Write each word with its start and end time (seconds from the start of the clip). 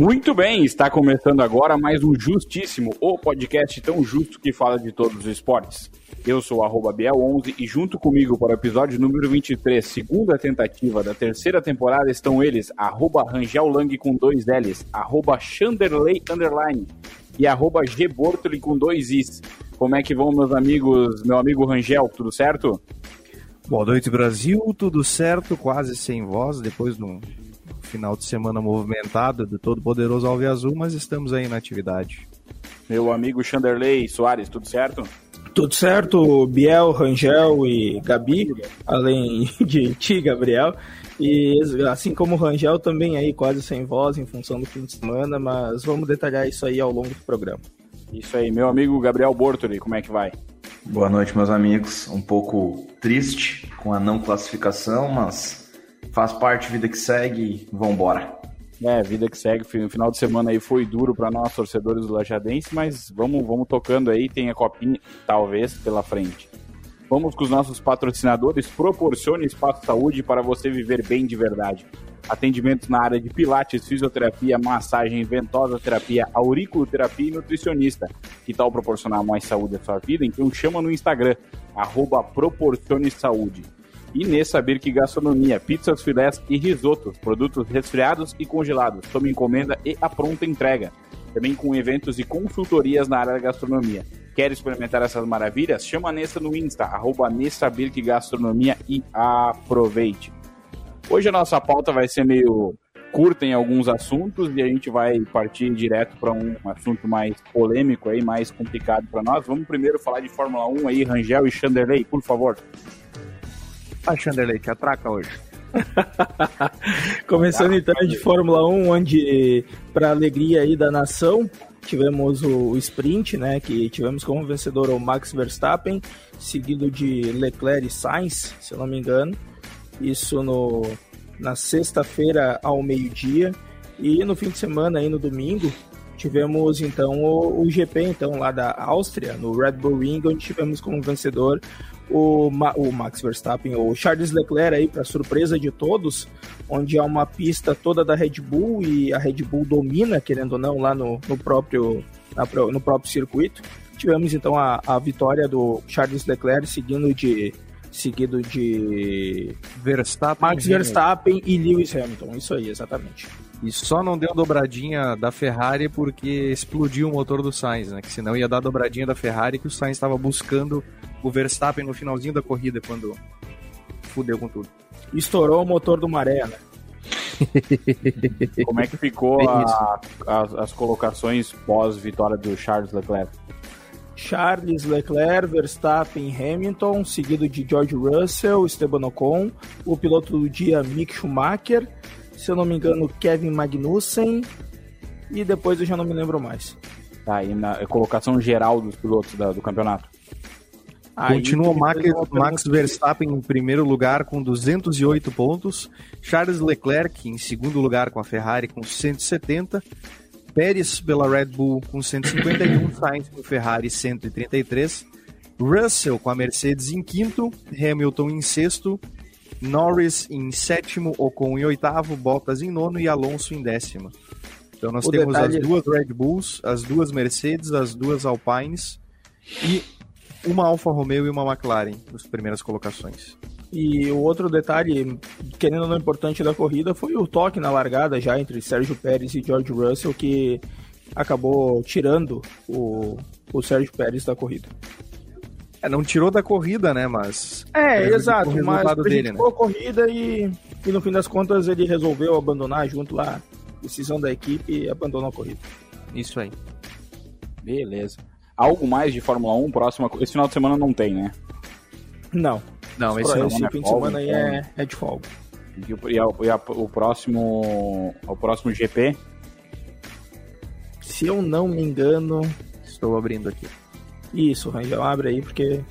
Muito 0.00 0.32
bem, 0.32 0.64
está 0.64 0.88
começando 0.88 1.42
agora 1.42 1.76
mais 1.76 2.02
um 2.02 2.18
Justíssimo, 2.18 2.90
o 3.02 3.18
podcast 3.18 3.78
tão 3.82 4.02
justo 4.02 4.40
que 4.40 4.50
fala 4.50 4.78
de 4.78 4.90
todos 4.90 5.14
os 5.14 5.26
esportes. 5.26 5.90
Eu 6.26 6.40
sou 6.40 6.64
o 6.64 6.80
Biel11 6.90 7.54
e 7.58 7.66
junto 7.66 7.98
comigo 7.98 8.38
para 8.38 8.52
o 8.52 8.54
episódio 8.54 8.98
número 8.98 9.28
23, 9.28 9.84
segunda 9.84 10.38
tentativa 10.38 11.02
da 11.02 11.12
terceira 11.12 11.60
temporada, 11.60 12.10
estão 12.10 12.42
eles, 12.42 12.72
arroba 12.78 13.30
Rangel 13.30 13.68
Lang 13.68 13.94
com 13.98 14.14
dois 14.14 14.46
L's, 14.46 14.86
arroba 14.90 15.38
Chanderley 15.38 16.22
Underline 16.30 16.86
e 17.38 17.46
arroba 17.46 17.82
Gbortoli 17.82 18.58
com 18.58 18.78
dois 18.78 19.10
Is. 19.10 19.42
Como 19.76 19.96
é 19.96 20.02
que 20.02 20.14
vão, 20.14 20.30
meus 20.30 20.54
amigos, 20.54 21.22
meu 21.24 21.36
amigo 21.36 21.66
Rangel, 21.66 22.08
tudo 22.08 22.32
certo? 22.32 22.80
Boa 23.68 23.84
noite, 23.84 24.08
Brasil, 24.08 24.62
tudo 24.78 25.04
certo, 25.04 25.58
quase 25.58 25.94
sem 25.94 26.24
voz, 26.24 26.58
depois 26.62 26.96
de 26.96 27.04
um 27.04 27.20
final 27.90 28.16
de 28.16 28.24
semana 28.24 28.60
movimentado 28.60 29.44
do 29.44 29.58
todo 29.58 29.82
poderoso 29.82 30.26
Alve 30.26 30.46
Azul, 30.46 30.74
mas 30.76 30.94
estamos 30.94 31.32
aí 31.32 31.48
na 31.48 31.56
atividade. 31.56 32.28
Meu 32.88 33.12
amigo 33.12 33.42
Chanderley 33.42 34.08
Soares, 34.08 34.48
tudo 34.48 34.68
certo? 34.68 35.02
Tudo 35.52 35.74
certo, 35.74 36.46
Biel, 36.46 36.92
Rangel 36.92 37.66
e 37.66 38.00
Gabi, 38.00 38.48
além 38.86 39.50
de 39.60 39.94
ti, 39.94 40.20
Gabriel. 40.20 40.74
E 41.18 41.60
assim 41.88 42.14
como 42.14 42.34
o 42.34 42.38
Rangel 42.38 42.78
também 42.78 43.16
aí 43.16 43.34
quase 43.34 43.60
sem 43.60 43.84
voz 43.84 44.16
em 44.16 44.24
função 44.24 44.60
do 44.60 44.66
fim 44.66 44.84
de 44.84 44.92
semana, 44.92 45.38
mas 45.38 45.84
vamos 45.84 46.08
detalhar 46.08 46.48
isso 46.48 46.64
aí 46.64 46.80
ao 46.80 46.90
longo 46.90 47.08
do 47.08 47.24
programa. 47.26 47.60
Isso 48.12 48.36
aí, 48.36 48.50
meu 48.50 48.68
amigo 48.68 48.98
Gabriel 49.00 49.34
Bortoli, 49.34 49.78
como 49.78 49.94
é 49.94 50.02
que 50.02 50.10
vai? 50.10 50.32
Boa 50.84 51.10
noite, 51.10 51.36
meus 51.36 51.50
amigos. 51.50 52.08
Um 52.08 52.20
pouco 52.20 52.86
triste 53.00 53.68
com 53.76 53.92
a 53.92 54.00
não 54.00 54.18
classificação, 54.18 55.10
mas 55.10 55.69
faz 56.12 56.32
parte, 56.32 56.70
vida 56.70 56.88
que 56.88 56.98
segue, 56.98 57.68
vambora. 57.72 58.38
É, 58.82 59.02
vida 59.02 59.28
que 59.28 59.36
segue, 59.36 59.64
final 59.64 60.10
de 60.10 60.16
semana 60.16 60.50
aí 60.50 60.58
foi 60.58 60.86
duro 60.86 61.14
para 61.14 61.30
nós, 61.30 61.54
torcedores 61.54 62.06
do 62.06 62.14
Lajadense, 62.14 62.74
mas 62.74 63.10
vamos, 63.10 63.46
vamos 63.46 63.68
tocando 63.68 64.10
aí, 64.10 64.28
tem 64.28 64.48
a 64.48 64.54
copinha, 64.54 64.98
talvez, 65.26 65.74
pela 65.74 66.02
frente. 66.02 66.48
Vamos 67.08 67.34
com 67.34 67.44
os 67.44 67.50
nossos 67.50 67.78
patrocinadores, 67.78 68.68
proporcione 68.68 69.44
espaço 69.44 69.84
saúde 69.84 70.22
para 70.22 70.40
você 70.40 70.70
viver 70.70 71.04
bem 71.06 71.26
de 71.26 71.36
verdade. 71.36 71.84
Atendimentos 72.28 72.88
na 72.88 73.02
área 73.02 73.20
de 73.20 73.28
pilates, 73.28 73.86
fisioterapia, 73.86 74.56
massagem, 74.58 75.22
ventosa 75.24 75.78
terapia, 75.78 76.28
auriculoterapia 76.32 77.28
e 77.28 77.32
nutricionista. 77.32 78.08
Que 78.46 78.54
tal 78.54 78.70
proporcionar 78.70 79.24
mais 79.24 79.44
saúde 79.44 79.76
à 79.76 79.80
sua 79.80 79.98
vida? 79.98 80.24
Então 80.24 80.50
chama 80.52 80.80
no 80.80 80.90
Instagram, 80.90 81.34
arroba 81.74 82.22
Proporcione 82.22 83.10
Saúde. 83.10 83.62
E 84.14 84.26
nessa 84.26 84.60
Birk 84.60 84.90
Gastronomia, 84.90 85.60
pizzas, 85.60 86.02
filés 86.02 86.42
e 86.48 86.56
risotos, 86.56 87.16
produtos 87.18 87.68
resfriados 87.68 88.34
e 88.38 88.44
congelados, 88.44 89.08
sob 89.10 89.30
encomenda 89.30 89.78
e 89.84 89.96
a 90.00 90.08
pronta 90.08 90.44
entrega. 90.44 90.92
Também 91.32 91.54
com 91.54 91.74
eventos 91.74 92.18
e 92.18 92.24
consultorias 92.24 93.06
na 93.06 93.18
área 93.18 93.34
da 93.34 93.38
gastronomia. 93.38 94.04
Quer 94.34 94.50
experimentar 94.50 95.02
essas 95.02 95.24
maravilhas? 95.24 95.86
Chama 95.86 96.08
a 96.08 96.12
Nessa 96.12 96.40
no 96.40 96.56
Insta, 96.56 96.84
arroba 96.84 97.30
Nessa 97.30 97.70
Birk 97.70 98.02
Gastronomia 98.02 98.76
e 98.88 99.02
aproveite. 99.12 100.32
Hoje 101.08 101.28
a 101.28 101.32
nossa 101.32 101.60
pauta 101.60 101.92
vai 101.92 102.08
ser 102.08 102.24
meio 102.24 102.74
curta 103.12 103.44
em 103.44 103.52
alguns 103.52 103.88
assuntos 103.88 104.54
e 104.54 104.62
a 104.62 104.66
gente 104.66 104.88
vai 104.90 105.20
partir 105.20 105.72
direto 105.74 106.16
para 106.16 106.32
um 106.32 106.56
assunto 106.66 107.06
mais 107.06 107.36
polêmico 107.52 108.08
aí, 108.08 108.22
mais 108.22 108.50
complicado 108.50 109.06
para 109.10 109.22
nós. 109.22 109.46
Vamos 109.46 109.66
primeiro 109.66 109.98
falar 109.98 110.20
de 110.20 110.28
Fórmula 110.28 110.66
1 110.68 110.88
aí, 110.88 111.04
Rangel 111.04 111.46
e 111.46 111.50
Chanderley, 111.50 112.04
por 112.04 112.22
favor. 112.22 112.56
Chanderley 114.18 114.58
te 114.58 114.70
atraca 114.70 115.10
hoje. 115.10 115.30
Começando 117.26 117.74
então 117.74 117.94
de 118.06 118.18
Fórmula 118.18 118.66
1, 118.66 118.88
onde, 118.88 119.64
para 119.92 120.10
alegria 120.10 120.62
aí 120.62 120.76
da 120.76 120.90
nação, 120.90 121.48
tivemos 121.86 122.42
o, 122.42 122.70
o, 122.70 122.78
sprint, 122.78 123.36
né, 123.36 123.60
que 123.60 123.88
tivemos 123.88 124.24
como 124.24 124.46
vencedor 124.46 124.90
o 124.90 124.98
Max 124.98 125.32
Verstappen, 125.32 126.00
seguido 126.38 126.90
de 126.90 127.22
Leclerc 127.32 127.86
e 127.86 127.90
Sainz, 127.90 128.54
se 128.60 128.74
eu 128.74 128.78
não 128.78 128.86
me 128.86 128.98
engano. 128.98 129.36
Isso 130.00 130.42
no, 130.42 130.82
na 131.38 131.54
sexta-feira 131.54 132.58
ao 132.62 132.82
meio-dia. 132.82 133.52
E 133.98 134.24
no 134.24 134.34
fim 134.34 134.48
de 134.48 134.58
semana, 134.58 134.98
aí 134.98 135.08
no 135.08 135.18
domingo, 135.18 135.70
tivemos 136.16 136.80
então 136.80 137.22
o, 137.22 137.62
o, 137.62 137.70
GP 137.70 138.02
então 138.02 138.38
lá 138.38 138.50
da 138.50 138.74
Áustria, 138.78 139.34
no 139.34 139.52
Red 139.52 139.72
Bull 139.72 139.98
Ring, 139.98 140.22
onde 140.24 140.38
tivemos 140.38 140.80
como 140.80 141.02
vencedor 141.02 141.60
o, 142.10 142.50
Ma 142.50 142.72
o 142.76 142.90
Max 142.92 143.22
Verstappen, 143.22 143.74
o 143.76 143.94
Charles 143.94 144.32
Leclerc 144.32 144.74
aí, 144.74 144.88
para 144.88 145.04
surpresa 145.04 145.58
de 145.58 145.70
todos, 145.70 146.28
onde 146.68 146.98
é 146.98 147.02
uma 147.02 147.24
pista 147.24 147.74
toda 147.74 148.04
da 148.04 148.14
Red 148.14 148.40
Bull 148.42 148.82
e 148.82 149.12
a 149.12 149.18
Red 149.18 149.44
Bull 149.44 149.64
domina, 149.64 150.20
querendo 150.20 150.52
ou 150.52 150.58
não, 150.58 150.78
lá 150.78 150.94
no, 150.94 151.20
no 151.28 151.36
próprio, 151.36 152.04
na, 152.34 152.46
no 152.70 152.80
próprio 152.80 153.10
circuito. 153.10 153.62
Tivemos 153.96 154.32
então 154.32 154.56
a, 154.56 154.80
a 154.86 154.98
vitória 154.98 155.46
do 155.46 155.82
Charles 155.86 156.26
Leclerc 156.26 156.66
seguindo 156.66 157.12
de 157.14 157.52
seguido 157.92 158.40
de 158.40 159.54
Verstappen, 159.82 160.48
Max 160.48 160.64
Verstappen 160.64 161.42
e 161.44 161.58
Lewis 161.58 161.94
Hamilton. 161.94 162.36
Isso 162.36 162.54
aí, 162.54 162.68
exatamente. 162.68 163.28
E 163.62 163.70
só 163.70 164.02
não 164.02 164.16
deu 164.16 164.32
dobradinha 164.34 165.14
da 165.16 165.30
Ferrari 165.30 165.88
porque 165.88 166.50
explodiu 166.50 167.10
o 167.10 167.12
motor 167.12 167.42
do 167.42 167.52
Sainz, 167.52 167.92
né? 167.92 168.00
Que 168.00 168.10
senão 168.10 168.36
ia 168.36 168.48
dar 168.48 168.60
dobradinha 168.60 169.06
da 169.06 169.14
Ferrari 169.14 169.58
que 169.58 169.66
o 169.66 169.70
Sainz 169.70 169.96
estava 169.96 170.16
buscando 170.16 170.82
o 171.22 171.30
Verstappen 171.30 171.84
no 171.84 171.94
finalzinho 171.94 172.34
da 172.34 172.42
corrida 172.42 172.80
quando 172.80 173.16
fudeu 174.02 174.38
com 174.38 174.48
tudo. 174.48 174.68
Estourou 175.12 175.62
o 175.62 175.66
motor 175.66 175.98
do 175.98 176.08
Maré, 176.08 176.46
né? 176.46 176.56
Como 178.64 178.80
é 178.80 178.86
que 178.86 178.96
ficou 178.96 179.48
a, 179.48 180.00
as, 180.26 180.54
as 180.54 180.72
colocações 180.72 181.52
pós-vitória 181.52 182.36
do 182.36 182.56
Charles 182.56 182.92
Leclerc? 182.92 183.30
Charles 184.14 184.84
Leclerc, 184.84 185.46
Verstappen 185.46 186.34
Hamilton, 186.36 187.04
seguido 187.04 187.48
de 187.48 187.66
George 187.68 187.94
Russell, 187.94 188.66
Esteban 188.66 189.06
Ocon, 189.06 189.50
o 189.86 189.96
piloto 189.96 190.38
do 190.38 190.48
dia 190.48 190.82
Mick 190.82 191.14
Schumacher, 191.14 191.88
se 192.36 192.50
eu 192.50 192.56
não 192.56 192.66
me 192.66 192.76
engano, 192.76 193.08
Kevin 193.18 193.50
Magnussen, 193.50 194.42
e 195.30 195.42
depois 195.42 195.80
eu 195.80 195.86
já 195.86 195.96
não 195.96 196.04
me 196.04 196.12
lembro 196.12 196.38
mais. 196.38 196.76
Tá, 197.24 197.42
e 197.42 197.54
na 197.54 197.86
colocação 197.86 198.38
geral 198.40 198.80
dos 198.80 198.94
pilotos 198.96 199.34
da, 199.34 199.52
do 199.52 199.62
campeonato? 199.62 200.08
Continua 201.28 201.74
Max, 201.74 202.00
Max 202.30 202.64
Verstappen 202.64 203.28
em 203.28 203.40
primeiro 203.40 203.84
lugar 203.84 204.24
com 204.24 204.42
208 204.42 205.30
pontos, 205.32 205.90
Charles 206.22 206.60
Leclerc 206.60 207.28
em 207.28 207.36
segundo 207.36 207.80
lugar 207.80 208.10
com 208.10 208.20
a 208.20 208.24
Ferrari 208.24 208.68
com 208.68 208.82
170, 208.82 209.82
Pérez 210.54 211.00
pela 211.00 211.28
Red 211.28 211.46
Bull 211.46 211.80
com 211.90 212.02
151, 212.02 212.92
Sainz 212.94 213.28
com 213.28 213.42
Ferrari 213.42 213.90
133, 213.90 215.06
Russell 215.60 216.18
com 216.18 216.30
a 216.30 216.34
Mercedes 216.34 216.90
em 216.90 217.02
quinto, 217.02 217.50
Hamilton 217.70 218.30
em 218.30 218.42
sexto, 218.42 218.98
Norris 219.60 220.26
em 220.30 220.50
sétimo, 220.50 221.14
Ocon 221.18 221.58
em 221.58 221.64
oitavo, 221.64 222.16
Bottas 222.16 222.62
em 222.62 222.70
nono 222.70 222.98
e 222.98 223.06
Alonso 223.06 223.52
em 223.52 223.62
décimo. 223.62 224.10
Então 224.76 224.90
nós 224.90 225.04
o 225.04 225.10
temos 225.10 225.34
detalhe... 225.34 225.58
as 225.58 225.62
duas 225.62 225.82
Red 225.86 226.14
Bulls, 226.14 226.60
as 226.64 226.82
duas 226.82 227.12
Mercedes, 227.12 227.72
as 227.72 227.94
duas 227.94 228.24
Alpines 228.24 228.98
e 229.62 229.82
uma 230.44 230.66
Alfa 230.66 230.90
Romeo 230.90 231.26
e 231.26 231.30
uma 231.30 231.44
McLaren 231.44 231.94
nas 232.12 232.26
primeiras 232.26 232.62
colocações. 232.62 233.36
E 233.72 234.10
o 234.10 234.18
outro 234.18 234.48
detalhe, 234.48 235.18
querendo 235.58 235.82
ou 235.82 235.88
não 235.88 235.96
importante 235.96 236.42
da 236.42 236.54
corrida, 236.54 236.94
foi 236.94 237.14
o 237.14 237.26
toque 237.26 237.60
na 237.60 237.70
largada 237.70 238.20
já 238.20 238.38
entre 238.38 238.60
Sérgio 238.60 238.96
Pérez 238.96 239.34
e 239.34 239.42
George 239.42 239.72
Russell, 239.72 240.12
que 240.12 240.60
acabou 241.14 241.82
tirando 241.82 242.42
o, 242.68 243.16
o 243.52 243.62
Sérgio 243.62 243.92
Pérez 243.92 244.24
da 244.24 244.34
corrida. 244.34 244.68
É, 245.82 245.88
não 245.88 246.02
tirou 246.02 246.30
da 246.30 246.42
corrida, 246.42 246.92
né? 246.92 247.06
Mas. 247.06 247.64
É, 247.72 248.08
exato, 248.08 248.50
mas 248.64 248.94
dele, 248.96 249.32
né? 249.32 249.38
a 249.40 249.52
corrida 249.52 250.10
e, 250.10 250.50
e 250.84 250.92
no 250.92 251.00
fim 251.00 251.10
das 251.10 251.26
contas 251.26 251.68
ele 251.68 251.86
resolveu 251.86 252.34
abandonar 252.34 252.88
junto 252.88 253.14
lá, 253.14 253.40
decisão 253.80 254.20
da 254.20 254.30
equipe 254.30 254.72
e 254.72 254.90
abandonou 254.90 255.28
a 255.28 255.32
corrida. 255.32 255.60
Isso 256.14 256.38
aí. 256.40 256.50
Beleza 257.62 258.29
algo 258.60 258.86
mais 258.86 259.12
de 259.14 259.20
Fórmula 259.20 259.54
1 259.54 259.70
próximo? 259.70 260.10
Esse 260.20 260.32
final 260.32 260.46
de 260.46 260.52
semana 260.52 260.76
não 260.76 260.92
tem, 260.92 261.14
né? 261.14 261.32
Não. 262.32 262.62
Não, 262.98 263.18
esse, 263.18 263.38
esse 263.38 263.56
fim 263.56 263.78
é 263.78 263.80
de 263.80 263.88
semana 263.88 264.18
aí 264.18 264.30
é, 264.30 264.58
então. 264.58 264.70
é 264.76 264.84
de 264.84 264.94
folga. 264.94 265.28
E, 265.88 265.94
o, 265.94 266.10
e, 266.10 266.18
a, 266.18 266.26
e 266.42 266.50
a, 266.50 266.56
o 266.56 266.88
próximo 266.88 268.14
o 268.26 268.36
próximo 268.36 268.72
GP? 268.72 269.16
Se 271.00 271.26
eu 271.26 271.40
não 271.40 271.66
me 271.66 271.82
engano, 271.82 272.42
estou 272.84 273.16
abrindo 273.16 273.48
aqui. 273.48 273.66
Isso, 274.34 274.68
Rangel, 274.68 275.02
abre 275.02 275.30
aí 275.30 275.40
porque 275.40 275.82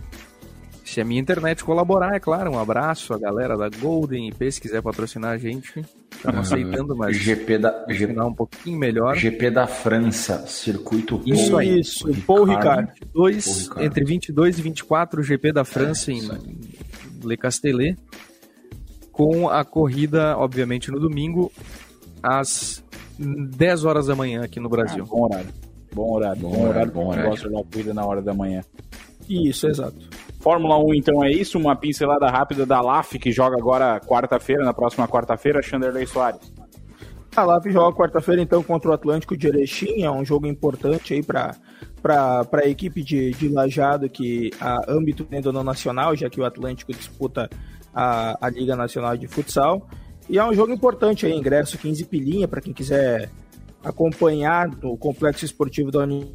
se 0.86 1.01
a 1.01 1.06
minha 1.06 1.19
internet 1.19 1.63
colaborar, 1.63 2.15
é 2.15 2.19
claro. 2.19 2.51
Um 2.51 2.60
abraço 2.60 3.13
a 3.13 3.18
galera 3.18 3.57
da 3.57 3.69
Golden 3.69 4.27
IP, 4.30 4.51
se 4.51 4.62
quiser 4.62 4.81
patrocinar 4.81 5.31
a 5.31 5.38
gente. 5.38 5.83
Estamos 6.19 6.51
uhum. 6.51 6.57
aceitando, 6.57 6.95
mas 6.98 7.16
GP 7.16 7.57
da 7.57 7.86
GP, 7.88 8.19
um 8.19 8.33
pouquinho 8.33 8.77
melhor. 8.77 9.16
GP 9.16 9.51
da 9.51 9.66
França, 9.66 10.45
circuito 10.48 11.21
Isso 11.25 11.51
Paul, 11.51 11.60
aí, 11.60 11.80
isso. 11.80 12.13
Paul 12.27 12.44
Ricard. 12.44 12.92
Dois, 13.13 13.45
Paul 13.45 13.57
Ricard. 13.60 13.86
Entre 13.86 14.04
22 14.04 14.60
e 14.60 14.62
24, 14.62 15.24
GP 15.24 15.54
da 15.54 15.63
França 15.63 16.12
é, 16.12 16.16
em, 16.16 16.19
em 16.19 16.60
Le 17.24 17.38
Castellet. 17.38 17.95
Com 19.13 19.48
a 19.48 19.63
corrida, 19.63 20.38
obviamente, 20.38 20.92
no 20.92 21.00
domingo, 21.00 21.51
às 22.22 22.83
10 23.18 23.86
horas 23.86 24.07
da 24.07 24.15
manhã 24.15 24.44
aqui 24.44 24.60
no 24.60 24.68
Brasil. 24.68 25.06
Ah, 25.06 25.10
bom 25.10 25.24
horário. 25.24 25.50
Bom 25.94 26.13
horário. 26.13 26.42
Bom, 26.42 26.51
bom 26.51 26.68
horário. 26.68 26.92
Bom 26.92 27.07
horário. 27.07 27.30
Gosto 27.30 27.50
da 27.50 27.63
corrida 27.63 27.94
na 27.94 28.06
hora 28.06 28.22
da 28.22 28.33
manhã. 28.33 28.62
Isso, 29.30 29.68
exato. 29.68 29.98
Fórmula 30.39 30.77
1, 30.77 30.94
então, 30.94 31.24
é 31.24 31.31
isso. 31.31 31.57
Uma 31.57 31.75
pincelada 31.75 32.27
rápida 32.30 32.65
da 32.65 32.81
LAF, 32.81 33.19
que 33.19 33.31
joga 33.31 33.57
agora 33.57 34.00
quarta-feira, 34.00 34.63
na 34.63 34.74
próxima 34.74 35.07
quarta-feira, 35.07 35.62
Chanderley 35.62 36.07
Soares. 36.07 36.53
A 37.36 37.44
LAF 37.44 37.69
joga 37.69 37.95
quarta-feira, 37.95 38.41
então, 38.41 38.63
contra 38.63 38.89
o 38.89 38.94
Atlântico 38.94 39.38
de 39.38 39.47
Erechim. 39.47 40.03
É 40.03 40.12
um 40.12 40.24
jogo 40.25 40.47
importante 40.47 41.13
aí 41.13 41.21
para 41.21 41.56
para 42.01 42.47
a 42.63 42.68
equipe 42.68 43.03
de, 43.03 43.31
de 43.31 43.50
Lajado, 43.50 44.09
que 44.09 44.51
a 44.59 44.89
âmbito 44.89 45.27
ainda 45.30 45.51
no 45.51 45.63
nacional, 45.63 46.15
já 46.15 46.30
que 46.30 46.39
o 46.39 46.45
Atlântico 46.45 46.94
disputa 46.94 47.50
a, 47.94 48.38
a 48.39 48.50
Liga 48.50 48.75
Nacional 48.75 49.18
de 49.18 49.27
Futsal. 49.27 49.88
E 50.30 50.38
é 50.38 50.45
um 50.45 50.53
jogo 50.53 50.71
importante 50.71 51.25
aí, 51.25 51.33
ingresso 51.33 51.77
15 51.77 52.06
pilinha 52.06 52.47
para 52.47 52.62
quem 52.62 52.74
quiser 52.74 53.30
acompanhar 53.83 54.69
o 54.83 54.97
Complexo 54.97 55.45
Esportivo 55.45 55.91
da 55.91 56.00
União, 56.00 56.30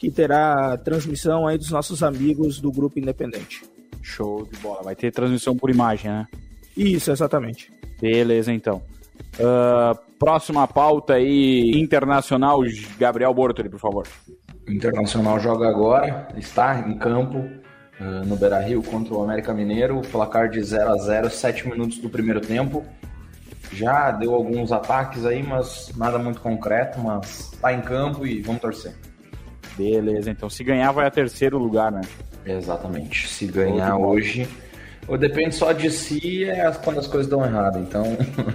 que 0.00 0.10
terá 0.10 0.78
transmissão 0.78 1.46
aí 1.46 1.58
dos 1.58 1.70
nossos 1.70 2.02
amigos 2.02 2.58
do 2.58 2.72
Grupo 2.72 2.98
Independente. 2.98 3.62
Show 4.00 4.46
de 4.50 4.58
bola. 4.60 4.82
Vai 4.82 4.96
ter 4.96 5.12
transmissão 5.12 5.54
por 5.54 5.68
imagem, 5.68 6.10
né? 6.10 6.26
Isso, 6.74 7.10
exatamente. 7.12 7.70
Beleza, 8.00 8.50
então. 8.50 8.80
Uh, 9.34 9.94
próxima 10.18 10.66
pauta 10.66 11.12
aí, 11.14 11.72
internacional, 11.74 12.60
Gabriel 12.98 13.34
Bortoli, 13.34 13.68
por 13.68 13.78
favor. 13.78 14.06
O 14.66 14.72
Internacional 14.72 15.38
joga 15.38 15.68
agora, 15.68 16.28
está 16.34 16.80
em 16.88 16.96
campo 16.96 17.36
uh, 18.00 18.24
no 18.24 18.36
Beira 18.36 18.58
Rio 18.58 18.82
contra 18.82 19.12
o 19.12 19.22
América 19.22 19.52
Mineiro, 19.52 20.00
placar 20.10 20.48
de 20.48 20.62
0 20.62 20.92
a 20.94 20.96
0 20.96 21.28
7 21.28 21.68
minutos 21.68 21.98
do 21.98 22.08
primeiro 22.08 22.40
tempo. 22.40 22.86
Já 23.70 24.10
deu 24.12 24.34
alguns 24.34 24.72
ataques 24.72 25.26
aí, 25.26 25.42
mas 25.42 25.92
nada 25.94 26.18
muito 26.18 26.40
concreto, 26.40 26.98
mas 26.98 27.52
está 27.52 27.74
em 27.74 27.82
campo 27.82 28.26
e 28.26 28.40
vamos 28.40 28.62
torcer. 28.62 28.94
Beleza, 29.80 30.30
então 30.30 30.50
se 30.50 30.62
ganhar 30.62 30.92
vai 30.92 31.06
a 31.06 31.10
terceiro 31.10 31.56
lugar, 31.56 31.90
né? 31.90 32.02
Exatamente. 32.44 33.28
Se 33.28 33.46
ganhar 33.46 33.96
hoje, 33.96 34.46
ou 35.08 35.18
depende 35.18 35.54
só 35.54 35.72
de 35.72 35.90
si 35.90 36.44
é 36.44 36.70
quando 36.84 37.00
as 37.00 37.06
coisas 37.06 37.28
dão 37.28 37.44
errado. 37.44 37.78
Então, 37.78 38.04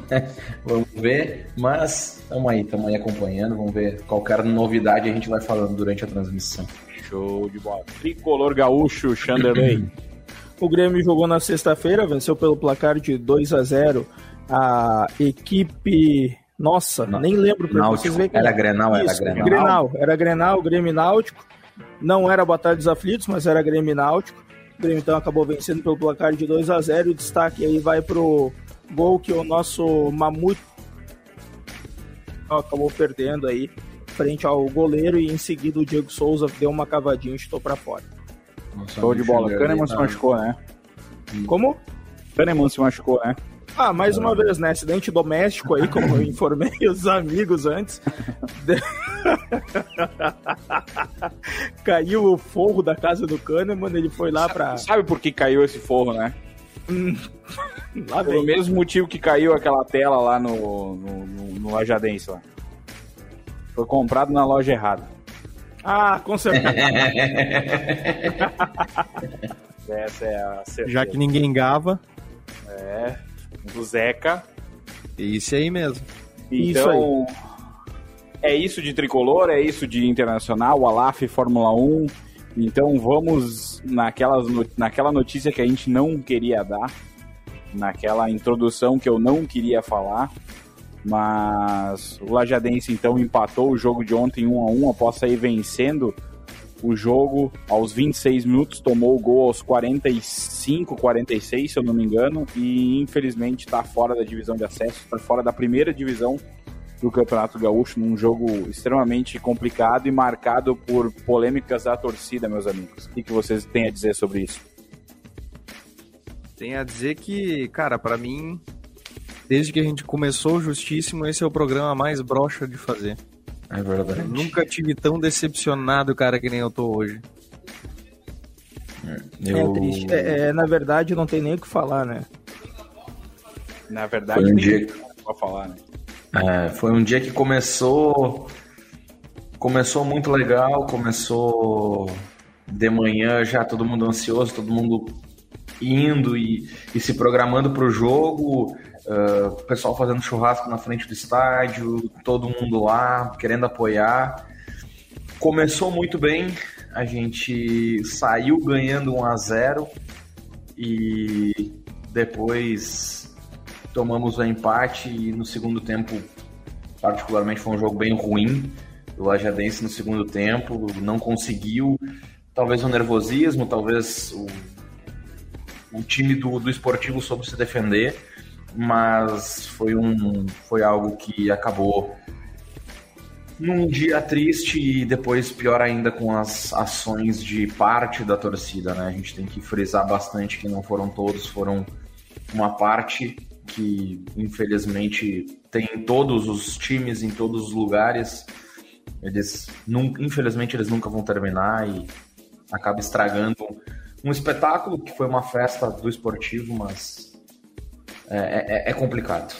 vamos 0.63 0.87
ver. 0.95 1.47
Mas 1.57 2.21
estamos 2.21 2.51
aí, 2.51 2.61
estamos 2.61 2.87
aí 2.87 2.95
acompanhando. 2.95 3.57
Vamos 3.57 3.73
ver 3.73 4.01
qualquer 4.03 4.43
novidade 4.43 5.09
a 5.09 5.13
gente 5.13 5.27
vai 5.27 5.41
falando 5.41 5.75
durante 5.75 6.03
a 6.03 6.07
transmissão. 6.07 6.65
Show 7.09 7.49
de 7.49 7.59
bola. 7.59 7.83
Tricolor 7.99 8.53
gaúcho, 8.55 9.15
Chanderley. 9.15 9.85
o 10.59 10.69
Grêmio 10.69 11.03
jogou 11.03 11.27
na 11.27 11.39
sexta-feira, 11.39 12.07
venceu 12.07 12.35
pelo 12.35 12.55
placar 12.55 12.99
de 12.99 13.17
2 13.17 13.51
a 13.51 13.63
0 13.63 14.07
a 14.49 15.07
equipe. 15.19 16.37
Nossa, 16.57 17.05
Não, 17.05 17.19
nem 17.19 17.35
lembro 17.35 17.71
Náutico. 17.73 17.97
vocês 18.01 18.15
verem. 18.15 18.31
Era 18.33 18.51
Grenal, 18.51 18.95
era 18.95 19.13
Grenal. 19.13 19.45
Grenal, 19.45 19.91
era 19.95 20.15
Grenal, 20.15 20.61
Grêmio 20.61 20.93
Náutico. 20.93 21.45
Não 22.01 22.31
era 22.31 22.45
Batalha 22.45 22.75
dos 22.77 22.87
Aflitos, 22.87 23.27
mas 23.27 23.45
era 23.45 23.61
Grêmio 23.61 23.93
Náutico. 23.93 24.43
O 24.79 24.81
Grêmio 24.81 24.99
então 24.99 25.17
acabou 25.17 25.45
vencendo 25.45 25.83
pelo 25.83 25.97
placar 25.97 26.33
de 26.33 26.47
2 26.47 26.69
a 26.69 26.79
0 26.79 27.09
e 27.09 27.11
o 27.11 27.15
destaque 27.15 27.65
aí 27.65 27.79
vai 27.79 28.01
pro 28.01 28.51
gol 28.93 29.19
que 29.19 29.33
o 29.33 29.43
nosso 29.43 30.11
Mamute 30.11 30.61
acabou 32.49 32.91
perdendo 32.91 33.47
aí 33.47 33.69
frente 34.07 34.45
ao 34.45 34.65
goleiro 34.69 35.19
e 35.19 35.27
em 35.31 35.37
seguida 35.37 35.79
o 35.79 35.85
Diego 35.85 36.09
Souza 36.11 36.47
deu 36.59 36.69
uma 36.69 36.85
cavadinha 36.85 37.35
e 37.35 37.39
chutou 37.39 37.59
para 37.59 37.75
fora. 37.75 38.03
Show 38.87 39.13
de 39.15 39.23
bola. 39.23 39.49
Kahneman 39.57 39.87
se 39.87 39.95
machucou, 39.95 40.35
né? 40.37 40.55
Como? 41.47 41.75
Kahneman 42.35 42.69
se 42.69 42.79
machucou, 42.79 43.19
né? 43.25 43.35
Ah, 43.77 43.91
mais 43.91 44.17
uma 44.17 44.33
vez, 44.33 44.57
né? 44.57 44.71
Acidente 44.71 45.11
doméstico 45.11 45.75
aí, 45.75 45.87
como 45.87 46.15
eu 46.15 46.23
informei 46.23 46.71
os 46.89 47.05
amigos 47.05 47.65
antes. 47.65 48.01
caiu 51.83 52.23
o 52.23 52.37
forro 52.37 52.81
da 52.81 52.95
casa 52.95 53.27
do 53.27 53.37
Kahneman, 53.37 53.91
ele 53.93 54.09
foi 54.09 54.31
lá 54.31 54.47
pra. 54.47 54.77
Sabe 54.77 55.03
por 55.03 55.19
que 55.19 55.31
caiu 55.31 55.63
esse 55.63 55.77
forro, 55.77 56.13
né? 56.13 56.33
Lá 58.09 58.25
Pelo 58.25 58.43
mesmo 58.43 58.75
motivo 58.75 59.07
que 59.07 59.17
caiu 59.17 59.53
aquela 59.53 59.85
tela 59.85 60.17
lá 60.17 60.37
no, 60.37 60.95
no, 60.95 61.25
no, 61.25 61.59
no 61.59 61.71
Lajadense 61.71 62.29
lá. 62.29 62.41
Foi 63.73 63.85
comprado 63.85 64.33
na 64.33 64.45
loja 64.45 64.73
errada. 64.73 65.03
Ah, 65.81 66.19
com 66.19 66.37
certeza. 66.37 66.75
Essa 69.87 70.25
é 70.25 70.35
a 70.35 70.63
certeza. 70.65 70.89
Já 70.89 71.05
que 71.05 71.17
ninguém 71.17 71.53
gava. 71.53 71.97
É 72.67 73.15
do 73.73 73.83
Zeca. 73.83 74.43
Isso 75.17 75.55
aí 75.55 75.69
mesmo. 75.69 76.05
Então, 76.51 77.25
isso 77.25 77.45
é 78.45 78.55
isso 78.55 78.79
de 78.79 78.93
tricolor, 78.93 79.49
é 79.49 79.59
isso 79.59 79.87
de 79.87 80.07
internacional, 80.07 80.85
Alaf 80.85 81.27
Fórmula 81.27 81.73
1. 81.73 82.05
Então 82.55 82.97
vamos 82.99 83.81
naquelas, 83.83 84.45
naquela 84.77 85.11
notícia 85.11 85.51
que 85.51 85.61
a 85.61 85.67
gente 85.67 85.89
não 85.89 86.19
queria 86.19 86.63
dar, 86.63 86.91
naquela 87.73 88.29
introdução 88.29 88.99
que 88.99 89.09
eu 89.09 89.17
não 89.17 89.45
queria 89.45 89.81
falar. 89.81 90.31
Mas 91.03 92.19
o 92.21 92.33
Lajadense 92.33 92.93
então 92.93 93.17
empatou 93.17 93.71
o 93.71 93.77
jogo 93.77 94.03
de 94.03 94.13
ontem 94.13 94.45
1 94.45 94.59
a 94.59 94.71
1 94.71 94.89
após 94.91 95.15
sair 95.15 95.35
vencendo 95.35 96.13
o 96.81 96.95
jogo 96.95 97.51
aos 97.69 97.91
26 97.91 98.45
minutos, 98.45 98.79
tomou 98.79 99.15
o 99.15 99.19
gol 99.19 99.47
aos 99.47 99.61
45, 99.61 100.95
46, 100.95 101.71
se 101.71 101.79
eu 101.79 101.83
não 101.83 101.93
me 101.93 102.03
engano, 102.03 102.45
e 102.55 102.99
infelizmente 103.01 103.65
está 103.65 103.83
fora 103.83 104.15
da 104.15 104.23
divisão 104.23 104.55
de 104.55 104.63
acesso, 104.63 105.01
está 105.03 105.17
fora 105.17 105.41
da 105.41 105.53
primeira 105.53 105.93
divisão 105.93 106.37
do 107.01 107.11
Campeonato 107.11 107.59
Gaúcho, 107.59 107.99
num 107.99 108.17
jogo 108.17 108.69
extremamente 108.69 109.39
complicado 109.39 110.07
e 110.07 110.11
marcado 110.11 110.75
por 110.75 111.11
polêmicas 111.11 111.83
da 111.83 111.95
torcida, 111.95 112.47
meus 112.47 112.67
amigos. 112.67 113.05
O 113.05 113.09
que, 113.09 113.31
vocês 113.31 113.65
têm 113.65 113.87
a 113.87 113.91
dizer 113.91 114.15
sobre 114.15 114.41
isso? 114.43 114.59
Tem 116.55 116.75
a 116.75 116.83
dizer 116.83 117.15
que, 117.15 117.67
cara, 117.67 117.99
para 117.99 118.17
mim, 118.17 118.59
desde 119.47 119.73
que 119.73 119.79
a 119.79 119.83
gente 119.83 120.03
começou 120.03 120.55
o 120.55 120.61
Justíssimo, 120.61 121.25
esse 121.25 121.43
é 121.43 121.45
o 121.45 121.51
programa 121.51 121.93
mais 121.93 122.21
broxa 122.21 122.67
de 122.67 122.77
fazer. 122.77 123.17
É 123.77 123.83
verdade. 123.83 124.19
Eu 124.19 124.27
nunca 124.27 124.65
tive 124.65 124.95
tão 124.95 125.19
decepcionado, 125.19 126.15
cara, 126.15 126.39
que 126.39 126.49
nem 126.49 126.59
eu 126.59 126.71
tô 126.71 126.95
hoje. 126.95 127.21
É, 129.07 129.51
eu... 129.51 129.57
é 129.57 129.73
triste. 129.73 130.13
É, 130.13 130.39
é, 130.39 130.53
na 130.53 130.65
verdade, 130.65 131.15
não 131.15 131.25
tem 131.25 131.41
nem 131.41 131.55
o 131.55 131.57
que 131.59 131.67
falar, 131.67 132.05
né? 132.05 132.25
Na 133.89 134.07
verdade, 134.07 134.41
foi 134.41 134.51
um 134.51 134.55
dia 134.55 134.85
que... 134.85 134.93
falar, 135.39 135.69
né? 135.69 135.75
É, 136.35 136.69
foi 136.69 136.91
um 136.91 137.03
dia 137.03 137.21
que 137.21 137.31
começou 137.31 138.47
começou 139.57 140.03
muito 140.03 140.29
legal, 140.31 140.85
começou 140.85 142.11
de 142.67 142.89
manhã 142.89 143.43
já 143.43 143.63
todo 143.63 143.85
mundo 143.85 144.05
ansioso, 144.05 144.53
todo 144.53 144.71
mundo 144.71 145.05
indo 145.81 146.37
e, 146.37 146.69
e 146.93 146.99
se 146.99 147.13
programando 147.13 147.71
para 147.71 147.85
o 147.85 147.89
jogo. 147.89 148.77
O 149.07 149.63
pessoal 149.63 149.95
fazendo 149.95 150.21
churrasco 150.21 150.69
na 150.69 150.77
frente 150.77 151.07
do 151.07 151.13
estádio, 151.13 152.09
todo 152.23 152.49
mundo 152.49 152.83
lá 152.83 153.31
querendo 153.39 153.65
apoiar. 153.65 154.47
Começou 155.39 155.91
muito 155.91 156.17
bem, 156.17 156.47
a 156.93 157.05
gente 157.05 158.03
saiu 158.03 158.57
ganhando 158.57 159.15
1 159.15 159.25
a 159.25 159.35
0 159.35 159.87
e 160.75 161.71
depois 162.11 163.35
tomamos 163.93 164.37
o 164.37 164.43
empate 164.43 165.09
e 165.09 165.31
no 165.31 165.45
segundo 165.45 165.79
tempo, 165.79 166.19
particularmente, 166.99 167.59
foi 167.59 167.75
um 167.75 167.79
jogo 167.79 167.95
bem 167.97 168.15
ruim. 168.15 168.71
O 169.17 169.25
Lajadense 169.25 169.83
no 169.83 169.89
segundo 169.89 170.25
tempo 170.25 170.87
não 170.99 171.19
conseguiu, 171.19 171.99
talvez 172.53 172.83
o 172.83 172.89
nervosismo, 172.89 173.65
talvez 173.65 174.31
o, 174.31 174.47
o 175.93 176.01
time 176.01 176.33
do, 176.33 176.59
do 176.59 176.69
esportivo 176.69 177.21
soube 177.21 177.47
se 177.47 177.55
defender 177.55 178.15
mas 178.75 179.65
foi 179.65 179.95
um 179.95 180.45
foi 180.67 180.83
algo 180.83 181.15
que 181.15 181.49
acabou 181.49 182.15
num 183.59 183.87
dia 183.87 184.21
triste 184.21 184.79
e 184.79 185.05
depois 185.05 185.51
pior 185.51 185.81
ainda 185.81 186.11
com 186.11 186.35
as 186.35 186.73
ações 186.73 187.41
de 187.41 187.67
parte 187.67 188.23
da 188.23 188.35
torcida, 188.35 188.93
né? 188.93 189.07
A 189.07 189.11
gente 189.11 189.33
tem 189.35 189.45
que 189.45 189.61
frisar 189.61 190.05
bastante 190.05 190.57
que 190.57 190.67
não 190.67 190.83
foram 190.83 191.07
todos, 191.07 191.47
foram 191.47 191.85
uma 192.53 192.75
parte 192.75 193.35
que 193.67 194.23
infelizmente 194.35 195.45
tem 195.71 195.89
em 195.93 196.03
todos 196.03 196.47
os 196.47 196.77
times, 196.77 197.23
em 197.23 197.29
todos 197.29 197.67
os 197.67 197.73
lugares. 197.73 198.45
Eles, 199.21 199.67
infelizmente, 200.19 200.75
eles 200.75 200.89
nunca 200.89 201.09
vão 201.09 201.23
terminar 201.23 201.87
e 201.87 202.05
acaba 202.71 202.99
estragando 202.99 203.65
um 204.23 204.31
espetáculo 204.31 204.99
que 204.99 205.15
foi 205.15 205.27
uma 205.27 205.43
festa 205.43 205.89
do 205.89 206.09
esportivo, 206.09 206.73
mas 206.73 207.34
é, 208.29 208.87
é, 208.87 208.91
é, 208.91 208.93
complicado. 208.93 209.55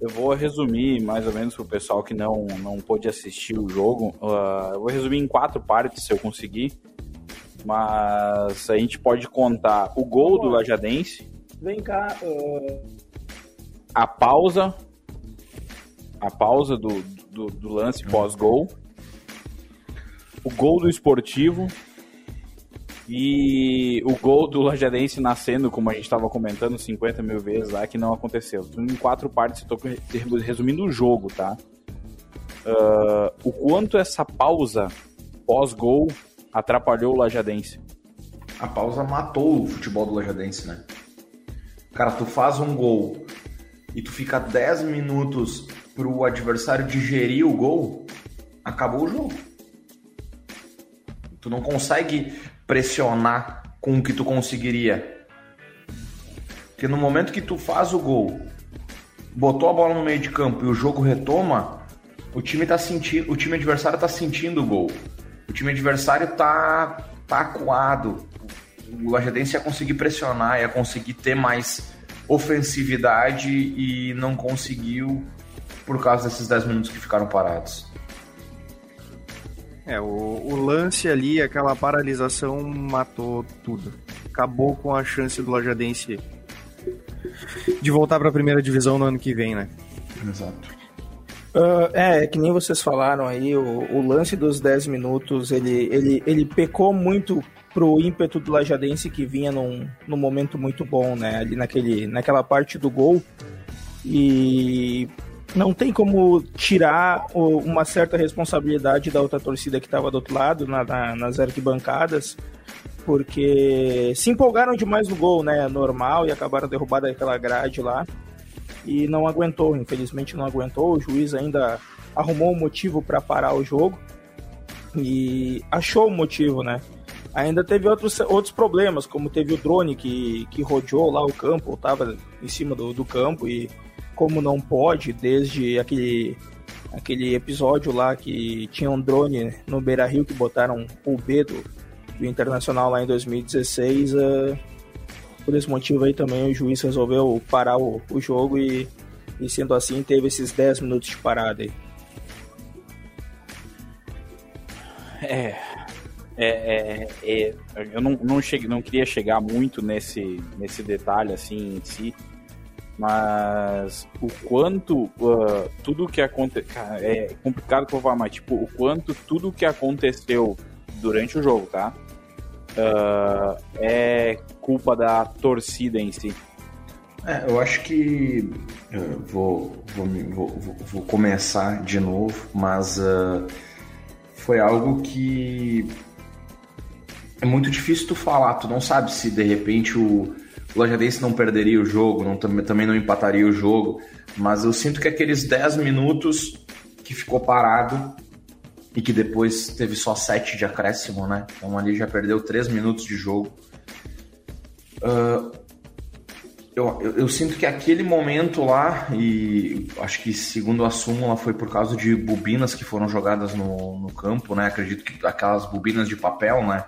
Eu 0.00 0.10
vou 0.10 0.34
resumir 0.34 1.02
mais 1.02 1.26
ou 1.26 1.32
menos 1.32 1.54
para 1.54 1.62
o 1.62 1.68
pessoal 1.68 2.02
que 2.02 2.12
não, 2.12 2.46
não 2.60 2.78
pôde 2.78 3.08
assistir 3.08 3.58
o 3.58 3.68
jogo. 3.68 4.14
Uh, 4.20 4.74
eu 4.74 4.80
vou 4.80 4.90
resumir 4.90 5.18
em 5.18 5.26
quatro 5.26 5.60
partes, 5.60 6.04
se 6.04 6.12
eu 6.12 6.18
conseguir. 6.18 6.72
Mas 7.64 8.68
a 8.68 8.76
gente 8.76 8.98
pode 8.98 9.26
contar 9.28 9.92
o 9.96 10.04
gol 10.04 10.38
do 10.38 10.48
Lajadense. 10.48 11.28
Vem 11.60 11.82
cá. 11.82 12.16
Uh... 12.22 12.96
A 13.94 14.06
pausa. 14.06 14.74
A 14.76 14.86
a 16.20 16.30
pausa 16.30 16.76
do, 16.76 17.02
do, 17.30 17.46
do 17.46 17.68
lance 17.68 18.04
pós-gol, 18.04 18.68
o 20.44 20.50
gol 20.50 20.80
do 20.80 20.88
esportivo 20.88 21.66
e 23.08 24.02
o 24.04 24.16
gol 24.16 24.48
do 24.48 24.62
Lajadense 24.62 25.20
nascendo, 25.20 25.70
como 25.70 25.90
a 25.90 25.94
gente 25.94 26.04
estava 26.04 26.28
comentando 26.28 26.76
50 26.76 27.22
mil 27.22 27.38
vezes 27.38 27.70
lá, 27.70 27.86
que 27.86 27.96
não 27.96 28.12
aconteceu. 28.12 28.68
Em 28.76 28.96
quatro 28.96 29.30
partes, 29.30 29.62
estou 29.62 29.78
resumindo 30.40 30.84
o 30.84 30.90
jogo, 30.90 31.28
tá? 31.28 31.56
Uh, 32.66 33.48
o 33.48 33.52
quanto 33.52 33.96
essa 33.96 34.24
pausa 34.24 34.88
pós-gol 35.46 36.08
atrapalhou 36.52 37.14
o 37.14 37.18
Lajadense? 37.18 37.80
A 38.58 38.66
pausa 38.66 39.04
matou 39.04 39.62
o 39.62 39.66
futebol 39.68 40.04
do 40.06 40.14
Lajadense, 40.14 40.66
né? 40.66 40.82
Cara, 41.94 42.10
tu 42.10 42.26
faz 42.26 42.58
um 42.58 42.74
gol 42.74 43.24
e 43.94 44.02
tu 44.02 44.10
fica 44.10 44.40
10 44.40 44.82
minutos 44.82 45.68
pro 45.94 46.24
adversário 46.24 46.86
digerir 46.86 47.46
o 47.46 47.56
gol, 47.56 48.04
acabou 48.64 49.04
o 49.04 49.08
jogo. 49.08 49.32
Tu 51.40 51.48
não 51.48 51.62
consegue 51.62 52.36
pressionar 52.66 53.62
com 53.80 53.98
o 53.98 54.02
que 54.02 54.12
tu 54.12 54.24
conseguiria. 54.24 55.26
Porque 56.68 56.88
no 56.88 56.96
momento 56.96 57.32
que 57.32 57.40
tu 57.40 57.56
faz 57.56 57.94
o 57.94 57.98
gol, 57.98 58.40
botou 59.34 59.68
a 59.68 59.72
bola 59.72 59.94
no 59.94 60.04
meio 60.04 60.18
de 60.18 60.30
campo 60.30 60.64
e 60.64 60.68
o 60.68 60.74
jogo 60.74 61.00
retoma, 61.00 61.82
o 62.34 62.42
time 62.42 62.66
tá 62.66 62.76
sentindo, 62.76 63.30
o 63.32 63.36
time 63.36 63.56
adversário 63.56 63.98
tá 63.98 64.08
sentindo 64.08 64.62
o 64.62 64.66
gol. 64.66 64.90
O 65.48 65.52
time 65.52 65.70
adversário 65.70 66.26
tá 66.36 67.04
tá 67.26 67.40
acuado. 67.40 68.26
O 69.02 69.10
Lajadense 69.10 69.54
ia 69.54 69.60
conseguir 69.60 69.94
pressionar, 69.94 70.60
ia 70.60 70.68
conseguir 70.68 71.14
ter 71.14 71.34
mais 71.34 71.92
ofensividade 72.28 73.50
e 73.50 74.14
não 74.14 74.36
conseguiu 74.36 75.24
por 75.84 76.02
causa 76.02 76.28
desses 76.28 76.48
10 76.48 76.66
minutos 76.66 76.90
que 76.90 76.98
ficaram 76.98 77.26
parados. 77.26 77.85
É, 79.86 80.00
o, 80.00 80.04
o, 80.04 80.56
lance 80.56 81.08
ali, 81.08 81.40
aquela 81.40 81.76
paralisação 81.76 82.60
matou 82.62 83.44
tudo. 83.62 83.92
Acabou 84.26 84.74
com 84.74 84.94
a 84.94 85.04
chance 85.04 85.40
do 85.40 85.50
Lajadense 85.50 86.18
de 87.80 87.90
voltar 87.90 88.18
para 88.18 88.28
a 88.28 88.32
primeira 88.32 88.60
divisão 88.60 88.98
no 88.98 89.04
ano 89.04 89.18
que 89.18 89.32
vem, 89.32 89.54
né? 89.54 89.68
Exato. 90.28 90.76
Uh, 91.54 91.88
é, 91.94 92.26
que 92.26 92.38
nem 92.38 92.52
vocês 92.52 92.82
falaram 92.82 93.26
aí, 93.26 93.56
o, 93.56 93.62
o, 93.62 94.06
lance 94.06 94.36
dos 94.36 94.60
10 94.60 94.88
minutos, 94.88 95.52
ele, 95.52 95.88
ele, 95.90 96.22
ele 96.26 96.44
pecou 96.44 96.92
muito 96.92 97.42
pro 97.72 98.00
ímpeto 98.00 98.40
do 98.40 98.52
Lajadense 98.52 99.08
que 99.08 99.24
vinha 99.24 99.52
num, 99.52 99.88
num 100.06 100.16
momento 100.16 100.58
muito 100.58 100.84
bom, 100.84 101.14
né? 101.14 101.38
Ali 101.38 101.56
naquele, 101.56 102.06
naquela 102.06 102.42
parte 102.42 102.76
do 102.76 102.90
gol. 102.90 103.22
E 104.04 105.08
não 105.56 105.72
tem 105.72 105.90
como 105.90 106.42
tirar 106.54 107.26
uma 107.34 107.84
certa 107.84 108.16
responsabilidade 108.16 109.10
da 109.10 109.22
outra 109.22 109.40
torcida 109.40 109.80
que 109.80 109.86
estava 109.86 110.10
do 110.10 110.16
outro 110.16 110.34
lado, 110.34 110.66
na, 110.66 110.84
na, 110.84 111.16
nas 111.16 111.40
arquibancadas, 111.40 112.36
porque 113.06 114.12
se 114.14 114.30
empolgaram 114.30 114.76
demais 114.76 115.08
no 115.08 115.16
gol, 115.16 115.42
né? 115.42 115.66
Normal, 115.66 116.26
e 116.26 116.30
acabaram 116.30 116.68
derrubando 116.68 117.06
aquela 117.06 117.38
grade 117.38 117.80
lá. 117.80 118.06
E 118.84 119.08
não 119.08 119.26
aguentou, 119.26 119.74
infelizmente 119.74 120.36
não 120.36 120.44
aguentou. 120.44 120.92
O 120.92 121.00
juiz 121.00 121.32
ainda 121.32 121.80
arrumou 122.14 122.52
um 122.52 122.58
motivo 122.58 123.00
para 123.00 123.20
parar 123.20 123.54
o 123.54 123.64
jogo 123.64 123.98
e 124.94 125.64
achou 125.70 126.08
o 126.08 126.10
motivo, 126.10 126.62
né? 126.62 126.80
Ainda 127.34 127.64
teve 127.64 127.88
outros, 127.88 128.20
outros 128.20 128.52
problemas, 128.52 129.06
como 129.06 129.30
teve 129.30 129.54
o 129.54 129.56
drone 129.56 129.96
que, 129.96 130.46
que 130.50 130.62
rodeou 130.62 131.10
lá 131.10 131.24
o 131.24 131.32
campo, 131.32 131.74
estava 131.74 132.16
em 132.42 132.48
cima 132.48 132.74
do, 132.74 132.92
do 132.92 133.04
campo 133.04 133.48
e 133.48 133.70
como 134.16 134.40
não 134.40 134.58
pode, 134.58 135.12
desde 135.12 135.78
aquele, 135.78 136.36
aquele 136.92 137.34
episódio 137.34 137.92
lá 137.92 138.16
que 138.16 138.66
tinha 138.68 138.90
um 138.90 139.00
drone 139.00 139.54
no 139.66 139.80
Beira 139.80 140.06
Rio 140.06 140.24
que 140.24 140.34
botaram 140.34 140.86
o 141.04 141.16
B 141.16 141.44
do, 141.44 141.62
do 142.18 142.26
Internacional 142.26 142.90
lá 142.90 143.02
em 143.02 143.06
2016. 143.06 144.14
Uh, 144.14 144.18
eh, 144.18 144.58
por 145.44 145.54
esse 145.54 145.68
motivo 145.70 146.02
aí 146.02 146.12
também 146.12 146.50
o 146.50 146.54
juiz 146.54 146.80
resolveu 146.80 147.40
parar 147.48 147.76
o, 147.76 148.02
o 148.10 148.20
jogo 148.20 148.58
e, 148.58 148.88
e 149.38 149.48
sendo 149.48 149.74
assim 149.74 150.02
teve 150.02 150.26
esses 150.26 150.50
10 150.50 150.80
minutos 150.80 151.10
de 151.10 151.16
parada 151.18 151.62
aí. 151.62 151.70
É, 155.22 155.56
é, 156.36 156.48
é, 156.48 157.08
é, 157.22 157.54
eu 157.92 158.00
não, 158.00 158.12
não, 158.22 158.42
cheguei, 158.42 158.68
não 158.68 158.82
queria 158.82 159.06
chegar 159.06 159.40
muito 159.40 159.80
nesse, 159.82 160.42
nesse 160.58 160.82
detalhe 160.82 161.32
assim 161.32 161.76
em 161.76 161.80
si, 161.84 162.14
mas 162.98 164.08
o 164.20 164.28
quanto 164.46 165.04
uh, 165.04 165.68
tudo 165.82 166.06
que 166.06 166.22
aconteceu. 166.22 166.82
É 166.98 167.34
complicado 167.42 167.86
pra 167.86 168.00
falar, 168.00 168.16
mas 168.16 168.32
tipo, 168.32 168.54
o 168.54 168.68
quanto 168.76 169.14
tudo 169.14 169.52
que 169.52 169.64
aconteceu 169.64 170.56
durante 171.00 171.38
o 171.38 171.42
jogo, 171.42 171.66
tá? 171.66 171.92
Uh, 172.72 173.62
é 173.76 174.38
culpa 174.60 174.96
da 174.96 175.24
torcida 175.24 175.98
em 175.98 176.10
si. 176.12 176.34
É, 177.26 177.44
eu 177.48 177.60
acho 177.60 177.82
que. 177.82 178.50
Eu 178.90 179.20
vou, 179.20 179.84
vou, 179.94 180.06
vou, 180.06 180.76
vou, 180.86 181.02
começar 181.02 181.82
de 181.82 181.98
novo, 181.98 182.48
mas 182.54 182.98
uh, 182.98 183.46
foi 184.34 184.60
algo 184.60 185.02
que. 185.02 185.86
É 187.40 187.44
muito 187.44 187.70
difícil 187.70 188.06
tu 188.06 188.14
falar, 188.14 188.54
tu 188.54 188.68
não 188.68 188.80
sabe 188.80 189.12
se 189.12 189.30
de 189.30 189.42
repente 189.42 189.98
o 189.98 190.34
o 190.74 190.80
Lajadense 190.80 191.22
não 191.22 191.32
perderia 191.32 191.80
o 191.80 191.84
jogo, 191.84 192.24
não, 192.24 192.36
também 192.36 192.86
não 192.86 192.94
empataria 192.94 193.46
o 193.46 193.52
jogo, 193.52 194.00
mas 194.36 194.64
eu 194.64 194.72
sinto 194.72 195.00
que 195.00 195.08
aqueles 195.08 195.44
10 195.44 195.76
minutos 195.76 196.58
que 197.04 197.14
ficou 197.14 197.40
parado 197.40 198.14
e 198.94 199.00
que 199.00 199.12
depois 199.12 199.68
teve 199.68 199.94
só 199.94 200.14
7 200.14 200.56
de 200.56 200.64
acréscimo, 200.64 201.26
né? 201.26 201.46
Então 201.56 201.78
ali 201.78 201.94
já 201.94 202.06
perdeu 202.06 202.40
3 202.40 202.68
minutos 202.68 203.04
de 203.04 203.16
jogo. 203.16 203.54
Uh, 205.02 205.52
eu, 206.74 207.00
eu, 207.00 207.12
eu, 207.12 207.28
sinto 207.28 207.56
que 207.56 207.64
aquele 207.64 208.02
momento 208.02 208.62
lá, 208.62 209.08
e 209.10 209.88
acho 209.98 210.22
que 210.22 210.32
segundo 210.34 210.84
a 210.84 210.90
súmula 210.90 211.34
foi 211.34 211.54
por 211.54 211.70
causa 211.70 211.96
de 211.96 212.14
bobinas 212.14 212.74
que 212.74 212.84
foram 212.84 213.08
jogadas 213.08 213.54
no, 213.54 213.98
no 213.98 214.12
campo, 214.12 214.54
né? 214.54 214.66
Acredito 214.66 215.02
que 215.02 215.26
aquelas 215.26 215.64
bobinas 215.64 216.06
de 216.06 216.16
papel, 216.16 216.66
né? 216.66 216.84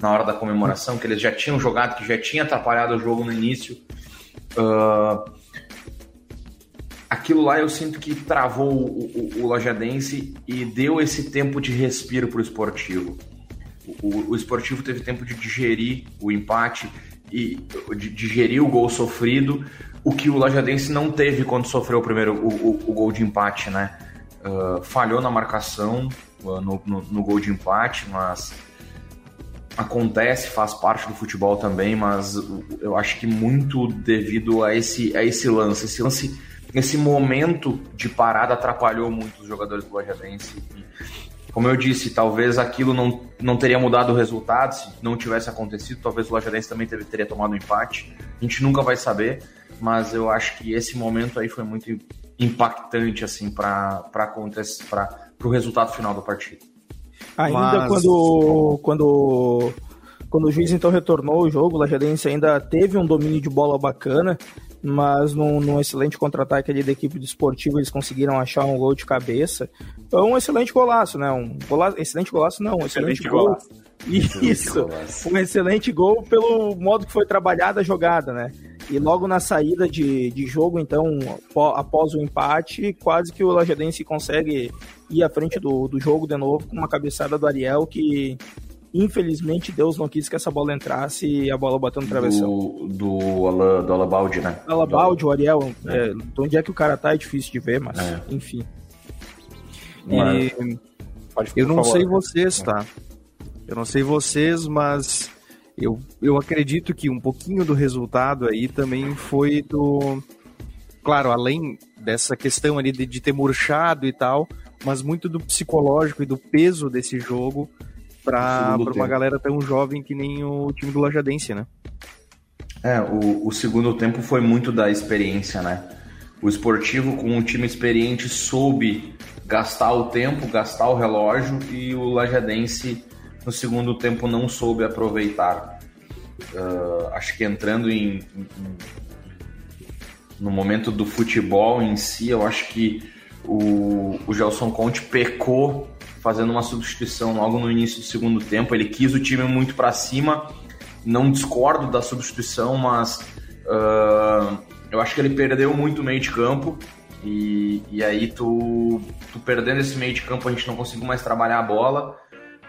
Na 0.00 0.10
hora 0.10 0.24
da 0.24 0.32
comemoração, 0.32 0.98
que 0.98 1.06
eles 1.06 1.20
já 1.20 1.32
tinham 1.32 1.58
jogado, 1.58 1.96
que 1.96 2.06
já 2.06 2.16
tinha 2.16 2.44
atrapalhado 2.44 2.94
o 2.94 2.98
jogo 2.98 3.24
no 3.24 3.32
início. 3.32 3.76
Uh, 4.56 5.30
aquilo 7.08 7.42
lá 7.42 7.58
eu 7.58 7.68
sinto 7.68 7.98
que 7.98 8.14
travou 8.14 8.72
o, 8.72 9.32
o, 9.36 9.42
o 9.42 9.48
Lajadense 9.48 10.34
e 10.46 10.64
deu 10.64 11.00
esse 11.00 11.30
tempo 11.30 11.60
de 11.60 11.72
respiro 11.72 12.28
para 12.28 12.38
o 12.38 12.42
esportivo. 12.42 13.18
O, 14.02 14.36
esportivo 14.36 14.82
teve 14.82 15.00
tempo 15.00 15.24
de 15.24 15.34
digerir 15.34 16.04
o 16.20 16.30
empate 16.30 16.90
e 17.32 17.56
de 17.96 18.10
digerir 18.10 18.62
o 18.62 18.68
gol 18.68 18.88
sofrido, 18.90 19.64
o 20.04 20.12
que 20.12 20.28
o 20.28 20.36
Lajadense 20.36 20.92
não 20.92 21.10
teve 21.10 21.42
quando 21.42 21.66
sofreu 21.66 21.98
o 21.98 22.02
primeiro 22.02 22.34
o, 22.34 22.80
o 22.86 22.92
gol 22.92 23.10
de 23.10 23.22
empate, 23.22 23.70
né? 23.70 23.98
Uh, 24.44 24.82
falhou 24.84 25.20
na 25.20 25.30
marcação 25.30 26.08
uh, 26.42 26.60
no, 26.60 26.80
no, 26.86 27.02
no, 27.02 27.22
gol 27.24 27.40
de 27.40 27.50
empate, 27.50 28.06
mas 28.08 28.52
acontece, 29.78 30.48
faz 30.48 30.74
parte 30.74 31.06
do 31.06 31.14
futebol 31.14 31.56
também, 31.56 31.94
mas 31.94 32.34
eu 32.80 32.96
acho 32.96 33.20
que 33.20 33.26
muito 33.26 33.86
devido 33.86 34.64
a 34.64 34.74
esse, 34.74 35.16
a 35.16 35.22
esse 35.22 35.48
lance. 35.48 35.84
Esse 35.84 36.02
lance, 36.02 36.40
esse 36.74 36.98
momento 36.98 37.80
de 37.94 38.08
parada 38.08 38.54
atrapalhou 38.54 39.08
muito 39.08 39.40
os 39.40 39.46
jogadores 39.46 39.84
do 39.84 39.94
Lajadense. 39.94 40.56
Como 41.52 41.68
eu 41.68 41.76
disse, 41.76 42.10
talvez 42.10 42.58
aquilo 42.58 42.92
não, 42.92 43.22
não 43.40 43.56
teria 43.56 43.78
mudado 43.78 44.12
o 44.12 44.16
resultado 44.16 44.72
se 44.72 44.88
não 45.00 45.16
tivesse 45.16 45.48
acontecido. 45.48 46.00
Talvez 46.02 46.28
o 46.28 46.34
Lajadense 46.34 46.68
também 46.68 46.86
teve, 46.86 47.04
teria 47.04 47.24
tomado 47.24 47.52
um 47.52 47.56
empate. 47.56 48.12
A 48.20 48.42
gente 48.42 48.62
nunca 48.64 48.82
vai 48.82 48.96
saber, 48.96 49.44
mas 49.80 50.12
eu 50.12 50.28
acho 50.28 50.58
que 50.58 50.72
esse 50.72 50.98
momento 50.98 51.38
aí 51.38 51.48
foi 51.48 51.62
muito 51.62 51.96
impactante 52.36 53.24
assim 53.24 53.48
para 53.48 54.04
para 54.12 55.46
o 55.46 55.50
resultado 55.50 55.92
final 55.92 56.14
da 56.14 56.20
partida. 56.20 56.67
Ainda 57.36 57.58
Mas... 57.58 57.88
quando, 57.88 58.78
quando, 58.82 59.72
quando 60.30 60.44
o 60.48 60.52
juiz 60.52 60.72
então 60.72 60.90
retornou 60.90 61.42
o 61.42 61.50
jogo, 61.50 61.76
o 61.76 61.78
Lajadense 61.78 62.28
ainda 62.28 62.60
teve 62.60 62.98
um 62.98 63.06
domínio 63.06 63.40
de 63.40 63.48
bola 63.48 63.78
bacana, 63.78 64.36
mas 64.82 65.34
num, 65.34 65.60
num 65.60 65.80
excelente 65.80 66.18
contra-ataque 66.18 66.70
ali 66.70 66.82
da 66.82 66.92
equipe 66.92 67.18
do 67.18 67.24
esportivo 67.24 67.78
eles 67.78 67.90
conseguiram 67.90 68.38
achar 68.38 68.64
um 68.64 68.76
gol 68.76 68.94
de 68.94 69.06
cabeça. 69.06 69.68
Foi 70.10 70.22
um 70.22 70.36
excelente 70.36 70.72
golaço, 70.72 71.18
né? 71.18 71.30
Um 71.30 71.58
golaço, 71.68 72.00
excelente 72.00 72.30
golaço 72.30 72.62
não, 72.62 72.74
um 72.74 72.86
excelente, 72.86 73.20
excelente 73.20 73.28
gol. 73.28 73.46
Golaço. 73.46 73.87
Isso, 74.06 74.86
um 75.30 75.36
excelente 75.36 75.90
gol 75.92 76.22
pelo 76.22 76.74
modo 76.76 77.06
que 77.06 77.12
foi 77.12 77.26
trabalhada 77.26 77.80
a 77.80 77.82
jogada, 77.84 78.32
né? 78.32 78.52
E 78.90 78.98
logo 78.98 79.26
na 79.26 79.40
saída 79.40 79.88
de, 79.88 80.30
de 80.30 80.46
jogo, 80.46 80.78
então, 80.78 81.18
após 81.74 82.14
o 82.14 82.22
empate, 82.22 82.94
quase 82.94 83.32
que 83.32 83.44
o 83.44 83.48
Lajadense 83.48 84.04
consegue 84.04 84.70
ir 85.10 85.22
à 85.22 85.28
frente 85.28 85.58
do, 85.58 85.88
do 85.88 86.00
jogo 86.00 86.26
de 86.26 86.36
novo 86.36 86.66
com 86.66 86.76
uma 86.76 86.88
cabeçada 86.88 87.36
do 87.36 87.46
Ariel 87.46 87.86
que, 87.86 88.38
Infelizmente, 88.92 89.70
Deus 89.70 89.98
não 89.98 90.08
quis 90.08 90.28
que 90.28 90.36
essa 90.36 90.50
bola 90.50 90.74
entrasse 90.74 91.26
e 91.26 91.50
a 91.50 91.58
bola 91.58 91.78
bateu 91.78 92.00
no 92.00 92.08
travessão. 92.08 92.48
Do, 92.48 92.88
do, 92.88 93.46
Alan, 93.46 93.84
do 93.84 93.92
Alabaldi, 93.92 94.40
né? 94.40 94.58
Alabaldi, 94.66 95.26
o 95.26 95.30
Ariel. 95.30 95.74
É. 95.86 95.96
É, 95.96 96.14
de 96.14 96.40
onde 96.40 96.56
é 96.56 96.62
que 96.62 96.70
o 96.70 96.74
cara 96.74 96.96
tá 96.96 97.12
é 97.12 97.18
difícil 97.18 97.52
de 97.52 97.60
ver, 97.60 97.80
mas 97.80 97.98
é. 97.98 98.22
enfim. 98.30 98.62
Mas... 100.06 100.52
E... 100.52 100.78
eu 101.54 101.68
não 101.68 101.84
sei 101.84 102.06
vocês, 102.06 102.62
tá? 102.62 102.84
Eu 103.68 103.76
não 103.76 103.84
sei 103.84 104.02
vocês, 104.02 104.66
mas 104.66 105.30
eu, 105.76 106.00
eu 106.22 106.38
acredito 106.38 106.94
que 106.94 107.10
um 107.10 107.20
pouquinho 107.20 107.66
do 107.66 107.74
resultado 107.74 108.48
aí 108.48 108.66
também 108.66 109.14
foi 109.14 109.60
do. 109.60 110.22
Claro, 111.04 111.30
além 111.30 111.78
dessa 112.00 112.34
questão 112.34 112.78
ali 112.78 112.90
de, 112.90 113.04
de 113.04 113.20
ter 113.20 113.32
murchado 113.32 114.06
e 114.06 114.12
tal, 114.12 114.48
mas 114.84 115.02
muito 115.02 115.28
do 115.28 115.38
psicológico 115.38 116.22
e 116.22 116.26
do 116.26 116.38
peso 116.38 116.88
desse 116.88 117.20
jogo 117.20 117.68
para 118.24 118.76
uma 118.76 119.06
galera 119.06 119.38
tão 119.38 119.60
jovem 119.60 120.02
que 120.02 120.14
nem 120.14 120.42
o 120.42 120.72
time 120.72 120.90
do 120.90 121.00
Lajadense, 121.00 121.54
né? 121.54 121.66
É, 122.82 123.00
o, 123.00 123.46
o 123.46 123.52
segundo 123.52 123.92
tempo 123.94 124.22
foi 124.22 124.40
muito 124.40 124.72
da 124.72 124.90
experiência, 124.90 125.60
né? 125.60 125.82
O 126.40 126.48
esportivo 126.48 127.16
com 127.16 127.36
um 127.36 127.42
time 127.42 127.66
experiente 127.66 128.30
soube 128.30 129.14
gastar 129.44 129.92
o 129.92 130.04
tempo, 130.04 130.46
gastar 130.48 130.88
o 130.88 130.96
relógio 130.96 131.58
e 131.70 131.94
o 131.94 132.04
Lajadense 132.04 133.04
no 133.44 133.52
segundo 133.52 133.96
tempo 133.96 134.26
não 134.26 134.48
soube 134.48 134.84
aproveitar. 134.84 135.78
Uh, 136.54 137.08
acho 137.14 137.36
que 137.36 137.44
entrando 137.44 137.90
em, 137.90 138.20
em, 138.36 138.46
no 140.38 140.50
momento 140.50 140.90
do 140.90 141.04
futebol 141.04 141.82
em 141.82 141.96
si, 141.96 142.28
eu 142.28 142.46
acho 142.46 142.68
que 142.68 143.02
o, 143.44 144.18
o 144.26 144.34
Gelson 144.34 144.70
Conte 144.70 145.02
pecou 145.02 145.88
fazendo 146.20 146.50
uma 146.50 146.62
substituição 146.62 147.34
logo 147.34 147.58
no 147.58 147.70
início 147.70 148.00
do 148.00 148.04
segundo 148.04 148.44
tempo. 148.44 148.74
Ele 148.74 148.86
quis 148.86 149.14
o 149.14 149.20
time 149.20 149.44
muito 149.44 149.74
para 149.74 149.92
cima. 149.92 150.52
Não 151.04 151.30
discordo 151.30 151.90
da 151.90 152.02
substituição, 152.02 152.76
mas 152.76 153.20
uh, 153.66 154.58
eu 154.90 155.00
acho 155.00 155.14
que 155.14 155.20
ele 155.20 155.30
perdeu 155.30 155.74
muito 155.74 156.02
meio 156.02 156.20
de 156.20 156.30
campo. 156.30 156.78
E, 157.24 157.82
e 157.90 158.04
aí 158.04 158.28
tu, 158.28 159.00
tu 159.32 159.38
perdendo 159.40 159.80
esse 159.80 159.96
meio 159.96 160.14
de 160.14 160.22
campo, 160.22 160.48
a 160.48 160.52
gente 160.52 160.66
não 160.66 160.76
conseguiu 160.76 161.06
mais 161.06 161.22
trabalhar 161.22 161.58
a 161.58 161.62
bola. 161.62 162.16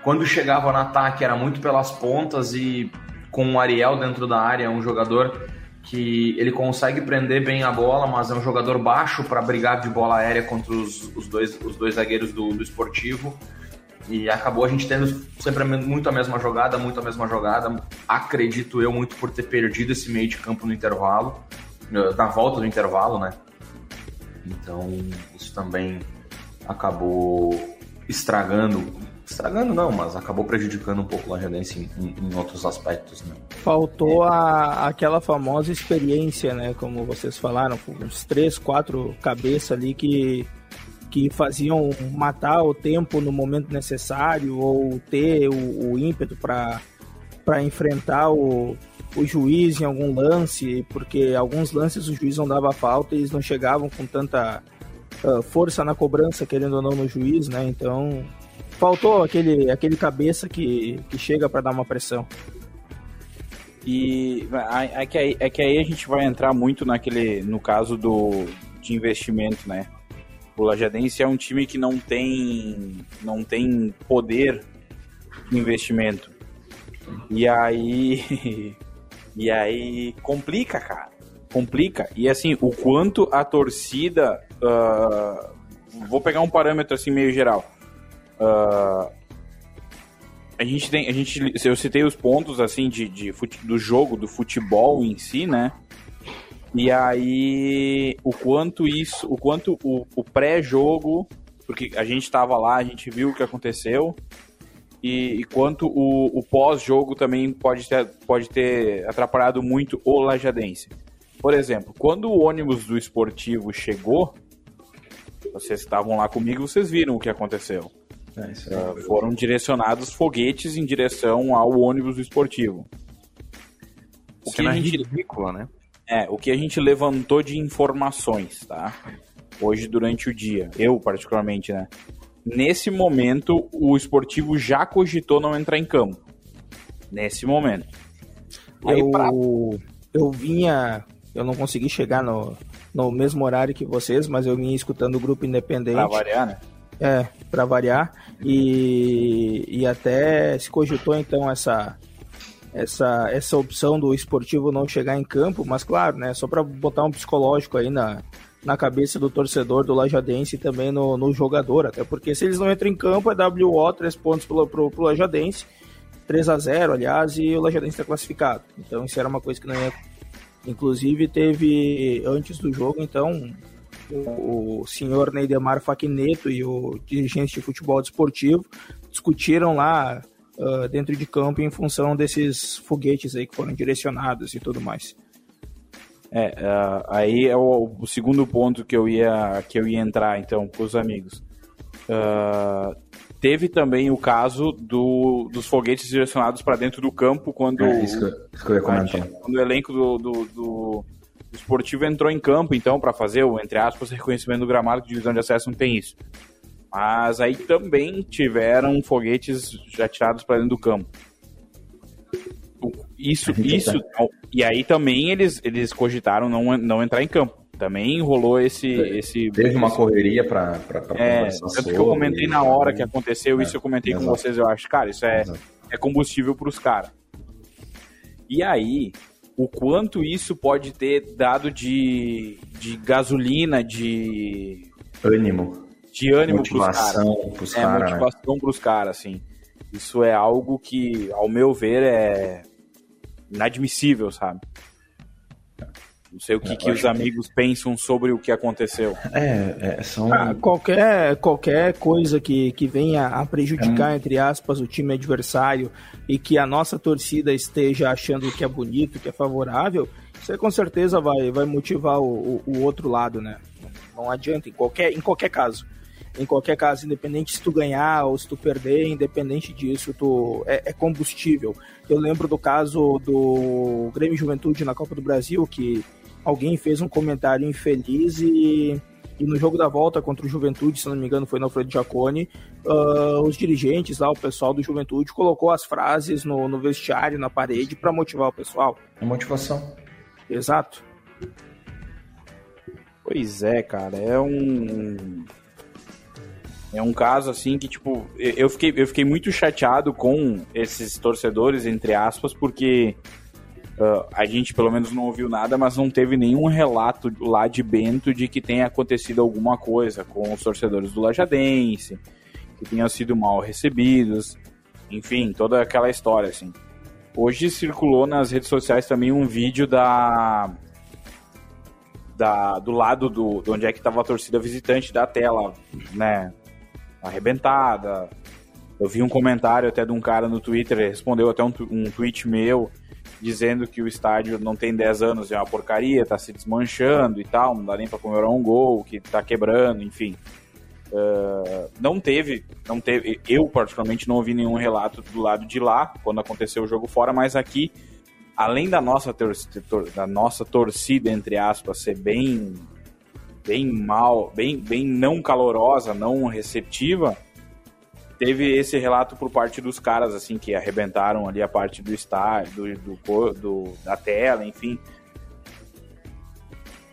Quando 0.03 0.25
chegava 0.25 0.71
no 0.71 0.77
ataque 0.77 1.23
era 1.23 1.35
muito 1.35 1.59
pelas 1.59 1.91
pontas 1.91 2.53
e 2.53 2.91
com 3.31 3.53
o 3.53 3.59
Ariel 3.59 3.97
dentro 3.97 4.25
da 4.25 4.39
área, 4.39 4.69
um 4.69 4.81
jogador 4.81 5.49
que 5.83 6.35
ele 6.37 6.51
consegue 6.51 7.01
prender 7.01 7.43
bem 7.43 7.63
a 7.63 7.71
bola, 7.71 8.05
mas 8.07 8.29
é 8.29 8.35
um 8.35 8.41
jogador 8.41 8.77
baixo 8.77 9.23
para 9.23 9.41
brigar 9.41 9.81
de 9.81 9.89
bola 9.89 10.17
aérea 10.17 10.43
contra 10.43 10.73
os, 10.73 11.11
os, 11.15 11.27
dois, 11.27 11.59
os 11.61 11.75
dois 11.75 11.95
zagueiros 11.95 12.31
do, 12.31 12.49
do 12.49 12.63
esportivo. 12.63 13.37
E 14.07 14.29
acabou 14.29 14.65
a 14.65 14.67
gente 14.67 14.87
tendo 14.87 15.07
sempre 15.39 15.63
muito 15.63 16.09
a 16.09 16.11
mesma 16.11 16.39
jogada, 16.39 16.77
muito 16.77 16.99
a 16.99 17.03
mesma 17.03 17.27
jogada. 17.27 17.83
Acredito 18.07 18.81
eu 18.81 18.91
muito 18.91 19.15
por 19.15 19.29
ter 19.29 19.43
perdido 19.43 19.91
esse 19.91 20.11
meio 20.11 20.27
de 20.27 20.37
campo 20.37 20.65
no 20.65 20.73
intervalo, 20.73 21.43
na 21.91 22.25
volta 22.25 22.59
do 22.59 22.65
intervalo, 22.65 23.19
né? 23.19 23.31
Então 24.45 24.89
isso 25.35 25.53
também 25.53 25.99
acabou 26.67 27.77
estragando 28.07 29.08
estragando 29.29 29.73
não, 29.73 29.91
mas 29.91 30.15
acabou 30.15 30.43
prejudicando 30.43 31.01
um 31.01 31.05
pouco 31.05 31.29
o 31.29 31.33
Lajadense 31.33 31.89
em, 31.99 32.15
em, 32.21 32.35
outros 32.35 32.65
aspectos, 32.65 33.23
né? 33.23 33.35
Faltou 33.49 34.23
a, 34.23 34.87
aquela 34.87 35.21
famosa 35.21 35.71
experiência, 35.71 36.53
né? 36.53 36.73
Como 36.73 37.05
vocês 37.05 37.37
falaram, 37.37 37.77
uns 38.01 38.23
três, 38.23 38.57
quatro 38.57 39.15
cabeças 39.21 39.71
ali 39.71 39.93
que 39.93 40.47
que 41.11 41.27
faziam 41.31 41.89
matar 42.11 42.61
o 42.61 42.71
tempo 42.71 43.19
no 43.19 43.31
momento 43.31 43.73
necessário 43.73 44.59
ou 44.59 44.99
ter 45.09 45.49
o, 45.49 45.93
o 45.93 45.99
ímpeto 45.99 46.35
para 46.35 46.79
para 47.43 47.63
enfrentar 47.63 48.29
o, 48.29 48.77
o 49.15 49.25
juiz 49.25 49.81
em 49.81 49.85
algum 49.85 50.13
lance, 50.13 50.85
porque 50.87 51.33
alguns 51.35 51.71
lances 51.71 52.07
o 52.07 52.13
juiz 52.13 52.37
não 52.37 52.47
dava 52.47 52.71
falta 52.71 53.15
e 53.15 53.19
eles 53.19 53.31
não 53.31 53.41
chegavam 53.41 53.89
com 53.89 54.05
tanta 54.05 54.61
uh, 55.23 55.41
força 55.41 55.83
na 55.83 55.95
cobrança, 55.95 56.45
querendo 56.45 56.75
ou 56.75 56.81
não, 56.83 56.91
no 56.91 57.07
juiz, 57.07 57.47
né? 57.47 57.63
Então 57.63 58.23
Faltou 58.71 59.23
aquele, 59.23 59.69
aquele 59.69 59.97
cabeça 59.97 60.47
que, 60.47 60.99
que 61.09 61.17
chega 61.17 61.49
para 61.49 61.61
dar 61.61 61.71
uma 61.71 61.85
pressão. 61.85 62.25
E 63.85 64.47
é 64.93 65.05
que, 65.05 65.17
aí, 65.17 65.37
é 65.39 65.49
que 65.49 65.61
aí 65.61 65.77
a 65.79 65.83
gente 65.83 66.07
vai 66.07 66.25
entrar 66.25 66.53
muito 66.53 66.85
naquele, 66.85 67.41
no 67.41 67.59
caso 67.59 67.97
do, 67.97 68.45
de 68.81 68.93
investimento, 68.93 69.67
né? 69.67 69.87
O 70.55 70.63
Lajadense 70.63 71.23
é 71.23 71.27
um 71.27 71.37
time 71.37 71.65
que 71.65 71.77
não 71.77 71.97
tem, 71.97 72.97
não 73.21 73.43
tem 73.43 73.93
poder 74.07 74.61
de 75.49 75.57
investimento. 75.57 76.29
E 77.29 77.47
aí, 77.47 78.75
e 79.35 79.49
aí 79.49 80.13
complica, 80.21 80.79
cara. 80.79 81.09
Complica. 81.51 82.09
E 82.15 82.29
assim, 82.29 82.57
o 82.61 82.71
quanto 82.71 83.27
a 83.31 83.43
torcida. 83.43 84.39
Uh, 84.61 85.49
vou 86.07 86.21
pegar 86.21 86.41
um 86.41 86.49
parâmetro 86.49 86.93
assim 86.93 87.09
meio 87.09 87.31
geral. 87.31 87.65
Uh, 88.39 89.11
a 90.57 90.63
gente 90.63 90.89
tem, 90.89 91.07
a 91.07 91.11
gente, 91.11 91.53
eu 91.63 91.75
citei 91.75 92.03
os 92.03 92.15
pontos 92.15 92.59
assim 92.59 92.89
de, 92.89 93.07
de 93.07 93.31
fute, 93.31 93.65
do 93.65 93.77
jogo, 93.77 94.17
do 94.17 94.27
futebol 94.27 95.03
em 95.03 95.17
si, 95.17 95.45
né? 95.47 95.71
E 96.75 96.91
aí 96.91 98.15
o 98.23 98.31
quanto 98.31 98.87
isso, 98.87 99.25
o 99.27 99.37
quanto 99.37 99.77
o, 99.83 100.05
o 100.15 100.23
pré-jogo, 100.23 101.27
porque 101.65 101.91
a 101.95 102.03
gente 102.03 102.23
estava 102.23 102.57
lá, 102.57 102.75
a 102.75 102.83
gente 102.83 103.09
viu 103.09 103.29
o 103.29 103.33
que 103.33 103.41
aconteceu, 103.41 104.15
e, 105.01 105.39
e 105.39 105.43
quanto 105.45 105.87
o, 105.87 106.25
o 106.37 106.43
pós-jogo 106.43 107.15
também 107.15 107.51
pode 107.53 107.87
ter, 107.87 108.05
pode 108.27 108.49
ter 108.49 109.07
atrapalhado 109.07 109.63
muito 109.63 110.01
o 110.03 110.19
Lajadense. 110.19 110.89
Por 111.41 111.53
exemplo, 111.53 111.93
quando 111.97 112.29
o 112.29 112.41
ônibus 112.41 112.85
do 112.85 112.97
esportivo 112.97 113.71
chegou, 113.71 114.33
vocês 115.53 115.79
estavam 115.79 116.17
lá 116.17 116.27
comigo, 116.27 116.67
vocês 116.67 116.91
viram 116.91 117.15
o 117.15 117.19
que 117.19 117.29
aconteceu. 117.29 117.89
É, 118.39 118.75
uh, 118.75 119.01
foram 119.03 119.29
direcionados 119.29 120.13
foguetes 120.13 120.77
em 120.77 120.85
direção 120.85 121.55
ao 121.55 121.79
ônibus 121.79 122.17
esportivo. 122.17 122.87
O 124.45 124.51
que 124.51 124.65
a 124.65 124.73
gente 124.73 124.97
ridícula, 124.97 125.53
né? 125.53 125.67
É, 126.07 126.27
o 126.29 126.37
que 126.37 126.49
a 126.49 126.57
gente 126.57 126.79
levantou 126.79 127.43
de 127.43 127.57
informações, 127.57 128.65
tá? 128.65 128.95
Hoje 129.61 129.87
durante 129.87 130.29
o 130.29 130.33
dia, 130.33 130.71
eu 130.77 130.99
particularmente, 130.99 131.71
né? 131.71 131.87
Nesse 132.45 132.89
momento, 132.89 133.69
o 133.71 133.95
esportivo 133.95 134.57
já 134.57 134.85
cogitou 134.85 135.39
não 135.39 135.55
entrar 135.55 135.77
em 135.77 135.85
campo. 135.85 136.17
Nesse 137.11 137.45
momento. 137.45 137.87
Aí, 138.85 138.99
eu, 138.99 139.11
pra... 139.11 139.29
eu 140.13 140.31
vinha, 140.31 141.05
eu 141.35 141.43
não 141.43 141.53
consegui 141.53 141.89
chegar 141.89 142.23
no, 142.23 142.57
no 142.93 143.11
mesmo 143.11 143.45
horário 143.45 143.73
que 143.73 143.85
vocês, 143.85 144.27
mas 144.27 144.45
eu 144.45 144.55
vinha 144.55 144.75
escutando 144.75 145.15
o 145.15 145.19
grupo 145.19 145.45
independente. 145.45 145.95
Pra 145.95 146.07
variar, 146.07 146.47
né? 146.47 146.57
É, 146.99 147.27
para 147.49 147.65
variar. 147.65 148.11
E, 148.41 149.65
e 149.67 149.85
até 149.85 150.57
se 150.57 150.69
cogitou 150.69 151.15
então 151.15 151.49
essa, 151.49 151.97
essa, 152.73 153.29
essa 153.31 153.57
opção 153.57 153.99
do 153.99 154.13
esportivo 154.13 154.71
não 154.71 154.87
chegar 154.87 155.17
em 155.17 155.23
campo, 155.23 155.65
mas 155.65 155.83
claro, 155.83 156.17
né, 156.17 156.33
só 156.33 156.47
para 156.47 156.63
botar 156.63 157.03
um 157.03 157.11
psicológico 157.11 157.77
aí 157.77 157.89
na, 157.89 158.21
na 158.63 158.77
cabeça 158.77 159.19
do 159.19 159.29
torcedor 159.29 159.85
do 159.85 159.93
Lajadense 159.93 160.55
e 160.55 160.59
também 160.59 160.91
no, 160.91 161.17
no 161.17 161.33
jogador, 161.33 161.87
até 161.87 162.03
porque 162.03 162.35
se 162.35 162.45
eles 162.45 162.59
não 162.59 162.71
entram 162.71 162.89
em 162.89 162.95
campo 162.95 163.31
é 163.31 163.35
WO, 163.35 163.93
três 163.93 164.15
pontos 164.15 164.45
pro, 164.45 164.67
pro, 164.67 164.91
pro 164.91 165.03
Lajadense, 165.03 165.65
3 166.27 166.49
a 166.49 166.57
0 166.59 166.93
aliás, 166.93 167.37
e 167.37 167.55
o 167.55 167.61
Lajadense 167.61 167.95
está 167.95 168.03
classificado. 168.03 168.61
Então 168.77 169.03
isso 169.03 169.19
era 169.19 169.27
uma 169.27 169.41
coisa 169.41 169.59
que 169.59 169.67
não 169.67 169.75
ia... 169.75 169.91
Inclusive 170.67 171.27
teve, 171.27 172.21
antes 172.25 172.59
do 172.59 172.71
jogo, 172.71 173.01
então, 173.01 173.49
o, 174.11 174.85
senhor 174.87 175.33
Neidemar 175.33 175.81
Faquineto 175.81 176.49
e 176.49 176.63
o 176.63 176.99
dirigente 177.05 177.55
de 177.55 177.61
futebol 177.61 178.01
desportivo 178.01 178.65
discutiram 179.09 179.75
lá 179.75 180.21
uh, 180.57 180.87
dentro 180.89 181.15
de 181.15 181.25
campo 181.25 181.61
em 181.61 181.69
função 181.69 182.15
desses 182.15 182.77
foguetes 182.77 183.35
aí 183.35 183.45
que 183.45 183.55
foram 183.55 183.73
direcionados 183.73 184.53
e 184.53 184.59
tudo 184.59 184.81
mais. 184.81 185.15
É, 186.31 186.49
uh, 186.49 187.03
aí 187.07 187.47
é 187.47 187.57
o, 187.57 187.95
o, 187.99 188.05
segundo 188.05 188.45
ponto 188.45 188.85
que 188.85 188.95
eu 188.95 189.09
ia 189.09 189.63
que 189.67 189.79
eu 189.79 189.87
ia 189.87 189.99
entrar 189.99 190.39
então 190.39 190.67
com 190.67 190.83
os 190.83 190.95
amigos. 190.95 191.43
Uh, 192.07 192.95
teve 193.39 193.67
também 193.67 194.11
o 194.11 194.17
caso 194.17 194.71
do, 194.71 195.49
dos 195.51 195.65
foguetes 195.65 196.07
direcionados 196.07 196.61
para 196.61 196.75
dentro 196.75 197.01
do 197.01 197.11
campo 197.11 197.51
quando, 197.51 197.83
é, 197.83 198.03
isso 198.03 198.19
que, 198.19 198.55
isso 198.55 198.65
que 198.65 198.71
eu 198.71 198.75
ia 198.75 198.81
comentar. 198.81 199.27
quando 199.27 199.55
o 199.55 199.61
elenco 199.61 199.91
do, 199.91 200.17
do, 200.17 200.45
do 200.53 201.05
o 201.51 201.55
esportivo 201.55 202.05
entrou 202.05 202.31
em 202.31 202.39
campo, 202.39 202.75
então, 202.75 202.99
para 202.99 203.13
fazer 203.13 203.43
o, 203.43 203.59
entre 203.59 203.77
aspas, 203.77 204.11
reconhecimento 204.11 204.61
do 204.61 204.67
gramado, 204.67 205.01
que 205.01 205.09
divisão 205.09 205.33
de 205.33 205.39
acesso 205.39 205.69
não 205.69 205.77
tem 205.77 205.97
isso. 205.97 206.15
Mas 206.91 207.39
aí 207.39 207.55
também 207.55 208.21
tiveram 208.21 209.01
foguetes 209.01 209.71
já 209.95 210.07
tirados 210.07 210.43
para 210.43 210.57
dentro 210.57 210.69
do 210.69 210.77
campo. 210.77 211.05
Isso, 213.17 213.51
isso. 213.61 213.99
E 214.51 214.63
aí 214.63 214.83
também 214.83 215.29
eles, 215.29 215.61
eles 215.63 215.93
cogitaram 215.93 216.49
não, 216.49 216.77
não 216.77 217.03
entrar 217.03 217.21
em 217.21 217.27
campo. 217.27 217.59
Também 217.77 218.21
rolou 218.21 218.59
esse. 218.59 218.87
esse 218.87 219.49
Teve 219.51 219.75
uma 219.75 219.91
correria 219.91 220.45
para 220.45 220.79
é, 221.15 221.47
Tanto 221.47 221.89
que 221.89 221.95
eu 221.95 222.05
comentei 222.05 222.47
na 222.47 222.63
hora 222.63 222.93
que 222.93 223.01
aconteceu, 223.01 223.59
é, 223.59 223.63
isso 223.63 223.77
eu 223.77 223.81
comentei 223.81 224.13
exato. 224.13 224.25
com 224.25 224.31
vocês, 224.35 224.57
eu 224.57 224.67
acho. 224.67 224.87
Cara, 224.89 225.09
isso 225.09 225.25
é. 225.25 225.41
Exato 225.41 225.59
é 225.91 225.97
combustível 225.97 226.55
para 226.55 226.69
os 226.69 226.79
caras. 226.79 227.11
E 228.49 228.63
aí, 228.63 229.11
o 229.59 229.67
quanto 229.67 230.23
isso 230.23 230.55
pode 230.55 230.93
ter 230.93 231.35
dado 231.35 231.69
de, 231.69 232.57
de 232.79 232.95
gasolina, 232.95 233.83
de 233.83 234.89
ânimo, 235.21 235.85
de 236.13 236.31
ânimo 236.31 236.59
motivação 236.59 237.51
para 237.53 237.63
os 237.65 237.73
caras, 237.73 237.75
é, 237.75 237.81
cara, 237.81 237.99
motivação 237.99 238.53
né? 238.53 238.59
para 238.61 238.69
os 238.69 238.79
caras, 238.79 239.17
assim. 239.17 239.41
Isso 239.91 240.23
é 240.23 240.33
algo 240.33 240.79
que, 240.79 241.29
ao 241.33 241.49
meu 241.49 241.73
ver, 241.73 242.03
é 242.03 242.63
inadmissível, 243.51 244.31
sabe? 244.31 244.61
Não 246.31 246.39
sei 246.39 246.55
o 246.55 246.59
que, 246.59 246.73
é, 246.73 246.75
que 246.75 246.91
os 246.91 247.05
amigos 247.05 247.47
que... 247.47 247.55
pensam 247.55 247.97
sobre 247.97 248.31
o 248.31 248.37
que 248.37 248.51
aconteceu. 248.51 249.17
É, 249.33 249.97
é 249.99 250.03
são... 250.03 250.31
Ah, 250.31 250.53
qualquer, 250.53 251.35
qualquer 251.37 251.93
coisa 251.95 252.39
que, 252.39 252.71
que 252.73 252.87
venha 252.87 253.27
a 253.27 253.45
prejudicar, 253.45 254.13
é. 254.13 254.15
entre 254.15 254.37
aspas, 254.37 254.79
o 254.79 254.85
time 254.85 255.15
adversário 255.15 255.91
e 256.27 256.37
que 256.37 256.57
a 256.57 256.67
nossa 256.67 256.99
torcida 256.99 257.51
esteja 257.51 258.11
achando 258.11 258.51
que 258.51 258.63
é 258.63 258.67
bonito, 258.67 259.19
que 259.19 259.29
é 259.29 259.31
favorável, 259.31 260.07
você 260.39 260.55
com 260.55 260.69
certeza 260.69 261.19
vai, 261.19 261.51
vai 261.51 261.65
motivar 261.65 262.19
o, 262.19 262.25
o, 262.25 262.63
o 262.65 262.81
outro 262.83 263.09
lado, 263.09 263.41
né? 263.41 263.57
Não 264.15 264.29
adianta, 264.29 264.69
em 264.69 264.71
qualquer, 264.71 265.11
em 265.11 265.21
qualquer 265.21 265.49
caso 265.49 265.85
em 266.37 266.45
qualquer 266.45 266.77
caso, 266.77 267.05
independente 267.05 267.51
se 267.51 267.61
tu 267.61 267.71
ganhar 267.71 268.23
ou 268.25 268.37
se 268.37 268.47
tu 268.47 268.55
perder, 268.55 269.07
independente 269.07 269.73
disso, 269.73 270.13
tu 270.13 270.63
é, 270.65 270.83
é, 270.85 270.93
combustível. 270.93 271.75
Eu 272.09 272.17
lembro 272.17 272.47
do 272.47 272.57
caso 272.57 273.19
do 273.19 274.09
Grêmio 274.13 274.37
Juventude 274.37 274.85
na 274.85 274.95
Copa 274.95 275.13
do 275.13 275.21
Brasil, 275.21 275.67
que 275.67 276.03
alguém 276.43 276.77
fez 276.77 277.01
um 277.01 277.07
comentário 277.07 277.67
infeliz 277.67 278.39
e, 278.39 279.01
e 279.39 279.45
no 279.45 279.55
jogo 279.55 279.77
da 279.77 279.87
volta 279.87 280.21
contra 280.21 280.45
o 280.45 280.49
Juventude, 280.49 280.99
se 280.99 281.07
não 281.07 281.15
me 281.15 281.25
engano 281.25 281.45
foi 281.45 281.59
no 281.59 281.65
Alfredo 281.65 281.91
Giacone, 281.91 282.49
uh, 282.85 283.41
os 283.41 283.55
dirigentes 283.55 284.19
lá, 284.19 284.29
o 284.29 284.37
pessoal 284.37 284.73
do 284.73 284.83
Juventude, 284.83 285.33
colocou 285.33 285.71
as 285.71 285.85
frases 285.85 286.43
no, 286.43 286.67
no 286.67 286.79
vestiário, 286.79 287.39
na 287.39 287.49
parede, 287.49 287.95
para 287.95 288.11
motivar 288.11 288.49
o 288.49 288.53
pessoal. 288.53 288.97
A 289.19 289.25
motivação. 289.25 289.95
Exato. 290.49 291.03
Pois 293.23 293.61
é, 293.61 293.83
cara, 293.83 294.17
é 294.17 294.39
um. 294.39 295.45
É 296.91 296.99
um 296.99 297.13
caso 297.13 297.51
assim 297.51 297.77
que, 297.77 297.87
tipo, 297.87 298.25
eu 298.35 298.67
fiquei, 298.67 298.91
eu 298.95 299.05
fiquei 299.05 299.23
muito 299.23 299.51
chateado 299.51 300.11
com 300.11 300.65
esses 300.73 301.19
torcedores, 301.19 301.85
entre 301.85 302.15
aspas, 302.15 302.51
porque 302.51 303.15
Uh, 303.99 304.25
a 304.33 304.45
gente 304.45 304.73
pelo 304.73 304.89
menos 304.89 305.11
não 305.11 305.25
ouviu 305.25 305.49
nada, 305.49 305.77
mas 305.77 305.97
não 305.97 306.09
teve 306.09 306.37
nenhum 306.37 306.67
relato 306.67 307.29
lá 307.41 307.67
de 307.67 307.83
Bento 307.83 308.33
de 308.33 308.47
que 308.47 308.61
tenha 308.61 308.85
acontecido 308.85 309.41
alguma 309.41 309.77
coisa 309.77 310.23
com 310.23 310.53
os 310.53 310.63
torcedores 310.63 311.11
do 311.11 311.19
Lajadense, 311.19 312.17
que 312.77 312.85
tenham 312.85 313.09
sido 313.09 313.35
mal 313.35 313.59
recebidos, 313.59 314.57
enfim, 315.11 315.51
toda 315.51 315.81
aquela 315.81 316.09
história 316.09 316.47
assim. 316.47 316.71
Hoje 317.35 317.69
circulou 317.69 318.25
nas 318.25 318.51
redes 318.51 318.69
sociais 318.69 319.05
também 319.05 319.33
um 319.33 319.45
vídeo 319.45 319.85
da, 319.85 320.71
da 322.37 322.79
do 322.79 322.91
lado 322.91 323.29
do 323.29 323.61
de 323.61 323.69
onde 323.69 323.85
é 323.85 323.91
que 323.91 323.99
estava 323.99 324.21
a 324.21 324.23
torcida 324.23 324.59
visitante 324.59 325.11
da 325.11 325.27
tela, 325.27 325.73
né, 326.13 326.53
arrebentada. 327.21 328.29
Eu 328.97 329.09
vi 329.09 329.21
um 329.21 329.27
comentário 329.27 329.89
até 329.89 330.05
de 330.05 330.11
um 330.13 330.21
cara 330.21 330.47
no 330.47 330.61
Twitter, 330.61 330.97
respondeu 330.97 331.49
até 331.49 331.61
um, 331.61 331.73
um 331.91 332.09
tweet 332.09 332.47
meu 332.47 332.89
dizendo 333.41 333.87
que 333.87 334.01
o 334.01 334.07
estádio 334.07 334.59
não 334.59 334.75
tem 334.75 334.93
10 334.93 335.21
anos, 335.21 335.51
é 335.51 335.55
uma 335.55 335.65
porcaria, 335.65 336.25
tá 336.25 336.37
se 336.37 336.51
desmanchando 336.51 337.39
e 337.39 337.45
tal, 337.45 337.75
não 337.75 337.85
dá 337.85 337.97
nem 337.97 338.07
para 338.07 338.19
comemorar 338.19 338.49
um 338.49 338.61
gol, 338.61 339.03
que 339.03 339.19
tá 339.19 339.41
quebrando, 339.41 340.03
enfim. 340.03 340.35
Uh, 341.11 341.89
não 341.99 342.19
teve, 342.19 342.63
não 342.87 342.99
teve, 342.99 343.39
eu 343.47 343.67
particularmente 343.67 344.27
não 344.27 344.35
ouvi 344.35 344.53
nenhum 344.53 344.75
relato 344.75 345.21
do 345.21 345.41
lado 345.41 345.65
de 345.65 345.79
lá, 345.79 346.13
quando 346.23 346.39
aconteceu 346.39 346.83
o 346.83 346.87
jogo 346.87 347.07
fora, 347.07 347.33
mas 347.33 347.55
aqui, 347.55 347.91
além 348.55 348.89
da 348.89 349.01
nossa, 349.01 349.33
tor 349.33 349.53
da 350.13 350.27
nossa 350.27 350.63
torcida, 350.63 351.31
entre 351.31 351.57
aspas, 351.57 352.01
ser 352.01 352.17
bem, 352.17 352.75
bem 353.65 353.91
mal, 353.91 354.51
bem, 354.55 354.77
bem 354.77 355.03
não 355.05 355.41
calorosa, 355.41 356.13
não 356.13 356.45
receptiva, 356.45 357.35
teve 358.39 358.77
esse 358.77 358.97
relato 358.97 359.35
por 359.35 359.51
parte 359.51 359.81
dos 359.81 359.99
caras, 359.99 360.33
assim, 360.33 360.57
que 360.57 360.73
arrebentaram 360.73 361.47
ali 361.47 361.61
a 361.61 361.67
parte 361.67 362.01
do 362.01 362.13
estádio, 362.13 362.97
do, 362.97 363.15
do, 363.15 363.53
do, 363.53 363.93
da 364.03 364.15
tela, 364.15 364.65
enfim. 364.65 364.97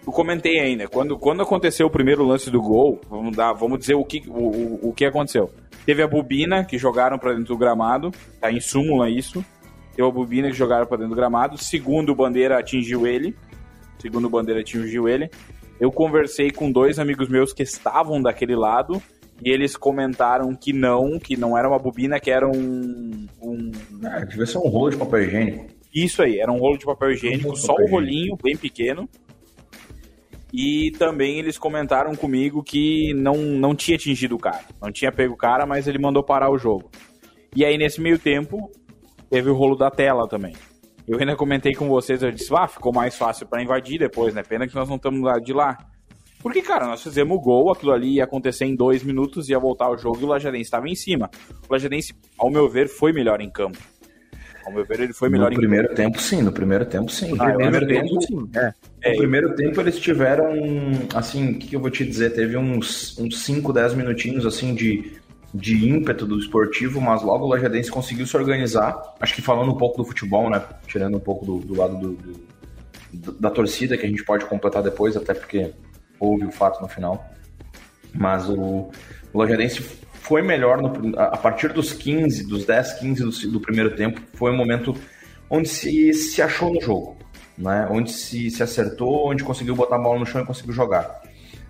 Eu 0.07 0.13
comentei 0.13 0.61
ainda, 0.61 0.87
quando, 0.87 1.19
quando 1.19 1.43
aconteceu 1.43 1.89
o 1.89 1.91
primeiro 1.91 2.25
lance 2.25 2.49
do 2.49 2.63
gol, 2.63 3.01
vamos, 3.11 3.37
dar, 3.37 3.53
vamos 3.53 3.81
dizer 3.81 3.95
o 3.95 4.05
que, 4.05 4.23
o, 4.29 4.89
o, 4.89 4.93
que 4.93 5.05
aconteceu. 5.05 5.51
Teve 5.85 6.01
a 6.01 6.07
bobina 6.07 6.65
que 6.65 6.79
jogaram 6.79 7.19
para 7.19 7.33
dentro 7.33 7.49
do 7.49 7.59
gramado, 7.59 8.13
tá 8.41 8.53
em 8.53 8.61
súmula 8.61 9.11
isso. 9.11 9.45
Teve 9.97 10.09
a 10.09 10.13
bobina 10.13 10.49
que 10.49 10.57
jogaram 10.57 10.87
para 10.87 10.99
dentro 10.99 11.11
do 11.11 11.17
gramado. 11.17 11.59
Segundo, 11.59 12.11
o 12.11 12.15
Bandeira 12.15 12.57
atingiu 12.57 13.05
ele. 13.05 13.37
Segundo, 13.99 14.27
o 14.27 14.31
Bandeira 14.31 14.61
atingiu 14.61 15.09
ele. 15.09 15.29
Eu 15.81 15.91
conversei 15.91 16.53
com 16.53 16.71
dois 16.71 17.01
amigos 17.01 17.29
meus 17.29 17.53
que 17.53 17.65
estavam 17.65 18.23
daquele 18.23 18.55
lado 18.55 19.03
e 19.43 19.51
eles 19.51 19.77
comentaram 19.77 20.55
que 20.55 20.73
não, 20.73 21.19
que 21.19 21.37
não 21.37 21.57
era 21.57 21.69
uma 21.69 21.79
bobina, 21.79 22.19
que 22.19 22.31
era 22.31 22.47
um. 22.49 23.27
um... 23.43 23.71
Ah, 24.05 24.25
devia 24.25 24.47
ser 24.47 24.59
um 24.59 24.69
rolo 24.69 24.91
de 24.91 24.97
papel 24.97 25.23
higiênico. 25.23 25.67
Isso 25.95 26.23
aí, 26.23 26.39
era 26.39 26.53
um 26.53 26.59
rolo 26.59 26.79
de 26.79 26.85
papel 26.85 27.13
higiênico, 27.13 27.53
um 27.53 27.57
só 27.57 27.75
o 27.75 27.91
rolinho, 27.91 28.37
bem 28.43 28.57
pequeno. 28.57 29.09
E 30.53 30.91
também 30.99 31.39
eles 31.39 31.59
comentaram 31.59 32.15
comigo 32.15 32.63
que 32.63 33.13
não, 33.15 33.37
não 33.37 33.75
tinha 33.75 33.97
atingido 33.97 34.37
o 34.37 34.39
cara. 34.39 34.65
Não 34.81 34.91
tinha 34.91 35.13
pego 35.13 35.35
o 35.35 35.37
cara, 35.37 35.67
mas 35.67 35.87
ele 35.87 35.99
mandou 35.99 36.23
parar 36.23 36.51
o 36.51 36.59
jogo. 36.59 36.91
E 37.55 37.65
aí, 37.65 37.77
nesse 37.77 38.01
meio 38.01 38.19
tempo, 38.19 38.71
teve 39.29 39.51
o 39.51 39.55
rolo 39.55 39.77
da 39.77 39.91
tela 39.91 40.27
também. 40.29 40.55
Eu 41.07 41.19
ainda 41.19 41.37
comentei 41.37 41.75
com 41.75 41.89
vocês, 41.89 42.23
eu 42.23 42.33
disse, 42.33 42.53
ah, 42.55 42.67
ficou 42.67 42.93
mais 42.93 43.17
fácil 43.17 43.47
para 43.47 43.63
invadir 43.63 43.99
depois, 43.99 44.35
né? 44.35 44.43
Pena 44.43 44.67
que 44.67 44.75
nós 44.75 44.89
não 44.89 44.97
estamos 44.97 45.21
lá 45.21 45.39
de 45.39 45.53
lá. 45.53 45.77
Porque, 46.47 46.63
cara, 46.63 46.87
nós 46.87 47.03
fizemos 47.03 47.37
o 47.37 47.41
gol, 47.41 47.73
aquilo 47.73 47.91
ali 47.91 48.15
ia 48.15 48.23
acontecer 48.23 48.67
em 48.67 48.77
dois 48.77 49.03
minutos, 49.03 49.49
ia 49.49 49.59
voltar 49.59 49.91
o 49.91 49.99
jogo 49.99 50.21
e 50.21 50.25
o 50.25 50.29
Lajadense 50.29 50.63
estava 50.63 50.89
em 50.89 50.95
cima. 50.95 51.29
O 51.69 51.73
Lajadense, 51.73 52.15
ao 52.39 52.49
meu 52.49 52.69
ver, 52.69 52.87
foi 52.87 53.13
melhor 53.13 53.41
em 53.41 53.51
campo. 53.51 53.77
Ao 54.65 54.73
meu 54.73 54.85
ver, 54.85 55.01
ele 55.01 55.13
foi 55.13 55.29
melhor 55.29 55.51
no 55.51 55.55
em 55.55 55.57
primeiro 55.57 55.89
campo. 55.89 55.97
tempo, 55.97 56.23
sim. 56.23 56.43
No 56.43 56.53
primeiro 56.53 56.87
tempo, 56.87 57.11
sim. 57.11 57.31
No 57.31 57.43
ah, 57.43 57.47
primeiro, 57.47 57.85
primeiro 57.85 58.09
tempo, 58.09 58.23
sim. 58.23 58.49
É. 58.55 58.73
É, 59.03 59.11
no 59.11 59.19
primeiro 59.19 59.57
tempo, 59.57 59.81
eles 59.81 59.99
tiveram, 59.99 60.53
assim, 61.17 61.51
o 61.51 61.59
que, 61.59 61.67
que, 61.67 61.75
eu 61.75 61.81
vou 61.81 61.91
te 61.91 62.05
dizer? 62.05 62.31
Teve 62.31 62.57
uns 62.57 63.17
5, 63.17 63.73
10 63.73 63.95
minutinhos, 63.95 64.47
assim, 64.47 64.73
de, 64.73 65.15
de 65.53 65.89
ímpeto 65.89 66.25
do 66.25 66.39
esportivo, 66.39 67.01
mas 67.01 67.25
logo 67.25 67.45
o 67.45 67.49
Lajadense 67.49 67.91
conseguiu 67.91 68.25
se 68.25 68.37
organizar. 68.37 69.17
Acho 69.19 69.35
que 69.35 69.43
falando 69.43 69.73
um 69.73 69.77
pouco 69.77 69.97
do 69.97 70.05
futebol, 70.05 70.49
né? 70.49 70.63
Tirando 70.87 71.17
um 71.17 71.21
pouco 71.21 71.45
do, 71.45 71.59
do 71.59 71.77
lado 71.77 71.99
do, 71.99 72.17
do, 73.13 73.33
da 73.33 73.51
torcida, 73.51 73.97
que 73.97 74.07
a 74.07 74.09
gente 74.09 74.25
pode 74.25 74.45
completar 74.45 74.81
depois, 74.81 75.17
até 75.17 75.35
porque 75.35 75.73
houve 76.19 76.45
o 76.45 76.53
fato 76.53 76.81
no 76.81 76.89
final. 76.89 77.25
Mas 78.13 78.49
o, 78.49 78.91
o 79.33 79.39
Lajadense 79.39 79.83
foi 80.27 80.43
melhor 80.43 80.83
no, 80.83 81.19
a 81.19 81.37
partir 81.37 81.73
dos 81.73 81.93
15, 81.93 82.47
dos 82.47 82.65
10, 82.65 82.95
15 82.95 83.23
do, 83.23 83.53
do, 83.53 83.61
primeiro 83.61 83.95
tempo, 83.95 84.21
foi 84.35 84.51
um 84.51 84.57
momento 84.57 84.97
onde 85.49 85.69
se, 85.69 86.13
se 86.13 86.43
achou 86.43 86.75
no 86.75 86.81
jogo, 86.81 87.17
né? 87.57 87.87
onde 87.91 88.11
se, 88.11 88.51
se 88.51 88.63
acertou, 88.63 89.31
onde 89.31 89.45
conseguiu 89.45 89.77
botar 89.77 89.97
a 89.97 89.99
bola 90.01 90.19
no 90.19 90.27
chão 90.27 90.43
e 90.43 90.47
conseguiu 90.47 90.73
jogar. 90.73 91.23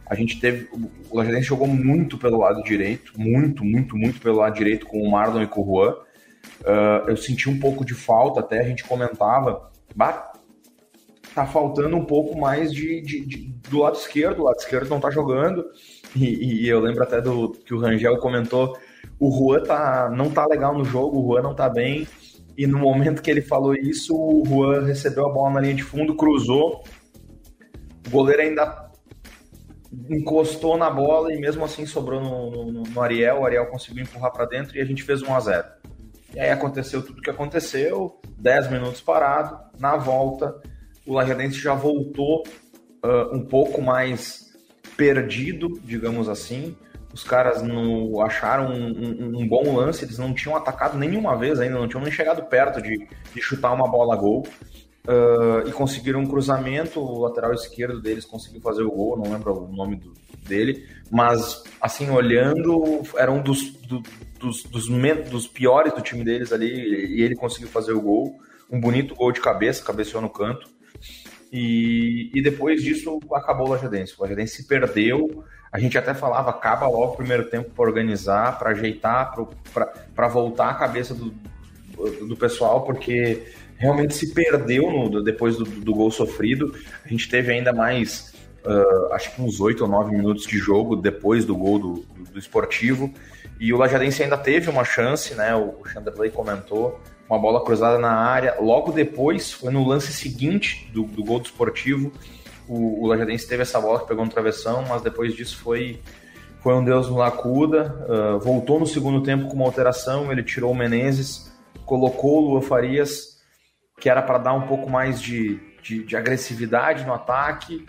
A 0.09 0.15
gente 0.15 0.41
teve. 0.41 0.69
O 1.11 1.19
Lajadense 1.19 1.49
jogou 1.49 1.67
muito 1.67 2.17
pelo 2.17 2.39
lado 2.39 2.63
direito, 2.63 3.13
muito, 3.17 3.65
muito, 3.65 3.97
muito 3.97 4.21
pelo 4.21 4.37
lado 4.37 4.55
direito 4.55 4.87
com 4.87 5.03
o 5.03 5.11
Marlon 5.11 5.43
e 5.43 5.47
com 5.49 5.63
o 5.63 5.67
Juan. 5.67 5.95
Uh, 6.61 7.11
eu 7.11 7.17
senti 7.17 7.51
um 7.51 7.59
pouco 7.59 7.85
de 7.85 7.93
falta, 7.93 8.41
até 8.41 8.61
a 8.61 8.63
gente 8.63 8.85
comentava. 8.85 9.69
Tá 11.37 11.44
faltando 11.44 11.94
um 11.94 12.05
pouco 12.05 12.38
mais 12.38 12.72
de, 12.72 13.03
de, 13.03 13.27
de, 13.27 13.37
do 13.68 13.81
lado 13.81 13.96
esquerdo, 13.96 14.40
o 14.40 14.44
lado 14.44 14.57
esquerdo 14.57 14.88
não 14.88 14.99
tá 14.99 15.11
jogando. 15.11 15.66
E, 16.16 16.64
e, 16.64 16.68
eu 16.68 16.81
lembro 16.81 17.03
até 17.03 17.20
do 17.20 17.51
que 17.51 17.75
o 17.75 17.79
Rangel 17.79 18.16
comentou: 18.16 18.75
o 19.20 19.31
Juan 19.31 19.62
tá, 19.62 20.11
não 20.11 20.31
tá 20.31 20.46
legal 20.46 20.77
no 20.77 20.83
jogo, 20.83 21.20
o 21.20 21.27
Juan 21.27 21.42
não 21.42 21.55
tá 21.55 21.68
bem. 21.68 22.09
E 22.57 22.66
no 22.66 22.79
momento 22.79 23.20
que 23.20 23.31
ele 23.31 23.42
falou 23.42 23.75
isso, 23.75 24.16
o 24.16 24.44
Juan 24.46 24.87
recebeu 24.87 25.27
a 25.27 25.33
bola 25.33 25.51
na 25.51 25.61
linha 25.61 25.75
de 25.75 25.83
fundo, 25.83 26.16
cruzou. 26.16 26.83
O 28.07 28.11
goleiro 28.11 28.40
ainda 28.40 28.90
encostou 30.09 30.79
na 30.79 30.88
bola 30.88 31.35
e 31.35 31.38
mesmo 31.38 31.66
assim 31.66 31.85
sobrou 31.85 32.18
no, 32.18 32.72
no, 32.72 32.83
no 32.83 33.03
Ariel. 33.03 33.40
O 33.40 33.44
Ariel 33.44 33.66
conseguiu 33.66 34.05
empurrar 34.05 34.33
para 34.33 34.46
dentro 34.46 34.75
e 34.79 34.81
a 34.81 34.87
gente 34.87 35.03
fez 35.03 35.20
1 35.20 35.35
a 35.35 35.40
0 35.40 35.68
E 36.35 36.40
aí 36.40 36.49
aconteceu 36.49 37.03
tudo 37.03 37.18
o 37.18 37.22
que 37.22 37.29
aconteceu, 37.29 38.18
10 38.38 38.70
minutos 38.70 39.03
parado, 39.03 39.59
na 39.79 39.99
volta 39.99 40.59
o 41.07 41.14
Lajadense 41.14 41.59
já 41.59 41.75
voltou 41.75 42.42
uh, 43.05 43.35
um 43.35 43.45
pouco 43.45 43.81
mais 43.81 44.53
perdido, 44.97 45.81
digamos 45.85 46.29
assim. 46.29 46.77
Os 47.12 47.23
caras 47.23 47.62
não 47.62 48.21
acharam 48.21 48.71
um, 48.71 48.88
um, 48.88 49.40
um, 49.40 49.49
bom 49.49 49.75
lance, 49.75 50.05
eles 50.05 50.19
não 50.19 50.35
tinham 50.35 50.57
atacado 50.57 50.99
nenhuma 50.99 51.37
vez 51.37 51.59
ainda, 51.59 51.79
não 51.79 51.88
tinham 51.88 52.03
nem 52.03 52.12
chegado 52.12 52.42
perto 52.45 52.83
de, 52.83 53.09
de 53.35 53.40
chutar 53.40 53.73
uma 53.73 53.88
bola 53.88 54.14
a 54.14 54.16
gol. 54.16 54.47
Uh, 55.07 55.69
e 55.69 55.73
conseguiram 55.73 56.21
um 56.21 56.27
cruzamento, 56.27 56.99
o 56.99 57.21
lateral 57.21 57.55
esquerdo 57.55 58.03
deles 58.03 58.25
conseguiu 58.25 58.61
fazer 58.61 58.83
o 58.83 58.90
gol, 58.90 59.16
não 59.16 59.33
lembro 59.33 59.55
o 59.55 59.73
nome 59.73 59.97
do, 59.97 60.12
dele, 60.47 60.85
mas 61.09 61.62
assim, 61.81 62.11
olhando, 62.11 63.03
era 63.16 63.31
um 63.31 63.40
dos, 63.40 63.71
do, 63.71 64.03
dos, 64.40 64.64
dos, 64.64 64.88
dos, 65.31 65.47
piores 65.47 65.92
do 65.92 66.01
time 66.01 66.25
deles 66.25 66.53
ali 66.53 66.66
e 66.66 67.23
ele 67.23 67.37
conseguiu 67.37 67.69
fazer 67.69 67.92
o 67.92 68.01
gol. 68.01 68.37
Um 68.69 68.81
bonito 68.81 69.14
gol 69.14 69.31
de 69.31 69.40
cabeça, 69.40 69.85
cabeceou 69.85 70.21
no 70.21 70.29
canto. 70.29 70.69
E, 71.59 72.31
e 72.35 72.42
depois 72.42 72.83
disso 72.83 73.19
acabou 73.33 73.66
o 73.66 73.71
Lajadense. 73.71 74.12
O 74.19 74.23
Lajadense 74.23 74.57
se 74.57 74.69
perdeu. 74.69 75.42
A 75.73 75.79
gente 75.79 75.97
até 75.97 76.12
falava, 76.12 76.51
acaba 76.51 76.87
logo 76.87 77.14
o 77.14 77.16
primeiro 77.16 77.49
tempo 77.49 77.71
para 77.71 77.87
organizar, 77.87 78.59
para 78.59 78.73
ajeitar, 78.73 79.35
para 80.14 80.29
voltar 80.29 80.69
a 80.69 80.75
cabeça 80.75 81.14
do, 81.14 81.35
do 82.27 82.37
pessoal, 82.37 82.83
porque 82.83 83.42
realmente 83.79 84.12
se 84.12 84.35
perdeu 84.35 84.90
no, 84.90 85.25
depois 85.25 85.57
do, 85.57 85.64
do, 85.64 85.95
gol 85.95 86.11
sofrido. 86.11 86.75
A 87.03 87.09
gente 87.09 87.27
teve 87.27 87.51
ainda 87.51 87.73
mais, 87.73 88.35
uh, 88.62 89.14
acho 89.14 89.35
que 89.35 89.40
uns 89.40 89.59
8 89.59 89.83
ou 89.83 89.88
9 89.88 90.14
minutos 90.14 90.47
de 90.47 90.59
jogo 90.59 90.95
depois 90.95 91.47
do 91.47 91.57
gol 91.57 91.79
do, 91.79 91.95
do, 92.14 92.33
do 92.33 92.38
esportivo. 92.38 93.11
E 93.59 93.73
o 93.73 93.79
Lajadense 93.79 94.23
ainda 94.23 94.37
teve 94.37 94.69
uma 94.69 94.85
chance, 94.85 95.35
né? 95.35 95.57
O 95.57 95.83
Chanderley 95.87 96.31
comentou, 96.31 97.01
uma 97.29 97.39
bola 97.39 97.65
cruzada 97.65 97.99
na 97.99 98.12
área. 98.12 98.57
Logo 98.61 98.93
depois, 98.93 99.53
foi 99.53 99.73
no 99.73 99.87
lance 99.87 100.12
seguinte 100.12 100.91
do, 100.93 101.05
do 101.05 101.25
gol 101.25 101.41
do 101.41 101.47
esportivo, 101.47 102.12
o, 102.69 103.05
o 103.05 103.07
Lajadense 103.07 103.47
teve 103.47 103.62
essa 103.62 103.81
bola 103.81 104.01
que 104.01 104.09
pegou 104.09 104.25
no 104.25 104.31
travessão, 104.31 104.85
mas 104.89 105.03
depois 105.03 105.35
disso 105.35 105.59
foi 105.59 106.01
foi 106.61 106.75
um 106.75 106.85
Deus 106.85 107.09
no 107.09 107.17
Lacuda, 107.17 107.95
uh, 108.09 108.41
voltou 108.41 108.81
no 108.81 108.87
segundo 108.87 109.23
tempo 109.23 109.47
com 109.47 109.55
uma 109.55 109.67
alteração, 109.67 110.33
ele 110.33 110.43
tirou 110.43 110.73
o 110.73 110.75
Menezes, 110.75 111.53
colocou 111.85 112.39
o 112.39 112.51
Lua 112.51 112.62
Farias, 112.62 113.41
que 114.01 114.11
era 114.11 114.21
para 114.21 114.39
dar 114.39 114.53
um 114.53 114.62
pouco 114.62 114.91
mais 114.91 115.23
de, 115.23 115.61
de, 115.81 116.03
de, 116.03 116.17
agressividade 116.17 117.05
no 117.07 117.15
ataque, 117.15 117.87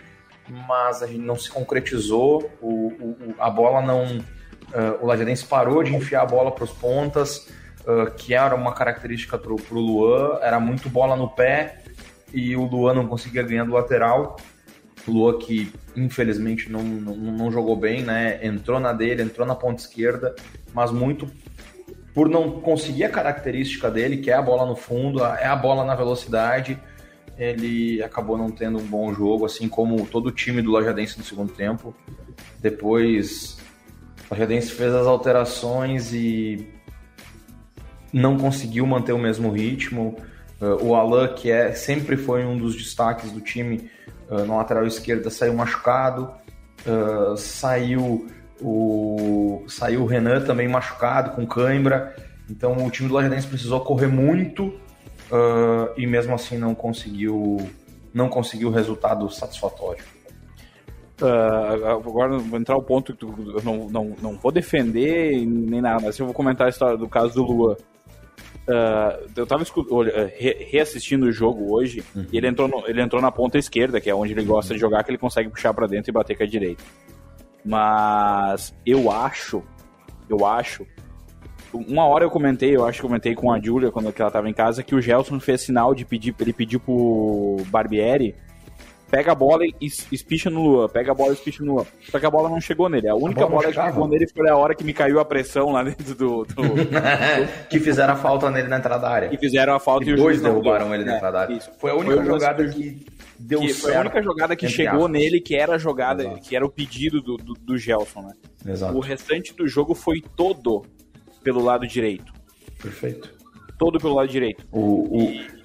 mas 0.68 1.02
a 1.02 1.08
gente 1.08 1.24
não 1.24 1.34
se 1.34 1.50
concretizou, 1.50 2.48
o, 2.62 2.88
o 2.88 3.34
a 3.40 3.50
bola 3.50 3.82
não. 3.82 4.18
Uh, 4.68 5.02
o 5.02 5.06
Lajadense 5.06 5.44
parou 5.44 5.82
de 5.82 5.96
enfiar 5.96 6.22
a 6.22 6.26
bola 6.26 6.52
para 6.52 6.62
os 6.62 6.70
pontas, 6.70 7.48
uh, 7.88 8.14
que 8.14 8.34
era 8.34 8.54
uma 8.54 8.72
característica 8.72 9.38
para 9.38 9.52
o 9.52 9.58
Luan, 9.70 10.38
era 10.42 10.60
muito 10.60 10.90
bola 10.90 11.16
no 11.16 11.28
pé 11.28 11.78
e 12.32 12.54
o 12.54 12.64
Luan 12.64 12.94
não 12.94 13.06
conseguia 13.06 13.42
ganhar 13.42 13.64
do 13.64 13.72
lateral. 13.72 14.36
O 15.06 15.10
Luan 15.10 15.38
que 15.38 15.72
infelizmente 15.96 16.70
não, 16.70 16.82
não, 16.82 17.14
não 17.14 17.50
jogou 17.50 17.74
bem, 17.74 18.02
né? 18.02 18.38
Entrou 18.44 18.78
na 18.78 18.92
dele, 18.92 19.22
entrou 19.22 19.46
na 19.46 19.54
ponta 19.54 19.80
esquerda, 19.80 20.36
mas 20.74 20.90
muito 20.90 21.26
por 22.14 22.28
não 22.28 22.60
conseguir 22.60 23.04
a 23.04 23.08
característica 23.08 23.90
dele, 23.90 24.18
que 24.18 24.30
é 24.30 24.34
a 24.34 24.42
bola 24.42 24.66
no 24.66 24.74
fundo, 24.74 25.24
é 25.24 25.46
a 25.46 25.54
bola 25.54 25.84
na 25.84 25.94
velocidade, 25.94 26.78
ele 27.38 28.02
acabou 28.02 28.36
não 28.36 28.50
tendo 28.50 28.78
um 28.78 28.84
bom 28.84 29.14
jogo, 29.14 29.46
assim 29.46 29.68
como 29.68 30.04
todo 30.06 30.26
o 30.26 30.32
time 30.32 30.60
do 30.60 30.72
Lajadense 30.72 31.16
no 31.16 31.24
segundo 31.24 31.52
tempo. 31.52 31.94
Depois, 32.60 33.58
o 34.28 34.34
Lajadense 34.34 34.72
fez 34.72 34.92
as 34.92 35.06
alterações 35.06 36.12
e 36.12 36.66
não 38.12 38.36
conseguiu 38.36 38.86
manter 38.86 39.12
o 39.12 39.18
mesmo 39.18 39.50
ritmo. 39.50 40.16
Uh, 40.60 40.84
o 40.84 40.94
Alan, 40.94 41.28
que 41.28 41.50
é, 41.50 41.72
sempre 41.72 42.16
foi 42.16 42.44
um 42.44 42.56
dos 42.56 42.74
destaques 42.74 43.30
do 43.30 43.40
time 43.40 43.90
uh, 44.28 44.44
na 44.44 44.56
lateral 44.56 44.86
esquerda, 44.86 45.30
saiu 45.30 45.54
machucado. 45.54 46.30
Uh, 46.86 47.36
saiu 47.36 48.26
o, 48.60 49.64
saiu 49.68 50.02
o 50.02 50.06
Renan 50.06 50.40
também 50.40 50.68
machucado, 50.68 51.30
com 51.30 51.46
cãibra. 51.46 52.14
Então 52.50 52.84
o 52.84 52.90
time 52.90 53.08
do 53.08 53.14
Lajadense 53.14 53.46
precisou 53.46 53.80
correr 53.80 54.06
muito 54.06 54.72
e 55.98 56.06
mesmo 56.06 56.34
assim 56.34 56.56
não 56.56 56.74
conseguiu 56.74 57.58
não 58.14 58.30
conseguiu 58.30 58.70
resultado 58.70 59.30
satisfatório. 59.30 60.02
Uh, 61.20 61.84
agora 61.84 62.38
vou 62.38 62.58
entrar 62.60 62.76
o 62.76 62.82
ponto 62.82 63.12
que 63.12 63.24
eu 63.24 63.60
não, 63.64 63.88
não, 63.88 64.16
não 64.22 64.32
vou 64.36 64.52
defender 64.52 65.44
nem 65.44 65.80
nada, 65.80 66.00
mas 66.00 66.16
eu 66.18 66.26
vou 66.26 66.34
comentar 66.34 66.68
a 66.68 66.70
história 66.70 66.96
do 66.96 67.08
caso 67.08 67.34
do 67.34 67.42
Lua. 67.42 67.76
Uh, 68.68 69.30
eu 69.34 69.46
tava 69.46 69.64
re 70.36 70.66
reassistindo 70.70 71.24
o 71.24 71.32
jogo 71.32 71.72
hoje 71.74 72.04
uhum. 72.14 72.26
e 72.30 72.36
ele 72.36 72.48
entrou, 72.48 72.68
no, 72.68 72.86
ele 72.86 73.00
entrou 73.00 73.22
na 73.22 73.32
ponta 73.32 73.56
esquerda, 73.56 73.98
que 73.98 74.10
é 74.10 74.14
onde 74.14 74.34
ele 74.34 74.44
gosta 74.44 74.74
de 74.74 74.80
jogar, 74.80 75.02
que 75.02 75.10
ele 75.10 75.16
consegue 75.16 75.48
puxar 75.48 75.72
para 75.72 75.86
dentro 75.86 76.10
e 76.10 76.12
bater 76.12 76.36
com 76.36 76.42
a 76.42 76.46
direita. 76.46 76.84
Mas 77.64 78.74
eu 78.84 79.10
acho, 79.10 79.62
eu 80.28 80.44
acho. 80.44 80.86
Uma 81.72 82.04
hora 82.04 82.24
eu 82.24 82.30
comentei, 82.30 82.76
eu 82.76 82.84
acho 82.84 83.00
que 83.00 83.06
comentei 83.06 83.34
com 83.34 83.50
a 83.50 83.58
Júlia 83.58 83.90
quando 83.90 84.12
ela 84.14 84.30
tava 84.30 84.50
em 84.50 84.54
casa, 84.54 84.82
que 84.82 84.94
o 84.94 85.00
Gelson 85.00 85.40
fez 85.40 85.62
sinal 85.62 85.94
de 85.94 86.04
pedir, 86.04 86.34
ele 86.38 86.52
pediu 86.52 86.78
pro 86.78 87.56
Barbieri 87.68 88.34
pega 89.10 89.32
a 89.32 89.34
bola 89.34 89.64
e 89.64 89.86
espicha 90.12 90.50
no 90.50 90.62
Lua, 90.62 90.88
pega 90.88 91.12
a 91.12 91.14
bola 91.14 91.30
e 91.30 91.34
espicha 91.34 91.64
no 91.64 91.74
Lua. 91.74 91.86
Só 92.10 92.18
que 92.18 92.26
a 92.26 92.30
bola 92.30 92.48
não 92.48 92.60
chegou 92.60 92.88
nele. 92.88 93.08
A 93.08 93.14
única 93.14 93.44
a 93.44 93.46
bola, 93.46 93.62
bola 93.62 93.74
que 93.74 93.82
chegou 93.82 94.08
nele 94.08 94.26
foi 94.28 94.48
a 94.48 94.56
hora 94.56 94.74
que 94.74 94.84
me 94.84 94.92
caiu 94.92 95.18
a 95.18 95.24
pressão 95.24 95.72
lá 95.72 95.82
dentro 95.82 96.14
do. 96.14 96.44
do, 96.44 96.44
do... 96.44 96.88
que 97.68 97.80
fizeram 97.80 98.14
a 98.14 98.16
falta 98.16 98.50
nele 98.50 98.68
na 98.68 98.78
entrada 98.78 99.02
da 99.02 99.10
área. 99.10 99.28
Que 99.28 99.38
fizeram 99.38 99.74
a 99.74 99.80
falta 99.80 100.08
e, 100.08 100.12
e 100.12 100.16
dois 100.16 100.40
derrubaram 100.40 100.94
ele 100.94 101.04
é, 101.04 101.06
na 101.06 101.16
entrada 101.16 101.38
da 101.38 101.42
área. 101.42 101.54
Isso. 101.54 101.70
Foi 101.78 101.90
a 101.90 101.94
única 101.94 102.16
foi 102.16 102.24
jogada 102.24 102.68
que 102.68 103.06
deu 103.38 103.60
que 103.60 103.68
certo. 103.68 103.82
Foi 103.82 103.96
a 103.96 104.00
única 104.00 104.22
jogada 104.22 104.56
que 104.56 104.68
chegou 104.68 105.06
aspas. 105.06 105.10
nele, 105.10 105.40
que 105.40 105.56
era 105.56 105.74
a 105.74 105.78
jogada, 105.78 106.24
Exato. 106.24 106.40
que 106.40 106.56
era 106.56 106.66
o 106.66 106.70
pedido 106.70 107.20
do, 107.20 107.36
do, 107.36 107.54
do 107.54 107.78
Gelson, 107.78 108.22
né? 108.22 108.32
Exato. 108.66 108.96
O 108.96 109.00
restante 109.00 109.54
do 109.54 109.66
jogo 109.66 109.94
foi 109.94 110.22
todo 110.36 110.84
pelo 111.42 111.62
lado 111.62 111.86
direito. 111.86 112.32
Perfeito. 112.80 113.36
Todo 113.78 113.98
pelo 113.98 114.14
lado 114.14 114.28
direito. 114.28 114.66
O, 114.72 115.22
o... 115.22 115.57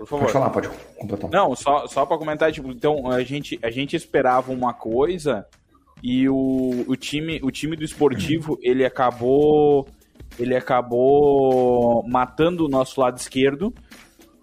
Por 0.00 0.06
favor. 0.06 0.22
Pode 0.22 0.32
falar, 0.32 0.48
pode 0.48 0.68
completar. 0.96 1.28
Não, 1.28 1.54
só, 1.54 1.86
só 1.86 2.06
para 2.06 2.16
comentar, 2.16 2.50
tipo, 2.50 2.70
então 2.70 3.10
a 3.10 3.22
gente, 3.22 3.58
a 3.62 3.70
gente 3.70 3.94
esperava 3.94 4.50
uma 4.50 4.72
coisa 4.72 5.46
e 6.02 6.26
o, 6.26 6.86
o, 6.88 6.96
time, 6.96 7.38
o 7.42 7.50
time 7.50 7.76
do 7.76 7.84
esportivo, 7.84 8.58
ele 8.64 8.82
acabou 8.82 9.86
ele 10.38 10.56
acabou 10.56 12.02
matando 12.08 12.64
o 12.64 12.68
nosso 12.68 12.98
lado 12.98 13.18
esquerdo 13.18 13.74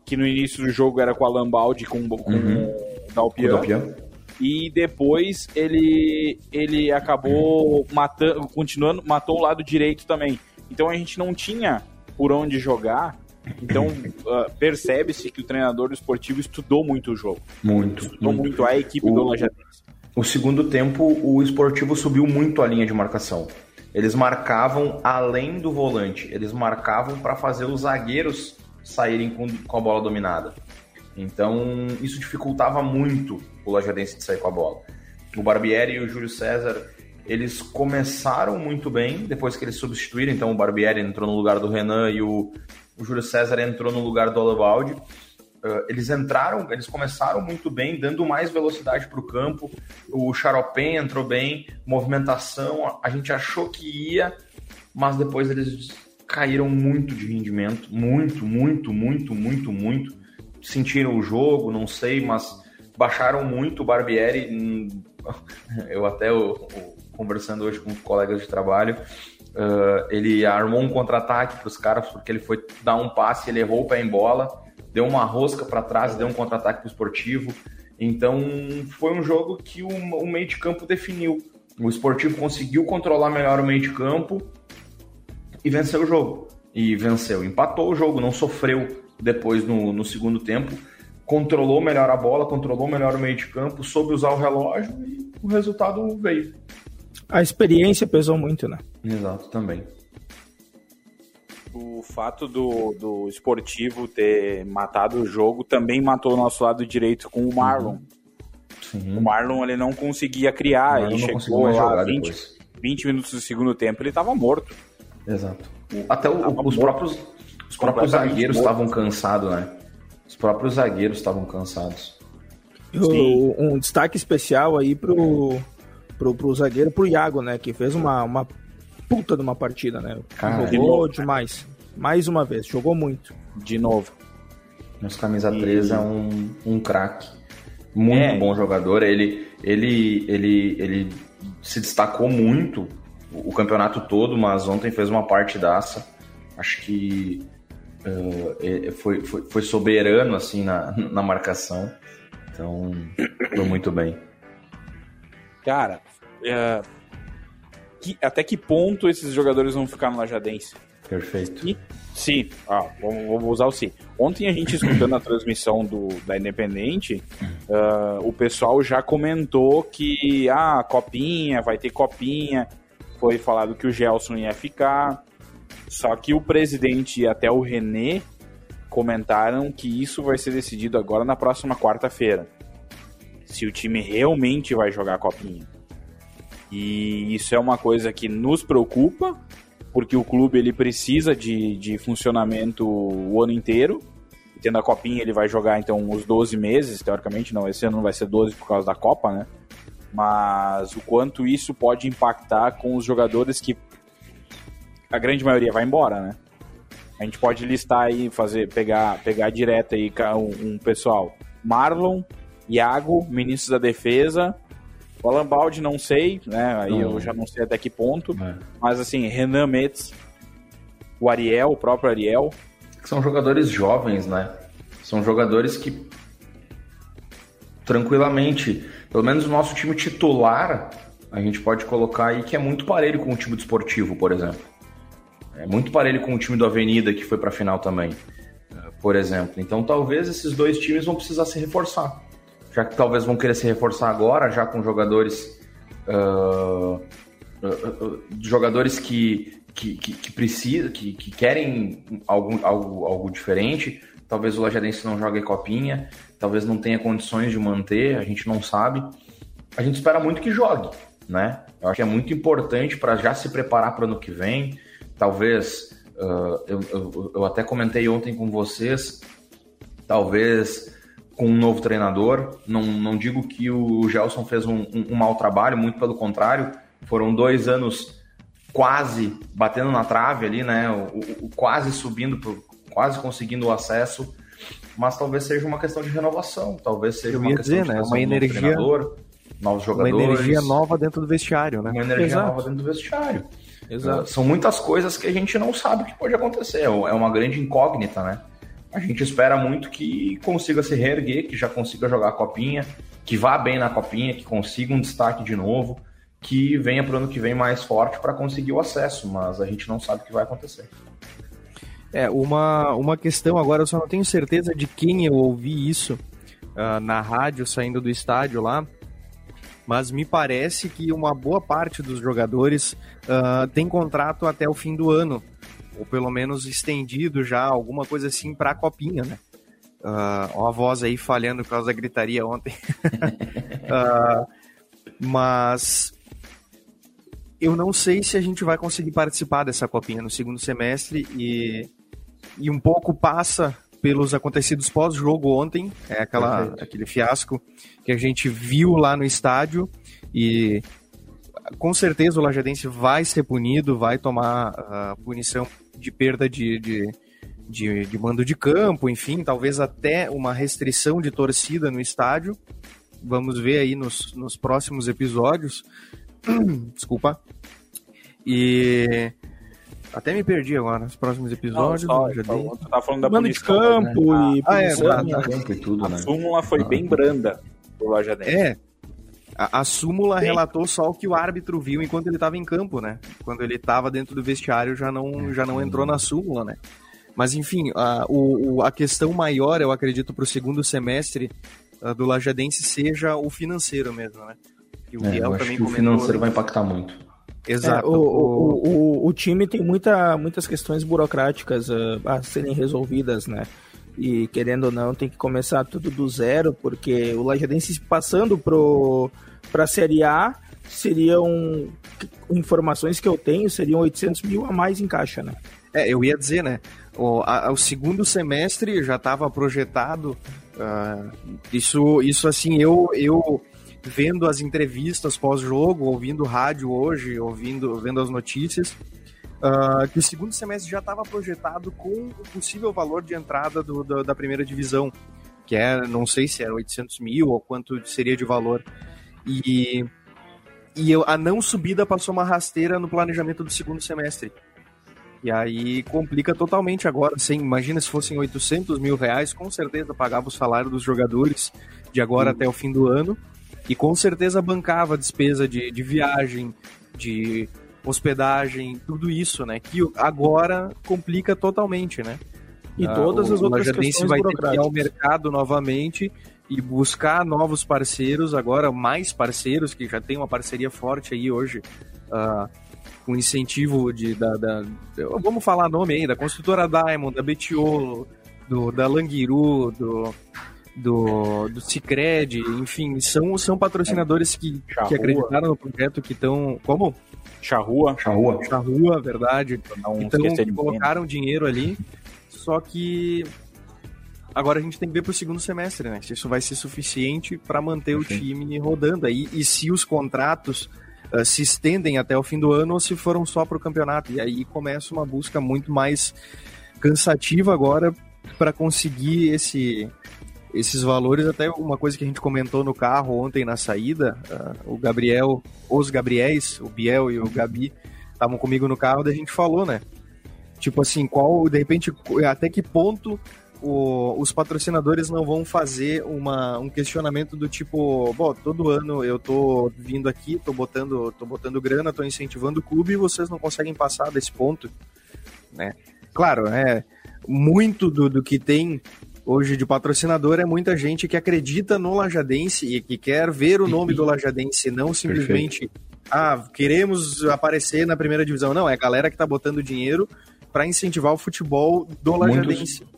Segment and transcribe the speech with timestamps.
[0.06, 2.76] que no início do jogo era com a Lambaldi com, com uhum.
[3.10, 3.96] o Dalpian.
[4.40, 10.40] E depois ele, ele acabou matando, continuando, matou o lado direito também.
[10.70, 11.82] Então a gente não tinha
[12.16, 13.18] por onde jogar.
[13.62, 17.40] Então uh, percebe-se que o treinador esportivo estudou muito o jogo.
[17.64, 18.06] Muito.
[18.06, 19.84] Estudou muito, muito a equipe o, do Lajadense.
[20.16, 23.48] O segundo tempo, o esportivo subiu muito a linha de marcação.
[23.94, 29.82] Eles marcavam além do volante, eles marcavam para fazer os zagueiros saírem com, com a
[29.82, 30.54] bola dominada.
[31.16, 34.82] Então, isso dificultava muito o Lajadense de sair com a bola.
[35.36, 36.90] O Barbieri e o Júlio César,
[37.26, 40.32] eles começaram muito bem depois que eles substituíram.
[40.32, 42.54] Então, o Barbieri entrou no lugar do Renan e o,
[43.00, 44.94] o Júlio César entrou no lugar do Olevaldi.
[44.94, 49.70] Uh, eles entraram, eles começaram muito bem, dando mais velocidade para o campo.
[50.10, 53.00] O Charopem entrou bem, movimentação.
[53.04, 54.36] A gente achou que ia,
[54.94, 55.90] mas depois eles
[56.28, 60.16] caíram muito de rendimento, muito, muito, muito, muito, muito.
[60.62, 62.62] Sentiram o jogo, não sei, mas
[62.98, 64.50] baixaram muito o Barbieri.
[64.52, 65.04] Hum,
[65.90, 68.98] eu até eu, eu, conversando hoje com colegas de trabalho,
[69.58, 73.60] uh, ele armou um contra-ataque para os caras porque ele foi dar um passe, ele
[73.60, 76.92] errou o pé em bola, deu uma rosca para trás, deu um contra-ataque para o
[76.92, 77.54] esportivo.
[78.00, 78.40] Então
[79.00, 81.40] foi um jogo que o, o meio de campo definiu.
[81.80, 84.42] O esportivo conseguiu controlar melhor o meio de campo
[85.64, 86.48] e venceu o jogo.
[86.74, 90.72] E venceu, empatou o jogo, não sofreu depois no, no segundo tempo,
[91.26, 95.32] controlou melhor a bola, controlou melhor o meio de campo, soube usar o relógio e
[95.42, 96.54] o resultado veio.
[97.28, 98.78] A experiência pesou muito, né?
[99.14, 99.84] Exato, também.
[101.74, 107.30] O fato do, do esportivo ter matado o jogo também matou o nosso lado direito
[107.30, 107.98] com o Marlon.
[108.82, 109.18] Sim.
[109.18, 112.34] O Marlon ele não conseguia criar, ele chegou lá 20,
[112.82, 114.74] 20 minutos do segundo tempo, ele estava morto.
[115.28, 115.70] Exato.
[116.10, 117.18] Até o, os próprios,
[117.70, 119.70] os próprios zagueiros estavam cansados, né?
[120.28, 122.18] Os próprios zagueiros estavam cansados.
[122.94, 125.60] O, um destaque especial aí pro,
[126.18, 127.58] pro, pro zagueiro, pro Iago, né?
[127.58, 128.48] Que fez uma, uma
[129.08, 130.18] puta de uma partida, né?
[130.36, 131.66] Cara, jogou de demais.
[131.96, 133.34] Mais uma vez, jogou muito.
[133.56, 134.12] De novo.
[135.02, 137.28] Nosso camisa 3 é um, um craque.
[137.94, 138.38] Muito é.
[138.38, 139.04] bom jogador.
[139.04, 141.10] Ele, ele, ele, ele
[141.62, 142.88] se destacou muito
[143.32, 146.08] o campeonato todo, mas ontem fez uma partidaça.
[146.58, 147.44] Acho que
[148.06, 151.92] uh, foi, foi, foi, soberano assim na, na marcação.
[152.52, 152.92] Então,
[153.56, 154.18] foi muito bem.
[155.64, 156.00] Cara,
[156.44, 156.82] é,
[158.02, 160.76] que, até que ponto esses jogadores vão ficar no Lajadense?
[161.08, 161.68] Perfeito.
[161.68, 161.78] E,
[162.14, 163.92] sim, ah, vamos, vamos, usar o sim.
[164.20, 167.24] Ontem a gente escutando a transmissão do, da Independente,
[167.70, 172.68] uh, o pessoal já comentou que ah, copinha, vai ter copinha.
[173.20, 175.24] Foi falado que o Gelson ia ficar.
[175.88, 178.22] Só que o presidente e até o René
[178.90, 182.48] comentaram que isso vai ser decidido agora na próxima quarta-feira.
[183.46, 185.77] Se o time realmente vai jogar a copinha.
[186.72, 189.38] E isso é uma coisa que nos preocupa,
[189.94, 194.02] porque o clube ele precisa de, de funcionamento o ano inteiro.
[194.62, 198.04] Tendo a copinha, ele vai jogar então os 12 meses, teoricamente, não, esse ano não
[198.04, 199.48] vai ser 12 por causa da Copa, né?
[200.14, 203.78] Mas o quanto isso pode impactar com os jogadores que
[205.12, 206.36] a grande maioria vai embora, né?
[207.20, 211.36] A gente pode listar aí, fazer, pegar, pegar direto aí um, um pessoal.
[211.64, 212.22] Marlon,
[212.70, 214.56] Iago, ministros da defesa,
[215.28, 216.78] o Alan Baldi não sei, né?
[216.82, 217.02] Aí não.
[217.02, 218.32] eu já não sei até que ponto.
[218.42, 218.56] É.
[218.82, 220.14] Mas assim, Renan Metz,
[221.20, 222.54] o Ariel, o próprio Ariel.
[223.04, 224.50] São jogadores jovens, né?
[225.04, 226.08] São jogadores que
[227.84, 230.92] tranquilamente, pelo menos o nosso time titular,
[231.30, 234.62] a gente pode colocar aí que é muito parelho com o time desportivo, por exemplo.
[235.58, 238.12] É muito parelho com o time do Avenida que foi para a final também,
[239.02, 239.56] por exemplo.
[239.58, 242.27] Então talvez esses dois times vão precisar se reforçar
[242.74, 245.60] já que talvez vão querer se reforçar agora, já com jogadores.
[246.08, 247.02] Uh,
[247.64, 254.02] uh, uh, jogadores que, que, que, que precisam, que, que querem algo, algo, algo diferente.
[254.28, 258.62] Talvez o Lajadense não jogue copinha, talvez não tenha condições de manter, a gente não
[258.62, 259.04] sabe.
[259.76, 260.90] A gente espera muito que jogue,
[261.30, 261.62] né?
[261.82, 264.78] Eu acho que é muito importante para já se preparar para o ano que vem.
[265.18, 265.96] Talvez,
[266.68, 269.22] eu, eu, eu até comentei ontem com vocês,
[270.06, 270.97] talvez
[271.38, 272.58] com um novo treinador.
[272.68, 276.72] Não, não digo que o Gelson fez um, um, um mau trabalho, muito pelo contrário.
[277.04, 278.18] Foram dois anos
[278.74, 280.90] quase batendo na trave ali, né?
[280.90, 284.36] O, o, quase subindo, pro, quase conseguindo o acesso.
[284.98, 288.02] Mas talvez seja uma questão de renovação, talvez seja uma questão dizer, de né?
[288.02, 288.76] uma energia,
[289.62, 290.16] novos jogadores.
[290.16, 291.92] Uma energia nova dentro do vestiário, né?
[291.92, 292.48] Uma energia Exato.
[292.48, 293.44] nova dentro do vestiário.
[293.88, 294.28] Exato.
[294.28, 296.82] São muitas coisas que a gente não sabe que pode acontecer.
[296.82, 298.42] É uma grande incógnita, né?
[298.92, 302.86] A gente espera muito que consiga se reerguer, que já consiga jogar a copinha,
[303.26, 306.00] que vá bem na copinha, que consiga um destaque de novo,
[306.40, 309.66] que venha para o ano que vem mais forte para conseguir o acesso, mas a
[309.66, 310.90] gente não sabe o que vai acontecer.
[312.14, 316.14] É, uma, uma questão agora, eu só não tenho certeza de quem eu ouvi isso
[316.14, 318.88] uh, na rádio saindo do estádio lá,
[319.86, 324.96] mas me parece que uma boa parte dos jogadores uh, tem contrato até o fim
[324.96, 325.44] do ano
[325.98, 329.40] ou pelo menos estendido já, alguma coisa assim para a copinha, né?
[330.00, 332.74] Uh, ó a voz aí falhando por causa da gritaria ontem.
[333.84, 334.48] uh,
[335.20, 336.14] mas
[337.60, 341.90] eu não sei se a gente vai conseguir participar dessa copinha no segundo semestre e,
[342.58, 347.62] e um pouco passa pelos acontecidos pós-jogo ontem, é aquela, aquele fiasco
[348.06, 349.90] que a gente viu lá no estádio
[350.34, 350.82] e
[351.78, 357.12] com certeza o Lajadense vai ser punido, vai tomar uh, punição de perda de, de,
[357.68, 362.58] de, de mando de campo, enfim, talvez até uma restrição de torcida no estádio.
[363.22, 365.84] Vamos ver aí nos, nos próximos episódios.
[366.94, 367.40] Desculpa.
[368.46, 369.34] E
[370.14, 372.04] até me perdi agora nos próximos episódios.
[372.04, 372.64] Não, só, já dei...
[372.64, 374.58] Tu tá falando da mando de campo né?
[374.58, 376.16] e ah, é, tá, campo e tudo, né?
[376.16, 377.60] A súmula foi ah, bem branda
[377.98, 378.56] pro Lajadense.
[378.56, 378.78] É,
[379.58, 380.46] a, a súmula Sim.
[380.46, 383.20] relatou só o que o árbitro viu enquanto ele estava em campo, né?
[383.44, 386.76] Quando ele estava dentro do vestiário já não, já não entrou na súmula, né?
[387.36, 391.50] Mas enfim, a, o, a questão maior, eu acredito, para o segundo semestre
[392.02, 394.56] uh, do Lajadense seja o financeiro mesmo, né?
[395.10, 395.88] Que o é, Biel também comentou.
[395.88, 397.14] O financeiro vai impactar muito.
[397.68, 398.06] Exato.
[398.06, 403.46] É, o, o, o, o, time tem muita, muitas questões burocráticas uh, a serem resolvidas,
[403.46, 403.64] né?
[404.18, 409.84] E querendo ou não, tem que começar tudo do zero, porque o Lajadense passando para
[409.84, 410.56] a Série A
[410.90, 411.90] seria um
[412.50, 415.54] informações que eu tenho, seriam 800 mil a mais em caixa, né?
[415.94, 416.80] É, eu ia dizer, né?
[417.16, 420.38] O, a, o segundo semestre já estava projetado.
[420.76, 423.62] Uh, isso, isso assim, eu, eu
[424.04, 428.96] vendo as entrevistas pós-jogo, ouvindo rádio hoje, ouvindo, vendo as notícias,
[429.58, 434.04] uh, que o segundo semestre já estava projetado com o possível valor de entrada do,
[434.04, 435.12] do, da primeira divisão,
[435.66, 438.84] que é, não sei se era 800 mil ou quanto seria de valor.
[439.46, 440.06] E,
[440.96, 444.52] e a não subida passou uma rasteira no planejamento do segundo semestre.
[445.44, 447.36] E aí complica totalmente agora.
[447.36, 451.72] Assim, imagina se fossem 800 mil reais, com certeza pagava o salário dos jogadores
[452.12, 453.38] de agora até o fim do ano.
[453.88, 456.74] E com certeza bancava a despesa de, de viagem,
[457.16, 457.70] de
[458.10, 459.80] hospedagem, tudo isso, né?
[459.80, 462.40] Que agora complica totalmente, né?
[462.98, 466.32] E ah, todas as outras questões vai ter que ir ao mercado novamente
[466.70, 471.82] e buscar novos parceiros agora, mais parceiros, que já tem uma parceria forte aí hoje,
[472.30, 472.70] uh,
[473.26, 474.84] com incentivo de, da, da,
[475.40, 478.28] Vamos falar nome aí, da construtora Diamond, da Betiolo,
[478.68, 480.34] do, da Languiru, do,
[480.96, 486.80] do, do Cicred, enfim, são, são patrocinadores que, que acreditaram no projeto, que estão.
[486.84, 487.14] Como?
[487.62, 488.16] Charrua.
[488.18, 488.64] Charrua.
[488.64, 489.82] Charrua, verdade.
[489.98, 491.98] então, colocaram dinheiro ali,
[492.50, 493.44] só que
[494.54, 496.20] agora a gente tem que ver pro segundo semestre, né?
[496.22, 500.90] Se isso vai ser suficiente para manter o time rodando aí e se os contratos
[501.32, 504.32] uh, se estendem até o fim do ano ou se foram só para o campeonato.
[504.32, 506.34] E aí começa uma busca muito mais
[507.00, 508.14] cansativa agora
[508.58, 510.10] para conseguir esse,
[510.74, 511.46] esses valores.
[511.46, 515.64] Até uma coisa que a gente comentou no carro ontem na saída, uh, o Gabriel,
[515.90, 517.94] os Gabriéis, o Biel e o Gabi,
[518.34, 520.02] estavam comigo no carro, da gente falou, né?
[520.80, 522.14] Tipo assim, qual, de repente,
[522.46, 523.40] até que ponto
[523.82, 529.40] o, os patrocinadores não vão fazer uma, um questionamento do tipo, bom, todo ano eu
[529.40, 533.60] tô vindo aqui, tô botando, tô botando grana, tô incentivando o clube e vocês não
[533.60, 534.90] conseguem passar desse ponto,
[535.74, 535.94] né?
[536.34, 537.04] Claro, é
[537.48, 539.02] muito do, do que tem
[539.48, 543.88] hoje de patrocinador é muita gente que acredita no Lajadense e que quer ver o
[543.88, 546.02] nome do Lajadense, não simplesmente Perfeito.
[546.30, 548.74] ah, queremos aparecer na primeira divisão.
[548.74, 550.28] Não, é a galera que tá botando dinheiro
[550.74, 553.04] para incentivar o futebol do Lajadense.
[553.04, 553.18] Muitos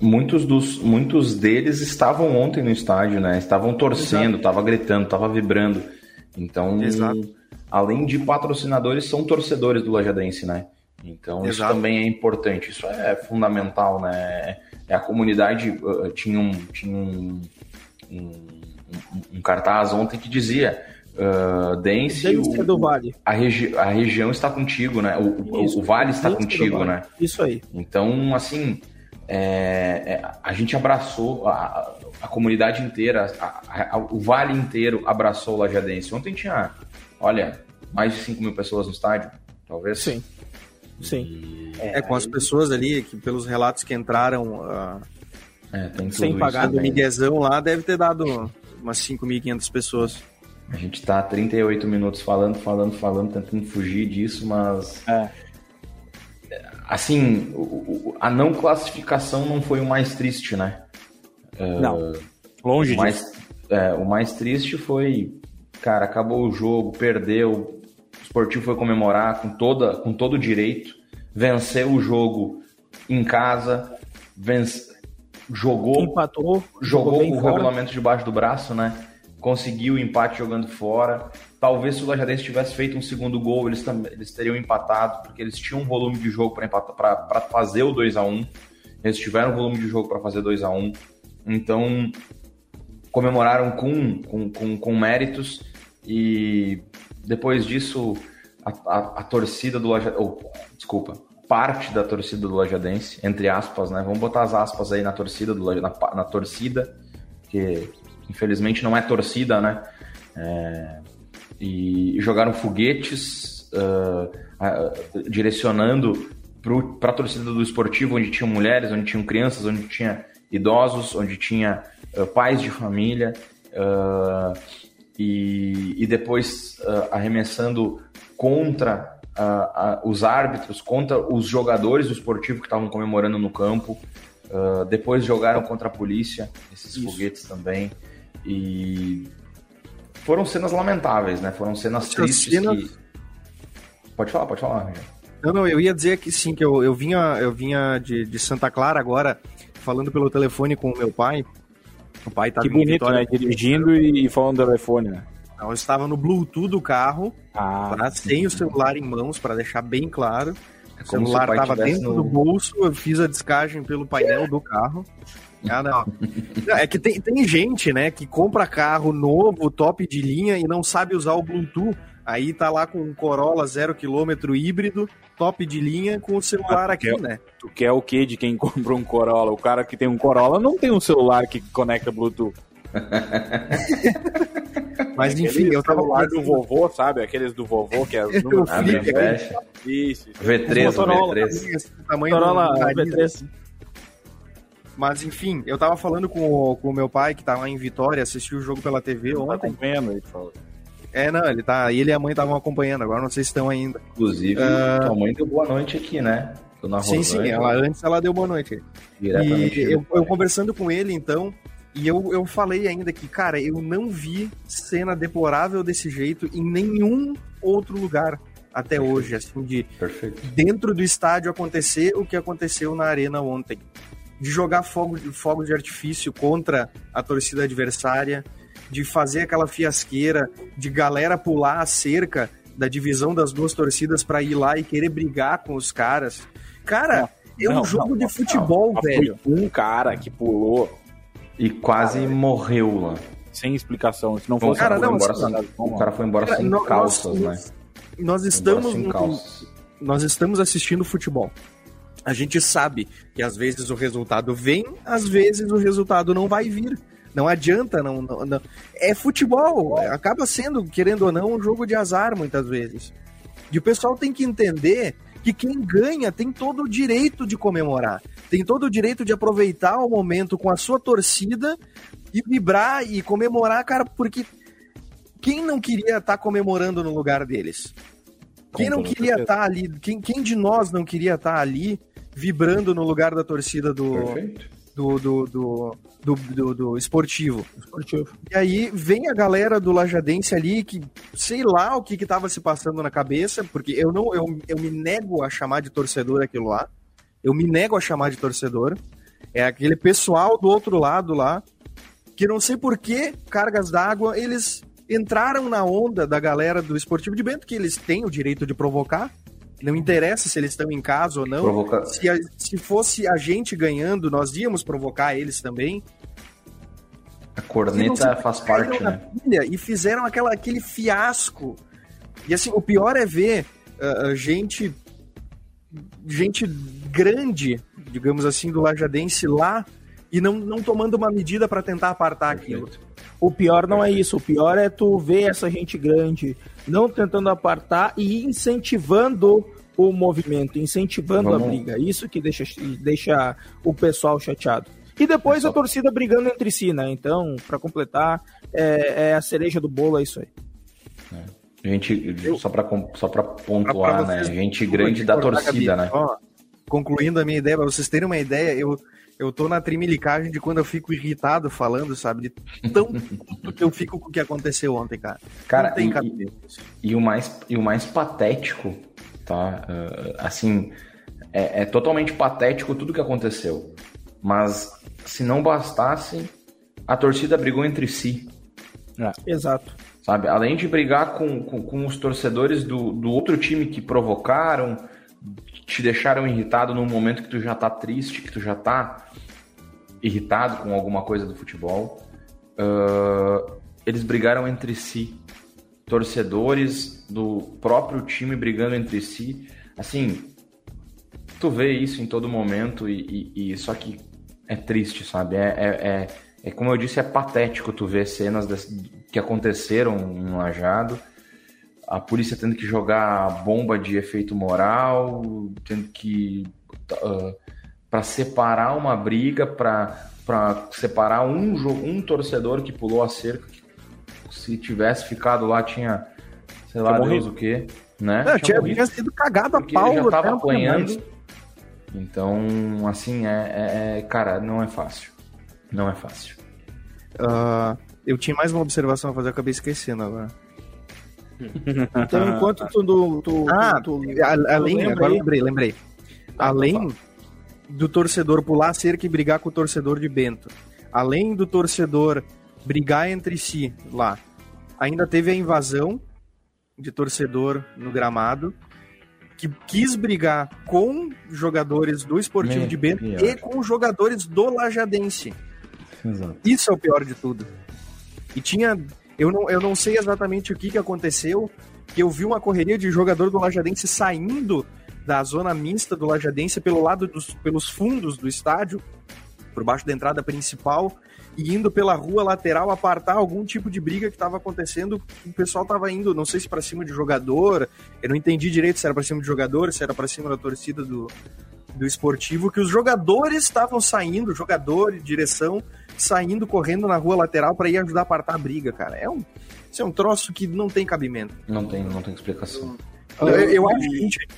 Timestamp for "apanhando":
430.54-431.20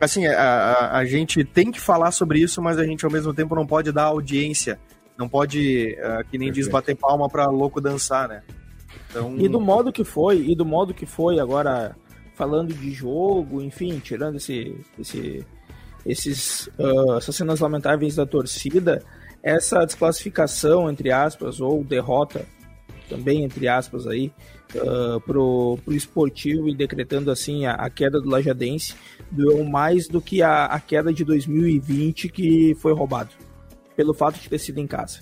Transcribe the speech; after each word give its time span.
assim, 0.00 0.26
a, 0.26 0.42
a, 0.42 0.98
a 0.98 1.04
gente 1.04 1.44
tem 1.44 1.70
que 1.70 1.80
falar 1.80 2.10
sobre 2.10 2.40
isso, 2.40 2.60
mas 2.60 2.78
a 2.78 2.84
gente 2.84 3.04
ao 3.04 3.10
mesmo 3.10 3.32
tempo 3.32 3.54
não 3.54 3.66
pode 3.66 3.92
dar 3.92 4.04
audiência, 4.04 4.78
não 5.16 5.28
pode, 5.28 5.96
ah, 6.02 6.24
que 6.28 6.38
nem 6.38 6.50
diz, 6.50 6.66
Perfeito. 6.66 6.72
bater 6.72 6.96
palma 6.96 7.28
para 7.28 7.46
louco 7.46 7.80
dançar, 7.80 8.28
né? 8.28 8.42
Então, 9.10 9.36
E 9.38 9.48
do 9.48 9.60
modo 9.60 9.92
que 9.92 10.04
foi, 10.04 10.38
e 10.38 10.56
do 10.56 10.64
modo 10.64 10.92
que 10.92 11.06
foi 11.06 11.38
agora 11.38 11.96
falando 12.34 12.74
de 12.74 12.90
jogo, 12.90 13.62
enfim, 13.62 14.00
tirando 14.00 14.36
esse, 14.36 14.76
esse, 14.98 15.46
esses, 16.04 16.68
ah, 16.78 17.16
essas 17.18 17.36
cenas 17.36 17.60
lamentáveis 17.60 18.16
da 18.16 18.26
torcida, 18.26 19.02
essa 19.44 19.84
desclassificação, 19.84 20.90
entre 20.90 21.12
aspas, 21.12 21.60
ou 21.60 21.84
derrota, 21.84 22.46
também 23.08 23.44
entre 23.44 23.68
aspas 23.68 24.06
aí, 24.06 24.32
ah, 24.74 25.20
pro, 25.24 25.78
pro 25.84 25.94
esportivo 25.94 26.68
e 26.68 26.74
decretando 26.74 27.30
assim 27.30 27.66
a, 27.66 27.74
a 27.74 27.90
queda 27.90 28.20
do 28.20 28.28
Lajadense, 28.28 28.94
doeu 29.30 29.62
mais 29.64 30.08
do 30.08 30.20
que 30.20 30.42
a, 30.42 30.64
a 30.64 30.80
queda 30.80 31.12
de 31.12 31.24
2020 31.24 32.28
que 32.30 32.74
foi 32.76 32.94
roubado, 32.94 33.30
pelo 33.94 34.14
fato 34.14 34.40
de 34.40 34.48
ter 34.48 34.58
sido 34.58 34.80
em 34.80 34.86
casa. 34.86 35.20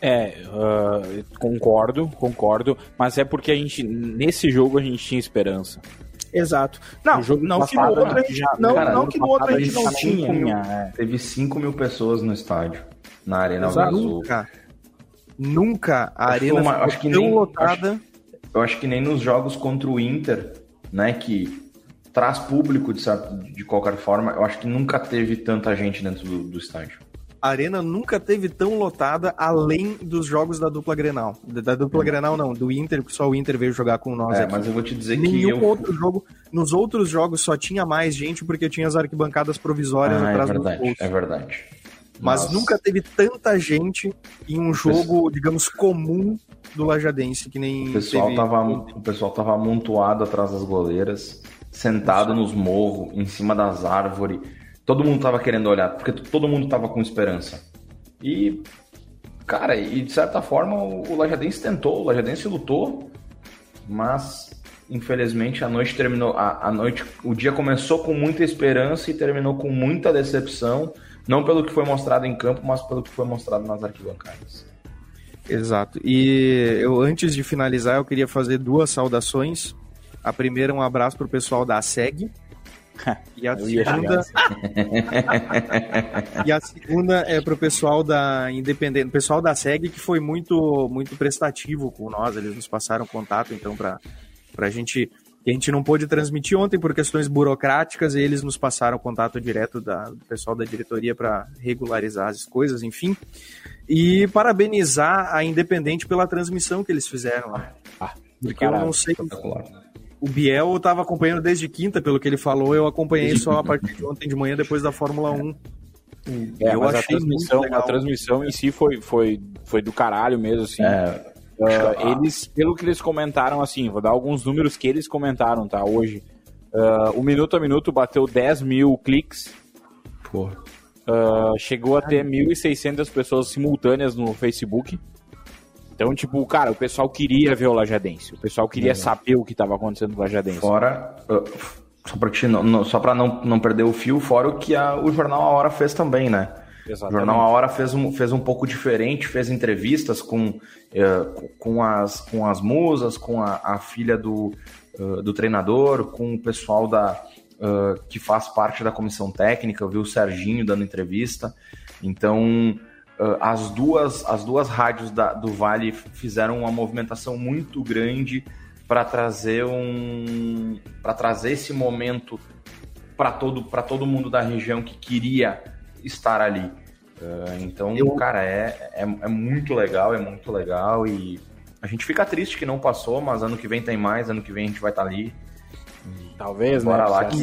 É, 0.00 0.42
ah, 0.46 1.02
concordo, 1.38 2.08
concordo, 2.08 2.76
mas 2.98 3.16
é 3.16 3.24
porque 3.24 3.52
a 3.52 3.54
gente, 3.54 3.82
nesse 3.82 4.50
jogo 4.50 4.78
a 4.78 4.82
gente 4.82 4.98
tinha 4.98 5.18
esperança. 5.18 5.80
Exato. 6.32 6.80
Não, 7.04 7.20
não 7.40 7.66
que 7.66 7.76
no 7.76 7.88
outro 7.88 8.16
a 8.18 8.20
gente, 8.20 8.34
já- 8.36 8.56
não, 8.58 8.74
cara, 8.74 8.92
não 8.92 9.06
que 9.06 9.18
no 9.18 9.26
outro 9.28 9.54
a 9.54 9.58
gente 9.60 9.72
não 9.74 9.92
tinha. 9.94 10.32
tinha, 10.32 10.56
é. 10.66 10.92
Teve 10.96 11.18
5 11.18 11.58
mil 11.58 11.72
pessoas 11.72 12.22
no 12.22 12.32
estádio, 12.32 12.82
na 13.26 13.38
Arena 13.38 13.66
Exato. 13.68 13.88
Azul. 13.96 14.14
nunca, 14.16 14.48
nunca 15.38 16.12
a 16.14 16.30
Acho 16.30 16.38
que 16.40 16.44
arena 16.46 16.60
uma- 16.60 16.76
acho 16.84 16.98
que 17.00 17.08
nem- 17.08 17.32
lotada. 17.34 18.00
Eu 18.54 18.60
acho 18.62 18.78
que 18.80 18.86
nem 18.86 19.00
nos 19.00 19.20
jogos 19.20 19.56
contra 19.56 19.88
o 19.88 20.00
Inter, 20.00 20.54
né, 20.92 21.12
que 21.12 21.68
traz 22.12 22.38
público 22.38 22.92
de, 22.92 23.00
certo- 23.02 23.36
de 23.36 23.64
qualquer 23.64 23.96
forma, 23.96 24.32
eu 24.32 24.44
acho 24.44 24.58
que 24.58 24.66
nunca 24.66 24.98
teve 24.98 25.36
tanta 25.36 25.76
gente 25.76 26.02
dentro 26.02 26.24
do, 26.24 26.42
do 26.44 26.58
estádio. 26.58 26.98
A 27.40 27.48
arena 27.50 27.80
nunca 27.80 28.18
teve 28.18 28.48
tão 28.48 28.78
lotada 28.78 29.32
além 29.38 29.96
dos 30.02 30.26
jogos 30.26 30.58
da 30.58 30.68
dupla 30.68 30.94
Grenal. 30.94 31.36
Da 31.44 31.74
dupla 31.76 32.02
Grenal 32.02 32.36
não, 32.36 32.52
do 32.52 32.70
Inter, 32.72 33.02
que 33.02 33.12
só 33.12 33.28
o 33.28 33.34
Inter 33.34 33.56
veio 33.56 33.72
jogar 33.72 33.98
com 33.98 34.16
nós 34.16 34.38
É, 34.38 34.42
aqui. 34.42 34.52
mas 34.52 34.66
eu 34.66 34.72
vou 34.72 34.82
te 34.82 34.94
dizer 34.94 35.16
que 35.16 35.22
Nenhum 35.22 35.62
outro 35.64 35.92
jogo. 35.92 36.24
Nos 36.52 36.72
outros 36.72 37.08
jogos 37.08 37.40
só 37.40 37.56
tinha 37.56 37.86
mais 37.86 38.14
gente 38.16 38.44
porque 38.44 38.68
tinha 38.68 38.88
as 38.88 38.96
arquibancadas 38.96 39.56
provisórias 39.56 40.20
Ah, 40.20 40.26
é 40.26 40.30
atrás 40.32 40.50
dos 40.50 40.64
verdade, 40.64 40.96
é 41.00 41.08
verdade. 41.08 41.64
Mas 42.20 42.42
Nossa. 42.42 42.54
nunca 42.54 42.76
teve 42.78 43.00
tanta 43.00 43.56
gente 43.60 44.12
em 44.48 44.58
um 44.58 44.74
jogo, 44.74 45.30
digamos, 45.30 45.68
comum 45.68 46.36
do 46.74 46.84
Lajadense, 46.84 47.48
que 47.48 47.60
nem 47.60 47.90
O 47.90 47.92
pessoal, 47.92 48.24
teve. 48.24 48.36
tava, 48.36 48.68
o 48.68 49.00
pessoal 49.00 49.30
tava 49.30 49.54
amontoado 49.54 50.24
atrás 50.24 50.50
das 50.50 50.64
goleiras, 50.64 51.40
sentado 51.70 52.34
nos 52.34 52.52
morros, 52.52 53.16
em 53.16 53.24
cima 53.24 53.54
das 53.54 53.84
árvores. 53.84 54.40
Todo 54.88 55.04
mundo 55.04 55.20
tava 55.20 55.38
querendo 55.38 55.68
olhar, 55.68 55.90
porque 55.90 56.10
todo 56.10 56.48
mundo 56.48 56.66
tava 56.66 56.88
com 56.88 56.98
esperança. 57.02 57.62
E, 58.22 58.62
cara, 59.46 59.76
e 59.76 60.00
de 60.00 60.10
certa 60.10 60.40
forma 60.40 60.82
o 60.82 61.12
o 61.12 61.14
Lajadense 61.14 61.60
tentou, 61.60 62.00
o 62.00 62.04
Lajadense 62.04 62.48
lutou, 62.48 63.10
mas 63.86 64.50
infelizmente 64.88 65.62
a 65.62 65.68
noite 65.68 65.94
terminou, 65.94 66.32
a, 66.38 66.68
a 66.68 66.72
noite, 66.72 67.04
o 67.22 67.34
dia 67.34 67.52
começou 67.52 67.98
com 67.98 68.14
muita 68.14 68.42
esperança 68.42 69.10
e 69.10 69.14
terminou 69.14 69.58
com 69.58 69.68
muita 69.68 70.10
decepção, 70.10 70.94
não 71.28 71.44
pelo 71.44 71.62
que 71.66 71.70
foi 71.74 71.84
mostrado 71.84 72.24
em 72.24 72.34
campo, 72.34 72.62
mas 72.64 72.80
pelo 72.80 73.02
que 73.02 73.10
foi 73.10 73.26
mostrado 73.26 73.66
nas 73.66 73.84
arquibancadas. 73.84 74.64
Exato. 75.46 76.00
E 76.02 76.78
eu, 76.80 77.02
antes 77.02 77.34
de 77.34 77.42
finalizar, 77.42 77.96
eu 77.96 78.06
queria 78.06 78.26
fazer 78.26 78.56
duas 78.56 78.88
saudações. 78.88 79.76
A 80.24 80.32
primeira, 80.32 80.72
um 80.72 80.80
abraço 80.80 81.18
pro 81.18 81.28
pessoal 81.28 81.66
da 81.66 81.82
SEG. 81.82 82.30
E 83.36 83.46
a 83.46 83.52
Eu 83.58 83.66
segunda, 83.66 84.22
chegar. 84.22 84.56
e 86.46 86.52
a 86.52 86.60
segunda 86.60 87.24
é 87.26 87.40
pro 87.40 87.56
pessoal 87.56 88.02
da 88.02 88.50
Independente, 88.50 89.10
pessoal 89.10 89.40
da 89.40 89.54
SEG 89.54 89.88
que 89.88 90.00
foi 90.00 90.20
muito 90.20 90.88
muito 90.90 91.16
prestativo 91.16 91.90
com 91.90 92.10
nós, 92.10 92.36
eles 92.36 92.54
nos 92.54 92.68
passaram 92.68 93.06
contato 93.06 93.54
então 93.54 93.76
para 93.76 93.98
pra 94.54 94.70
gente 94.70 95.10
que 95.44 95.50
a 95.50 95.54
gente 95.54 95.72
não 95.72 95.82
pôde 95.82 96.06
transmitir 96.06 96.58
ontem 96.58 96.78
por 96.78 96.94
questões 96.94 97.26
burocráticas, 97.26 98.14
e 98.14 98.20
eles 98.20 98.42
nos 98.42 98.58
passaram 98.58 98.98
contato 98.98 99.40
direto 99.40 99.80
da, 99.80 100.04
do 100.04 100.22
pessoal 100.26 100.54
da 100.54 100.64
diretoria 100.64 101.14
para 101.14 101.46
regularizar 101.58 102.28
as 102.28 102.44
coisas, 102.44 102.82
enfim. 102.82 103.16
E 103.88 104.28
parabenizar 104.28 105.34
a 105.34 105.42
Independente 105.42 106.06
pela 106.06 106.26
transmissão 106.26 106.84
que 106.84 106.92
eles 106.92 107.06
fizeram. 107.06 107.52
né? 107.52 107.72
Ah, 107.98 108.12
Porque 108.42 108.62
eu 108.62 108.70
caralho, 108.70 108.84
não 108.84 108.92
sei, 108.92 109.12
Espetacular. 109.12 109.64
O 110.20 110.28
Biel 110.28 110.70
eu 110.70 110.76
estava 110.76 111.02
acompanhando 111.02 111.40
desde 111.42 111.68
quinta, 111.68 112.00
pelo 112.02 112.18
que 112.18 112.28
ele 112.28 112.36
falou, 112.36 112.74
eu 112.74 112.86
acompanhei 112.86 113.36
só 113.36 113.52
a 113.58 113.64
partir 113.64 113.94
de 113.94 114.04
ontem 114.04 114.28
de 114.28 114.34
manhã, 114.36 114.56
depois 114.56 114.82
da 114.82 114.92
Fórmula 114.92 115.30
1. 115.30 115.54
É, 116.60 116.74
eu 116.74 116.80
mas 116.80 116.94
a 116.94 116.98
achei 116.98 117.16
muito 117.16 117.26
transmissão, 117.26 117.60
legal. 117.60 117.80
a 117.80 117.82
transmissão 117.82 118.44
em 118.44 118.50
si 118.50 118.70
foi, 118.70 119.00
foi, 119.00 119.40
foi 119.64 119.80
do 119.80 119.92
caralho 119.92 120.38
mesmo, 120.38 120.64
assim. 120.64 120.82
É, 120.82 121.32
Ah, 121.60 122.10
eles, 122.12 122.46
pelo 122.46 122.74
que 122.74 122.84
eles 122.84 123.00
comentaram, 123.00 123.60
assim, 123.60 123.88
vou 123.88 124.00
dar 124.00 124.10
alguns 124.10 124.44
números 124.44 124.76
que 124.76 124.86
eles 124.86 125.08
comentaram, 125.08 125.66
tá? 125.66 125.84
Hoje. 125.84 126.22
Ah, 126.72 127.10
o 127.14 127.22
minuto 127.22 127.56
a 127.56 127.60
minuto 127.60 127.90
bateu 127.90 128.26
10 128.26 128.62
mil 128.62 128.96
cliques. 128.98 129.52
pô. 130.30 130.50
ah, 131.06 131.52
chegou 131.58 131.96
a 131.96 132.02
ter 132.02 132.24
1.600 132.24 133.10
pessoas 133.10 133.48
simultâneas 133.48 134.14
no 134.14 134.32
Facebook. 134.34 134.98
Então, 135.98 136.14
tipo, 136.14 136.46
cara, 136.46 136.70
o 136.70 136.76
pessoal 136.76 137.08
queria 137.08 137.56
ver 137.56 137.66
o 137.66 137.72
Lajadense. 137.72 138.32
O 138.32 138.38
pessoal 138.38 138.68
queria 138.68 138.94
saber 138.94 139.34
o 139.34 139.44
que 139.44 139.50
estava 139.50 139.74
acontecendo 139.74 140.14
com 140.14 140.20
o 140.20 140.22
Lajadense. 140.22 140.60
Fora, 140.60 141.16
uh, 141.28 141.42
só 142.06 142.16
pra, 142.16 142.30
te 142.30 142.46
não, 142.46 142.84
só 142.84 143.00
pra 143.00 143.16
não, 143.16 143.42
não 143.44 143.58
perder 143.58 143.82
o 143.82 143.92
fio, 143.92 144.20
fora 144.20 144.46
o 144.48 144.58
que 144.58 144.76
a- 144.76 144.94
o 144.94 145.10
Jornal 145.10 145.42
A 145.42 145.48
Hora 145.48 145.70
fez 145.70 145.92
também, 145.92 146.30
né? 146.30 146.54
O 146.86 146.92
Exatamente. 146.92 147.16
Jornal 147.18 147.40
A 147.40 147.48
Hora 147.48 147.68
fez 147.68 147.94
um, 147.94 148.12
fez 148.12 148.30
um 148.30 148.38
pouco 148.38 148.64
diferente, 148.64 149.26
fez 149.26 149.50
entrevistas 149.50 150.22
com, 150.22 150.60
eh, 150.94 151.26
com, 151.58 151.82
as, 151.82 152.20
com 152.20 152.46
as 152.46 152.60
musas, 152.60 153.18
com 153.18 153.42
a, 153.42 153.60
a 153.64 153.78
filha 153.80 154.16
do, 154.16 154.52
eh, 154.96 155.22
do 155.22 155.32
treinador, 155.34 156.12
com 156.12 156.32
o 156.34 156.38
pessoal 156.38 156.86
da, 156.86 157.20
eh, 157.60 157.94
que 158.08 158.20
faz 158.20 158.46
parte 158.46 158.84
da 158.84 158.92
comissão 158.92 159.32
técnica, 159.32 159.82
eu 159.82 159.88
vi 159.88 159.98
o 159.98 160.04
Serginho 160.06 160.64
dando 160.64 160.84
entrevista. 160.84 161.52
Então, 162.02 162.78
eh, 163.18 163.36
as, 163.40 163.70
duas, 163.70 164.24
as 164.26 164.44
duas 164.44 164.68
rádios 164.68 165.10
da- 165.10 165.32
do 165.32 165.48
Vale 165.52 165.92
fizeram 165.92 166.60
uma 166.60 166.70
movimentação 166.72 167.36
muito 167.36 167.82
grande 167.82 168.44
para 168.86 169.04
trazer 169.04 169.64
um 169.66 170.78
para 171.02 171.12
trazer 171.12 171.52
esse 171.52 171.72
momento 171.72 172.40
para 173.16 173.30
todo 173.30 173.62
para 173.64 173.82
todo 173.82 174.06
mundo 174.06 174.30
da 174.30 174.40
região 174.40 174.82
que 174.82 174.96
queria 174.96 175.62
estar 176.02 176.40
ali. 176.40 176.70
Uh, 177.20 177.60
então 177.60 177.96
Eu- 177.96 178.12
cara 178.12 178.42
é, 178.44 178.90
é, 178.94 179.02
é 179.02 179.28
muito 179.28 179.74
legal 179.74 180.14
é 180.14 180.18
muito 180.18 180.50
legal 180.52 181.06
e 181.06 181.40
a 181.82 181.86
gente 181.88 182.04
fica 182.06 182.24
triste 182.24 182.56
que 182.56 182.64
não 182.64 182.78
passou 182.78 183.20
mas 183.20 183.42
ano 183.42 183.56
que 183.58 183.66
vem 183.66 183.82
tem 183.82 183.96
mais 183.96 184.30
ano 184.30 184.40
que 184.40 184.52
vem 184.52 184.64
a 184.66 184.68
gente 184.68 184.80
vai 184.80 184.90
estar 184.90 185.02
ali. 185.02 185.34
Talvez, 186.38 186.84
bora 186.84 187.04
né? 187.04 187.10
lá 187.10 187.24
que 187.24 187.36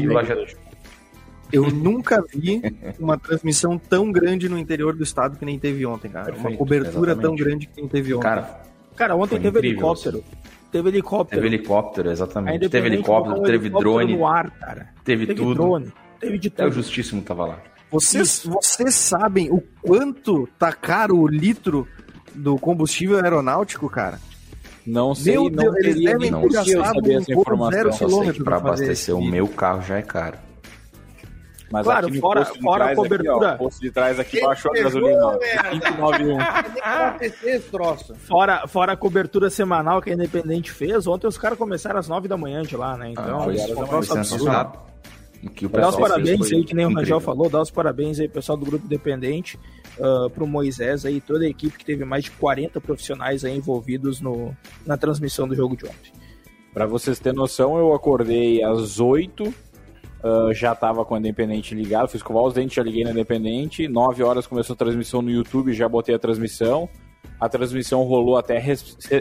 Eu 1.55 1.71
nunca 1.71 2.23
vi 2.33 2.61
uma 2.99 3.17
transmissão 3.17 3.77
tão 3.77 4.11
grande 4.11 4.49
no 4.49 4.57
interior 4.57 4.95
do 4.95 5.03
estado 5.03 5.37
que 5.37 5.45
nem 5.45 5.57
teve 5.57 5.85
ontem, 5.85 6.09
cara. 6.09 6.25
uma 6.27 6.35
Perfeito, 6.35 6.57
cobertura 6.57 7.15
tão 7.15 7.33
exatamente. 7.33 7.43
grande 7.43 7.67
que 7.67 7.81
nem 7.81 7.87
teve 7.89 8.13
ontem. 8.13 8.23
cara 8.23 8.61
Cara, 8.95 9.15
ontem 9.15 9.35
teve 9.39 9.49
incrível, 9.49 9.71
helicóptero. 9.71 10.23
Teve 10.71 10.89
helicóptero. 10.89 11.41
teve 11.41 11.55
helicóptero 11.55 12.11
exatamente 12.11 12.69
teve 12.69 12.87
helicóptero 12.87 13.41
teve 13.43 13.57
helicóptero 13.67 13.79
drone 13.79 14.17
no 14.17 14.25
ar, 14.27 14.49
cara. 14.51 14.89
teve, 15.03 15.25
Teve 15.27 15.39
tudo 15.41 15.53
drone. 15.53 15.91
Teve 16.19 16.37
de 16.37 16.47
até 16.47 16.63
o 16.63 16.67
tudo. 16.69 16.75
justíssimo 16.75 17.21
tava 17.21 17.45
lá 17.45 17.59
Vocês, 17.91 18.45
vocês 18.45 18.95
sabem 18.95 19.51
o 19.51 19.61
quanto 19.81 20.47
tá 20.57 20.71
caro 20.73 21.17
o 21.17 21.27
litro 21.27 21.87
do 22.33 22.57
combustível 22.57 23.17
aeronáutico, 23.21 23.89
cara? 23.89 24.19
Não 24.85 25.15
sei, 25.15 25.33
Meu 25.33 25.43
não 25.49 25.63
Deus, 25.63 25.75
teria 25.75 26.17
nem 26.17 26.31
por 26.31 26.49
que 26.49 26.57
eu 26.73 26.85
saber 26.85 27.13
essa 27.15 27.31
informação. 27.33 27.91
Só 27.93 28.23
sei 28.23 28.31
que 28.33 28.43
para 28.43 28.57
abastecer 28.57 29.15
o 29.15 29.23
meu 29.23 29.47
carro 29.47 29.81
já 29.81 29.97
é 29.97 30.01
caro. 30.01 30.37
Mas 31.75 31.83
claro, 31.83 32.13
fora, 32.21 32.45
fora 32.45 32.91
a 32.91 32.95
cobertura. 32.95 33.35
Aqui, 33.35 33.45
ó, 33.45 33.55
o 33.55 33.57
posto 33.57 33.81
de 33.81 33.91
trás 33.91 34.17
aqui 34.17 34.39
baixou 34.39 34.71
a 34.71 34.81
gasolina. 34.81 35.37
591. 35.71 36.37
fora, 38.25 38.65
fora 38.65 38.93
a 38.93 38.95
cobertura 38.95 39.49
semanal 39.49 40.01
que 40.01 40.09
a 40.09 40.13
Independente 40.13 40.71
fez, 40.71 41.05
ontem 41.05 41.27
os 41.27 41.37
caras 41.37 41.57
começaram 41.57 41.99
às 41.99 42.07
9 42.07 42.29
da 42.29 42.37
manhã 42.37 42.61
de 42.61 42.77
lá, 42.77 42.95
né? 42.95 43.09
Então, 43.11 43.49
ah, 43.49 43.53
isso 43.53 43.75
foi 43.75 44.03
sensacional. 44.03 44.87
Que 45.53 45.67
dá 45.67 45.89
os 45.89 45.97
parabéns 45.97 46.49
aí, 46.49 46.63
que 46.63 46.73
nem 46.73 46.85
o 46.85 46.93
Rangel 46.93 47.19
falou, 47.19 47.49
dá 47.49 47.61
os 47.61 47.69
parabéns 47.69 48.21
aí, 48.21 48.27
pessoal 48.29 48.57
do 48.57 48.65
Grupo 48.65 48.85
Independente, 48.85 49.59
uh, 49.99 50.29
pro 50.29 50.47
Moisés 50.47 51.05
aí, 51.05 51.19
toda 51.19 51.43
a 51.43 51.47
equipe 51.49 51.77
que 51.77 51.83
teve 51.83 52.05
mais 52.05 52.23
de 52.23 52.31
40 52.31 52.79
profissionais 52.79 53.43
aí 53.43 53.55
envolvidos 53.55 54.21
no, 54.21 54.55
na 54.85 54.95
transmissão 54.95 55.45
do 55.45 55.53
jogo 55.53 55.75
de 55.75 55.85
ontem. 55.85 56.13
Para 56.73 56.85
vocês 56.85 57.19
terem 57.19 57.37
noção, 57.37 57.77
eu 57.77 57.93
acordei 57.93 58.63
às 58.63 58.99
8, 58.99 59.53
uh, 60.25 60.53
já 60.53 60.73
tava 60.73 61.05
com 61.05 61.13
o 61.13 61.17
Independente 61.17 61.75
ligado, 61.75 62.07
fui 62.07 62.17
escovar 62.17 62.43
os 62.43 62.53
dentes, 62.53 62.75
já 62.75 62.83
liguei 62.83 63.03
no 63.03 63.11
Independente, 63.11 63.87
9 63.87 64.23
horas 64.23 64.47
começou 64.47 64.73
a 64.73 64.77
transmissão 64.77 65.21
no 65.21 65.29
YouTube, 65.29 65.71
já 65.73 65.87
botei 65.87 66.15
a 66.15 66.19
transmissão, 66.19 66.89
a 67.39 67.47
transmissão 67.47 68.03
rolou 68.03 68.37
até, 68.37 68.57
re, 68.57 68.75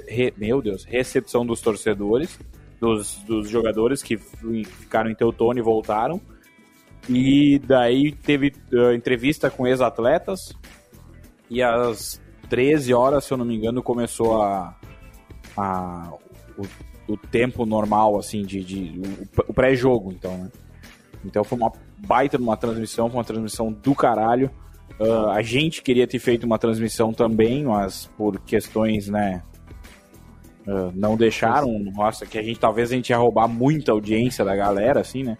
re, 0.08 0.32
meu 0.36 0.62
Deus, 0.62 0.84
recepção 0.84 1.44
dos 1.44 1.60
torcedores, 1.60 2.38
dos, 2.80 3.16
dos 3.26 3.48
jogadores 3.48 4.02
que 4.02 4.16
ficaram 4.16 5.10
em 5.10 5.14
Teutônio 5.14 5.60
e 5.60 5.64
voltaram. 5.64 6.20
E 7.08 7.58
daí 7.58 8.12
teve 8.12 8.52
uh, 8.72 8.92
entrevista 8.94 9.50
com 9.50 9.66
ex-atletas. 9.66 10.54
E 11.50 11.62
às 11.62 12.20
13 12.48 12.94
horas, 12.94 13.24
se 13.24 13.32
eu 13.32 13.36
não 13.36 13.44
me 13.44 13.54
engano, 13.54 13.82
começou 13.82 14.42
a, 14.42 14.74
a 15.56 16.12
o, 16.56 17.12
o, 17.12 17.16
tempo 17.16 17.66
normal, 17.66 18.18
assim, 18.18 18.42
de, 18.42 18.64
de 18.64 19.00
o, 19.38 19.50
o 19.50 19.54
pré-jogo, 19.54 20.12
então, 20.12 20.38
né? 20.38 20.50
Então 21.24 21.44
foi 21.44 21.58
uma 21.58 21.72
baita 21.98 22.36
de 22.36 22.42
uma 22.42 22.56
transmissão, 22.56 23.08
foi 23.08 23.18
uma 23.18 23.24
transmissão 23.24 23.72
do 23.72 23.94
caralho. 23.94 24.50
Uh, 24.98 25.30
a 25.30 25.42
gente 25.42 25.82
queria 25.82 26.06
ter 26.06 26.18
feito 26.18 26.44
uma 26.44 26.58
transmissão 26.58 27.12
também, 27.12 27.64
mas 27.64 28.08
por 28.16 28.38
questões, 28.40 29.08
né, 29.08 29.42
Uh, 30.66 30.90
não 30.94 31.14
deixaram, 31.14 31.78
nossa, 31.94 32.24
que 32.24 32.38
a 32.38 32.42
gente 32.42 32.58
talvez 32.58 32.90
a 32.90 32.94
gente 32.94 33.10
ia 33.10 33.18
roubar 33.18 33.46
muita 33.46 33.92
audiência 33.92 34.42
da 34.42 34.56
galera, 34.56 35.00
assim, 35.00 35.22
né? 35.22 35.36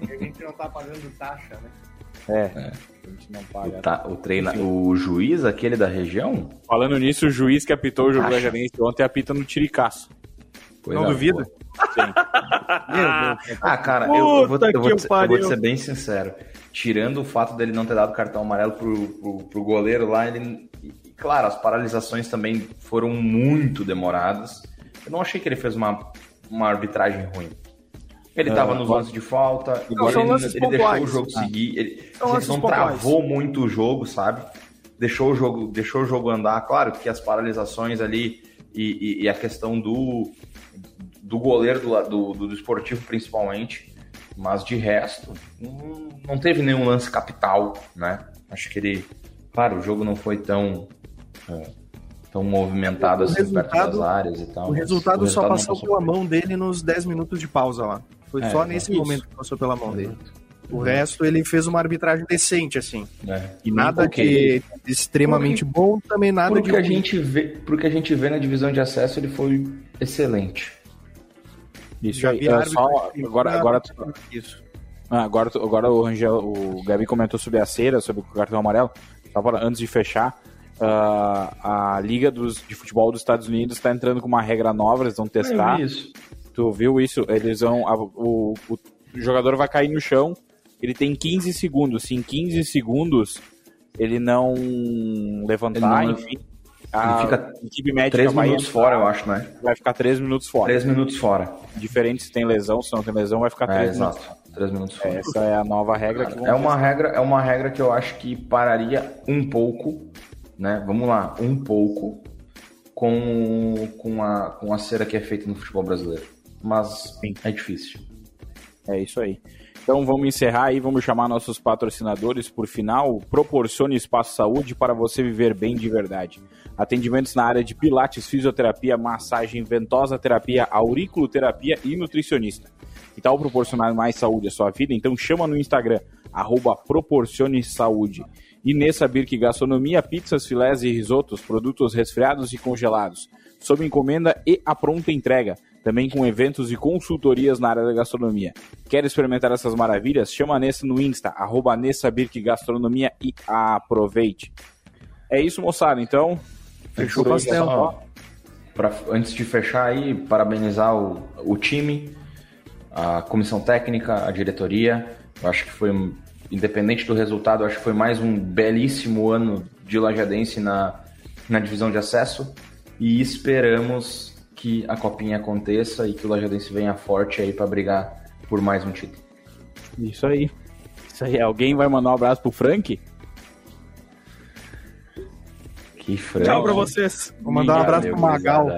é 0.00 0.06
que 0.06 0.12
a 0.12 0.18
gente 0.18 0.40
não 0.40 0.52
tá 0.52 0.68
pagando 0.68 1.10
taxa, 1.18 1.58
né? 1.60 1.68
É. 2.28 2.50
é. 2.54 2.72
A 3.04 3.10
gente 3.10 3.32
não 3.32 3.42
paga. 3.44 3.78
O, 3.78 3.82
ta, 3.82 4.06
o, 4.08 4.16
treina, 4.16 4.56
o 4.56 4.94
juiz, 4.94 5.44
aquele 5.44 5.76
da 5.76 5.88
região? 5.88 6.48
Falando 6.64 6.96
nisso, 6.96 7.26
o 7.26 7.30
juiz 7.30 7.64
que 7.64 7.72
apitou 7.72 8.08
o 8.08 8.12
jogo 8.12 8.30
da 8.30 8.38
Jarense 8.38 8.80
ontem 8.80 9.02
apita 9.02 9.34
no 9.34 9.44
Tiricaço. 9.44 10.08
Não 10.86 11.06
duvida? 11.06 11.44
Sim. 11.44 11.50
Ah, 13.60 13.76
cara, 13.78 14.06
eu, 14.06 14.14
eu, 14.14 14.24
vou, 14.24 14.42
eu, 14.42 14.48
vou 14.48 14.58
te, 14.58 14.74
eu, 14.74 14.80
vou, 14.82 15.38
te, 15.38 15.46
ser 15.46 15.60
bem 15.60 15.76
sincero. 15.76 16.32
Tirando 16.72 17.20
o 17.20 17.24
fato 17.24 17.54
dele 17.54 17.72
não 17.72 17.86
ter 17.86 17.94
dado 17.94 18.12
cartão 18.12 18.42
amarelo 18.42 18.72
pro, 18.72 19.08
pro, 19.08 19.38
pro 19.44 19.64
goleiro 19.64 20.08
lá, 20.08 20.26
ele 20.26 20.68
claro, 21.16 21.46
as 21.46 21.60
paralisações 21.60 22.28
também 22.28 22.68
foram 22.80 23.10
muito 23.10 23.84
demoradas. 23.84 24.62
Eu 25.04 25.12
não 25.12 25.20
achei 25.20 25.40
que 25.40 25.48
ele 25.48 25.56
fez 25.56 25.76
uma, 25.76 26.12
uma 26.50 26.68
arbitragem 26.68 27.26
ruim. 27.34 27.50
Ele 28.36 28.50
estava 28.50 28.72
uh, 28.72 28.74
nos 28.74 28.88
lances 28.88 29.12
de 29.12 29.20
falta, 29.20 29.86
não, 29.90 30.08
ele, 30.08 30.18
ele 30.18 30.68
deixou 30.68 31.02
o 31.02 31.06
jogo 31.06 31.28
ah. 31.36 31.40
seguir, 31.40 31.78
ele, 31.78 31.90
ele 32.00 32.46
não 32.48 32.60
travou 32.60 33.22
muito 33.22 33.64
o 33.64 33.68
jogo, 33.68 34.04
sabe? 34.06 34.44
Deixou 34.98 35.30
o 35.30 35.36
jogo, 35.36 35.68
deixou 35.68 36.02
o 36.02 36.04
jogo 36.04 36.30
andar. 36.30 36.60
Claro 36.62 36.92
que 36.92 37.08
as 37.08 37.20
paralisações 37.20 38.00
ali 38.00 38.42
e, 38.74 39.20
e, 39.20 39.22
e 39.22 39.28
a 39.28 39.34
questão 39.34 39.78
do, 39.78 40.32
do 41.34 41.38
goleiro 41.40 41.80
do, 41.80 42.02
do, 42.02 42.32
do, 42.32 42.48
do 42.48 42.54
esportivo 42.54 43.04
principalmente, 43.04 43.92
mas 44.36 44.64
de 44.64 44.76
resto 44.76 45.32
não, 45.60 46.08
não 46.28 46.38
teve 46.38 46.62
nenhum 46.62 46.84
lance 46.84 47.10
capital, 47.10 47.74
né? 47.94 48.20
Acho 48.48 48.70
que 48.70 48.78
ele, 48.78 49.04
claro, 49.52 49.78
o 49.78 49.82
jogo 49.82 50.04
não 50.04 50.14
foi 50.14 50.36
tão 50.36 50.86
é. 51.50 51.66
tão 52.30 52.44
movimentado 52.44 53.24
o 53.24 53.26
assim 53.26 53.52
perto 53.52 53.72
das 53.72 54.00
áreas 54.00 54.40
e 54.40 54.46
tal. 54.46 54.68
O 54.68 54.72
resultado, 54.72 55.22
o 55.22 55.24
resultado 55.24 55.26
só 55.26 55.48
passou, 55.48 55.74
passou 55.74 55.88
pela 55.88 56.00
mão 56.00 56.24
dele 56.24 56.56
nos 56.56 56.82
10 56.82 57.04
minutos 57.06 57.40
de 57.40 57.48
pausa 57.48 57.84
lá. 57.84 58.02
Foi 58.28 58.40
é, 58.40 58.50
só 58.50 58.64
nesse 58.64 58.92
isso. 58.92 59.00
momento 59.00 59.26
que 59.26 59.34
passou 59.34 59.58
pela 59.58 59.74
mão 59.74 59.92
dele. 59.92 60.16
O 60.70 60.78
resto 60.78 61.24
ele 61.24 61.44
fez 61.44 61.66
uma 61.66 61.80
arbitragem 61.80 62.24
decente, 62.28 62.78
assim. 62.78 63.06
É. 63.26 63.42
E 63.64 63.72
nada 63.72 64.06
de 64.06 64.62
extremamente 64.86 65.64
porque, 65.64 65.80
bom, 65.80 66.00
também 66.00 66.30
nada 66.30 66.62
de. 66.62 66.70
Que 66.70 66.76
a 66.76 66.82
gente 66.82 67.18
vê, 67.18 67.42
pro 67.42 67.76
que 67.76 67.86
a 67.86 67.90
gente 67.90 68.14
vê 68.14 68.30
na 68.30 68.38
divisão 68.38 68.72
de 68.72 68.80
acesso, 68.80 69.18
ele 69.18 69.28
foi 69.28 69.66
excelente. 70.00 70.83
Isso 72.04 72.20
Já 72.20 72.30
aí, 72.30 72.46
é 72.46 72.64
só, 72.66 73.10
agora, 73.24 73.52
agora, 73.52 73.82
isso. 74.30 74.62
Ah, 75.10 75.22
agora, 75.22 75.50
agora 75.54 75.90
o 75.90 76.02
Rangel, 76.02 76.36
o 76.36 76.82
Gabi 76.84 77.06
comentou 77.06 77.38
sobre 77.38 77.60
a 77.60 77.66
cera, 77.66 78.00
sobre 78.00 78.22
o 78.22 78.24
cartão 78.34 78.58
amarelo. 78.58 78.90
Só 79.32 79.42
para, 79.42 79.64
antes 79.64 79.78
de 79.78 79.86
fechar, 79.86 80.38
Uh, 80.74 81.54
a 81.62 82.00
Liga 82.02 82.32
dos, 82.32 82.56
de 82.66 82.74
Futebol 82.74 83.12
dos 83.12 83.20
Estados 83.20 83.46
Unidos 83.46 83.76
está 83.76 83.92
entrando 83.92 84.20
com 84.20 84.26
uma 84.26 84.42
regra 84.42 84.72
nova, 84.72 85.04
eles 85.04 85.16
vão 85.16 85.28
testar. 85.28 85.80
É 85.80 85.84
isso. 85.84 86.12
Tu 86.52 86.72
viu 86.72 87.00
isso? 87.00 87.24
Eles 87.28 87.60
vão. 87.60 87.86
A, 87.86 87.94
o, 87.94 88.54
o, 88.68 88.78
jogador 89.14 89.56
vai 89.56 89.68
cair 89.68 89.88
no 89.88 90.00
chão, 90.00 90.34
ele 90.82 90.92
tem 90.92 91.14
15 91.14 91.52
segundos. 91.52 92.02
Se 92.02 92.14
em 92.14 92.22
15 92.22 92.64
segundos 92.64 93.40
ele 93.96 94.18
não 94.18 94.54
levantar, 95.46 96.06
não... 96.06 96.12
enfim. 96.12 96.38
A 96.94 97.22
fica 97.22 97.52
equipe 97.62 97.92
médica 97.92 98.18
3 98.18 98.32
minutos 98.32 98.68
entrar, 98.68 98.72
fora, 98.72 98.96
eu 98.96 99.06
acho, 99.06 99.28
né? 99.28 99.46
Vai 99.62 99.74
ficar 99.76 99.92
3 99.92 100.20
minutos 100.20 100.48
fora. 100.48 100.66
3 100.66 100.84
minutos 100.84 101.16
fora. 101.16 101.52
Diferente 101.76 102.22
se 102.22 102.32
tem 102.32 102.44
lesão, 102.44 102.80
se 102.80 102.92
não 102.92 103.02
tem 103.02 103.12
lesão, 103.12 103.40
vai 103.40 103.50
ficar 103.50 103.66
3 103.66 103.80
é, 103.80 103.92
minutos. 103.92 104.22
Exato. 104.22 104.54
3 104.54 104.70
minutos 104.70 104.96
fora. 104.96 105.14
Essa 105.18 105.40
é 105.40 105.54
a 105.56 105.64
nova 105.64 105.96
regra 105.96 106.26
que 106.26 106.46
é 106.46 106.52
uma 106.52 106.76
regra 106.76 107.08
É 107.08 107.20
uma 107.20 107.42
regra 107.42 107.70
que 107.70 107.82
eu 107.82 107.92
acho 107.92 108.16
que 108.16 108.36
pararia 108.36 109.12
um 109.26 109.48
pouco 109.48 110.12
né? 110.58 110.82
Vamos 110.86 111.08
lá, 111.08 111.34
um 111.40 111.62
pouco 111.62 112.22
com, 112.94 113.88
com, 113.98 114.22
a, 114.22 114.50
com 114.50 114.72
a 114.72 114.78
cera 114.78 115.04
que 115.04 115.16
é 115.16 115.20
feita 115.20 115.46
no 115.46 115.54
futebol 115.54 115.82
brasileiro. 115.82 116.24
Mas 116.62 117.18
Sim. 117.20 117.34
é 117.44 117.50
difícil. 117.50 118.00
É 118.88 119.00
isso 119.00 119.20
aí. 119.20 119.40
Então 119.84 120.02
vamos 120.06 120.26
encerrar 120.26 120.68
aí, 120.68 120.80
vamos 120.80 121.04
chamar 121.04 121.28
nossos 121.28 121.58
patrocinadores 121.58 122.48
por 122.48 122.66
final. 122.66 123.20
Proporcione 123.28 123.94
espaço 123.94 124.34
saúde 124.34 124.74
para 124.74 124.94
você 124.94 125.22
viver 125.22 125.52
bem 125.52 125.74
de 125.74 125.90
verdade. 125.90 126.40
Atendimentos 126.74 127.34
na 127.34 127.44
área 127.44 127.62
de 127.62 127.74
pilates, 127.74 128.26
fisioterapia, 128.26 128.96
massagem, 128.96 129.62
ventosa 129.62 130.18
terapia, 130.18 130.66
auriculoterapia 130.70 131.78
e 131.84 131.98
nutricionista. 131.98 132.72
E 133.14 133.20
tal 133.20 133.38
proporcionar 133.38 133.94
mais 133.94 134.16
saúde 134.16 134.48
à 134.48 134.50
sua 134.50 134.70
vida? 134.70 134.94
Então 134.94 135.14
chama 135.14 135.46
no 135.46 135.54
Instagram, 135.54 136.00
arroba 136.32 136.74
Proporcione 136.74 137.62
Saúde. 137.62 138.24
E 138.64 138.72
nessa 138.72 139.06
Birk 139.06 139.36
Gastronomia, 139.36 140.02
pizzas, 140.02 140.46
filés 140.46 140.82
e 140.82 140.90
risotos, 140.90 141.42
produtos 141.42 141.92
resfriados 141.92 142.54
e 142.54 142.56
congelados, 142.56 143.28
sob 143.64 143.84
encomenda 143.84 144.40
e 144.46 144.60
a 144.64 144.74
pronta 144.74 145.10
entrega, 145.10 145.56
também 145.82 146.08
com 146.08 146.26
eventos 146.26 146.70
e 146.70 146.76
consultorias 146.76 147.58
na 147.58 147.70
área 147.70 147.82
da 147.82 147.94
gastronomia. 147.94 148.52
Quer 148.88 149.04
experimentar 149.06 149.50
essas 149.52 149.74
maravilhas? 149.74 150.32
Chama 150.32 150.56
a 150.56 150.58
Nessa 150.58 150.86
no 150.86 151.00
Insta, 151.00 151.30
arroba 151.30 151.74
Nessa 151.74 152.10
Birk 152.10 152.38
Gastronomia 152.42 153.10
e 153.22 153.34
aproveite. 153.46 154.52
É 155.30 155.40
isso, 155.40 155.62
moçada, 155.62 156.00
então. 156.00 156.38
Fechou 156.92 157.24
o 157.24 157.28
pastel. 157.28 158.02
Pra, 158.74 158.92
antes 159.10 159.32
de 159.32 159.44
fechar 159.44 159.86
aí, 159.86 160.14
parabenizar 160.14 160.94
o, 160.94 161.22
o 161.38 161.56
time, 161.56 162.14
a 162.90 163.22
comissão 163.22 163.60
técnica, 163.60 164.26
a 164.26 164.30
diretoria. 164.30 165.16
Eu 165.42 165.48
acho 165.48 165.64
que 165.64 165.70
foi 165.70 165.90
independente 166.50 167.06
do 167.06 167.14
resultado, 167.14 167.64
acho 167.64 167.78
que 167.78 167.82
foi 167.82 167.94
mais 167.94 168.20
um 168.20 168.38
belíssimo 168.38 169.30
ano 169.30 169.64
de 169.86 169.98
Lajadense 169.98 170.60
na, 170.60 171.00
na 171.48 171.58
divisão 171.58 171.90
de 171.90 171.96
acesso 171.96 172.54
e 172.98 173.20
esperamos 173.20 174.34
que 174.54 174.84
a 174.88 174.96
copinha 174.96 175.36
aconteça 175.36 176.08
e 176.08 176.14
que 176.14 176.26
o 176.26 176.30
Lajadense 176.30 176.72
venha 176.72 176.94
forte 176.94 177.42
aí 177.42 177.52
para 177.52 177.66
brigar 177.66 178.24
por 178.48 178.60
mais 178.60 178.84
um 178.84 178.92
título. 178.92 179.22
Isso 179.98 180.26
aí. 180.26 180.50
Isso 181.12 181.24
aí. 181.24 181.40
Alguém 181.40 181.74
vai 181.74 181.88
mandar 181.88 182.10
um 182.10 182.14
abraço 182.14 182.42
pro 182.42 182.50
Frank? 182.50 183.00
Que 185.98 186.16
Frank. 186.16 186.46
Tchau 186.46 186.62
pra 186.62 186.72
vocês. 186.72 187.34
Vou 187.40 187.52
mandar 187.52 187.78
um 187.78 187.80
abraço 187.82 188.08
pro 188.08 188.20
Magal. 188.20 188.68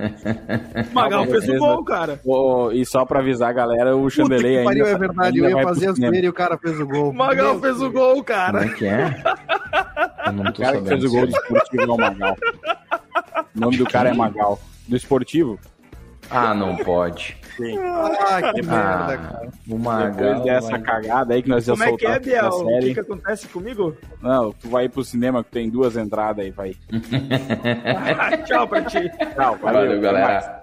Magal 0.92 1.26
fez 1.26 1.48
o 1.48 1.58
gol, 1.58 1.84
cara. 1.84 2.20
Oh, 2.24 2.70
e 2.72 2.86
só 2.86 3.04
pra 3.04 3.20
avisar 3.20 3.50
a 3.50 3.52
galera, 3.52 3.96
o 3.96 4.08
Chandelei 4.08 4.58
ainda. 4.58 4.70
Pariu, 4.70 4.86
é 4.86 4.96
verdade, 4.96 5.38
eu 5.38 5.50
ia 5.50 5.62
fazer 5.62 5.90
as 5.90 5.98
dele 5.98 6.26
e 6.26 6.28
o 6.28 6.32
cara 6.32 6.56
fez 6.56 6.78
o 6.80 6.86
gol. 6.86 7.12
Magal 7.12 7.54
Meu 7.54 7.60
fez 7.60 7.78
Deus. 7.78 7.88
o 7.88 7.92
gol, 7.92 8.24
cara. 8.24 8.60
Como 8.60 8.72
é 8.72 8.74
que 8.76 8.86
é? 8.86 9.22
Eu 10.26 10.32
não 10.32 10.44
tô 10.52 10.62
o 10.62 10.64
cara 10.64 10.80
que 10.80 10.88
fez 10.88 11.04
o 11.04 11.10
gol 11.10 11.26
do 11.26 11.32
esportivo 11.32 11.82
é 11.82 11.86
o 11.86 11.96
Magal. 11.96 12.36
O 13.54 13.60
nome 13.60 13.76
do 13.76 13.84
cara 13.84 14.10
é 14.10 14.14
Magal. 14.14 14.58
Do 14.86 14.96
esportivo? 14.96 15.58
Ah, 16.30 16.54
não 16.54 16.76
pode. 16.76 17.36
Sim. 17.56 17.76
Ah, 17.78 18.52
que 18.52 18.62
merda, 18.62 19.18
cara. 19.18 19.48
O 19.68 19.78
Magal, 19.78 20.12
Depois 20.12 20.44
dessa 20.44 20.70
vai... 20.70 20.80
cagada 20.80 21.34
aí 21.34 21.42
que 21.42 21.48
nós 21.48 21.64
já 21.64 21.72
Como 21.72 21.84
é 21.84 21.96
que 21.96 22.06
é, 22.06 22.18
Biel? 22.20 22.48
O 22.48 22.80
que, 22.80 22.94
que 22.94 23.00
acontece 23.00 23.48
comigo? 23.48 23.96
Não, 24.22 24.52
tu 24.52 24.68
vai 24.68 24.84
ir 24.84 24.88
pro 24.88 25.02
cinema 25.04 25.42
que 25.42 25.50
tem 25.50 25.68
duas 25.68 25.96
entradas 25.96 26.44
aí, 26.44 26.50
vai. 26.50 26.76
Tchau 28.46 28.68
pra 28.68 28.82
ti. 28.82 29.10
Tchau, 29.34 29.56
valeu, 29.56 29.86
valeu 29.86 30.00
galera. 30.00 30.60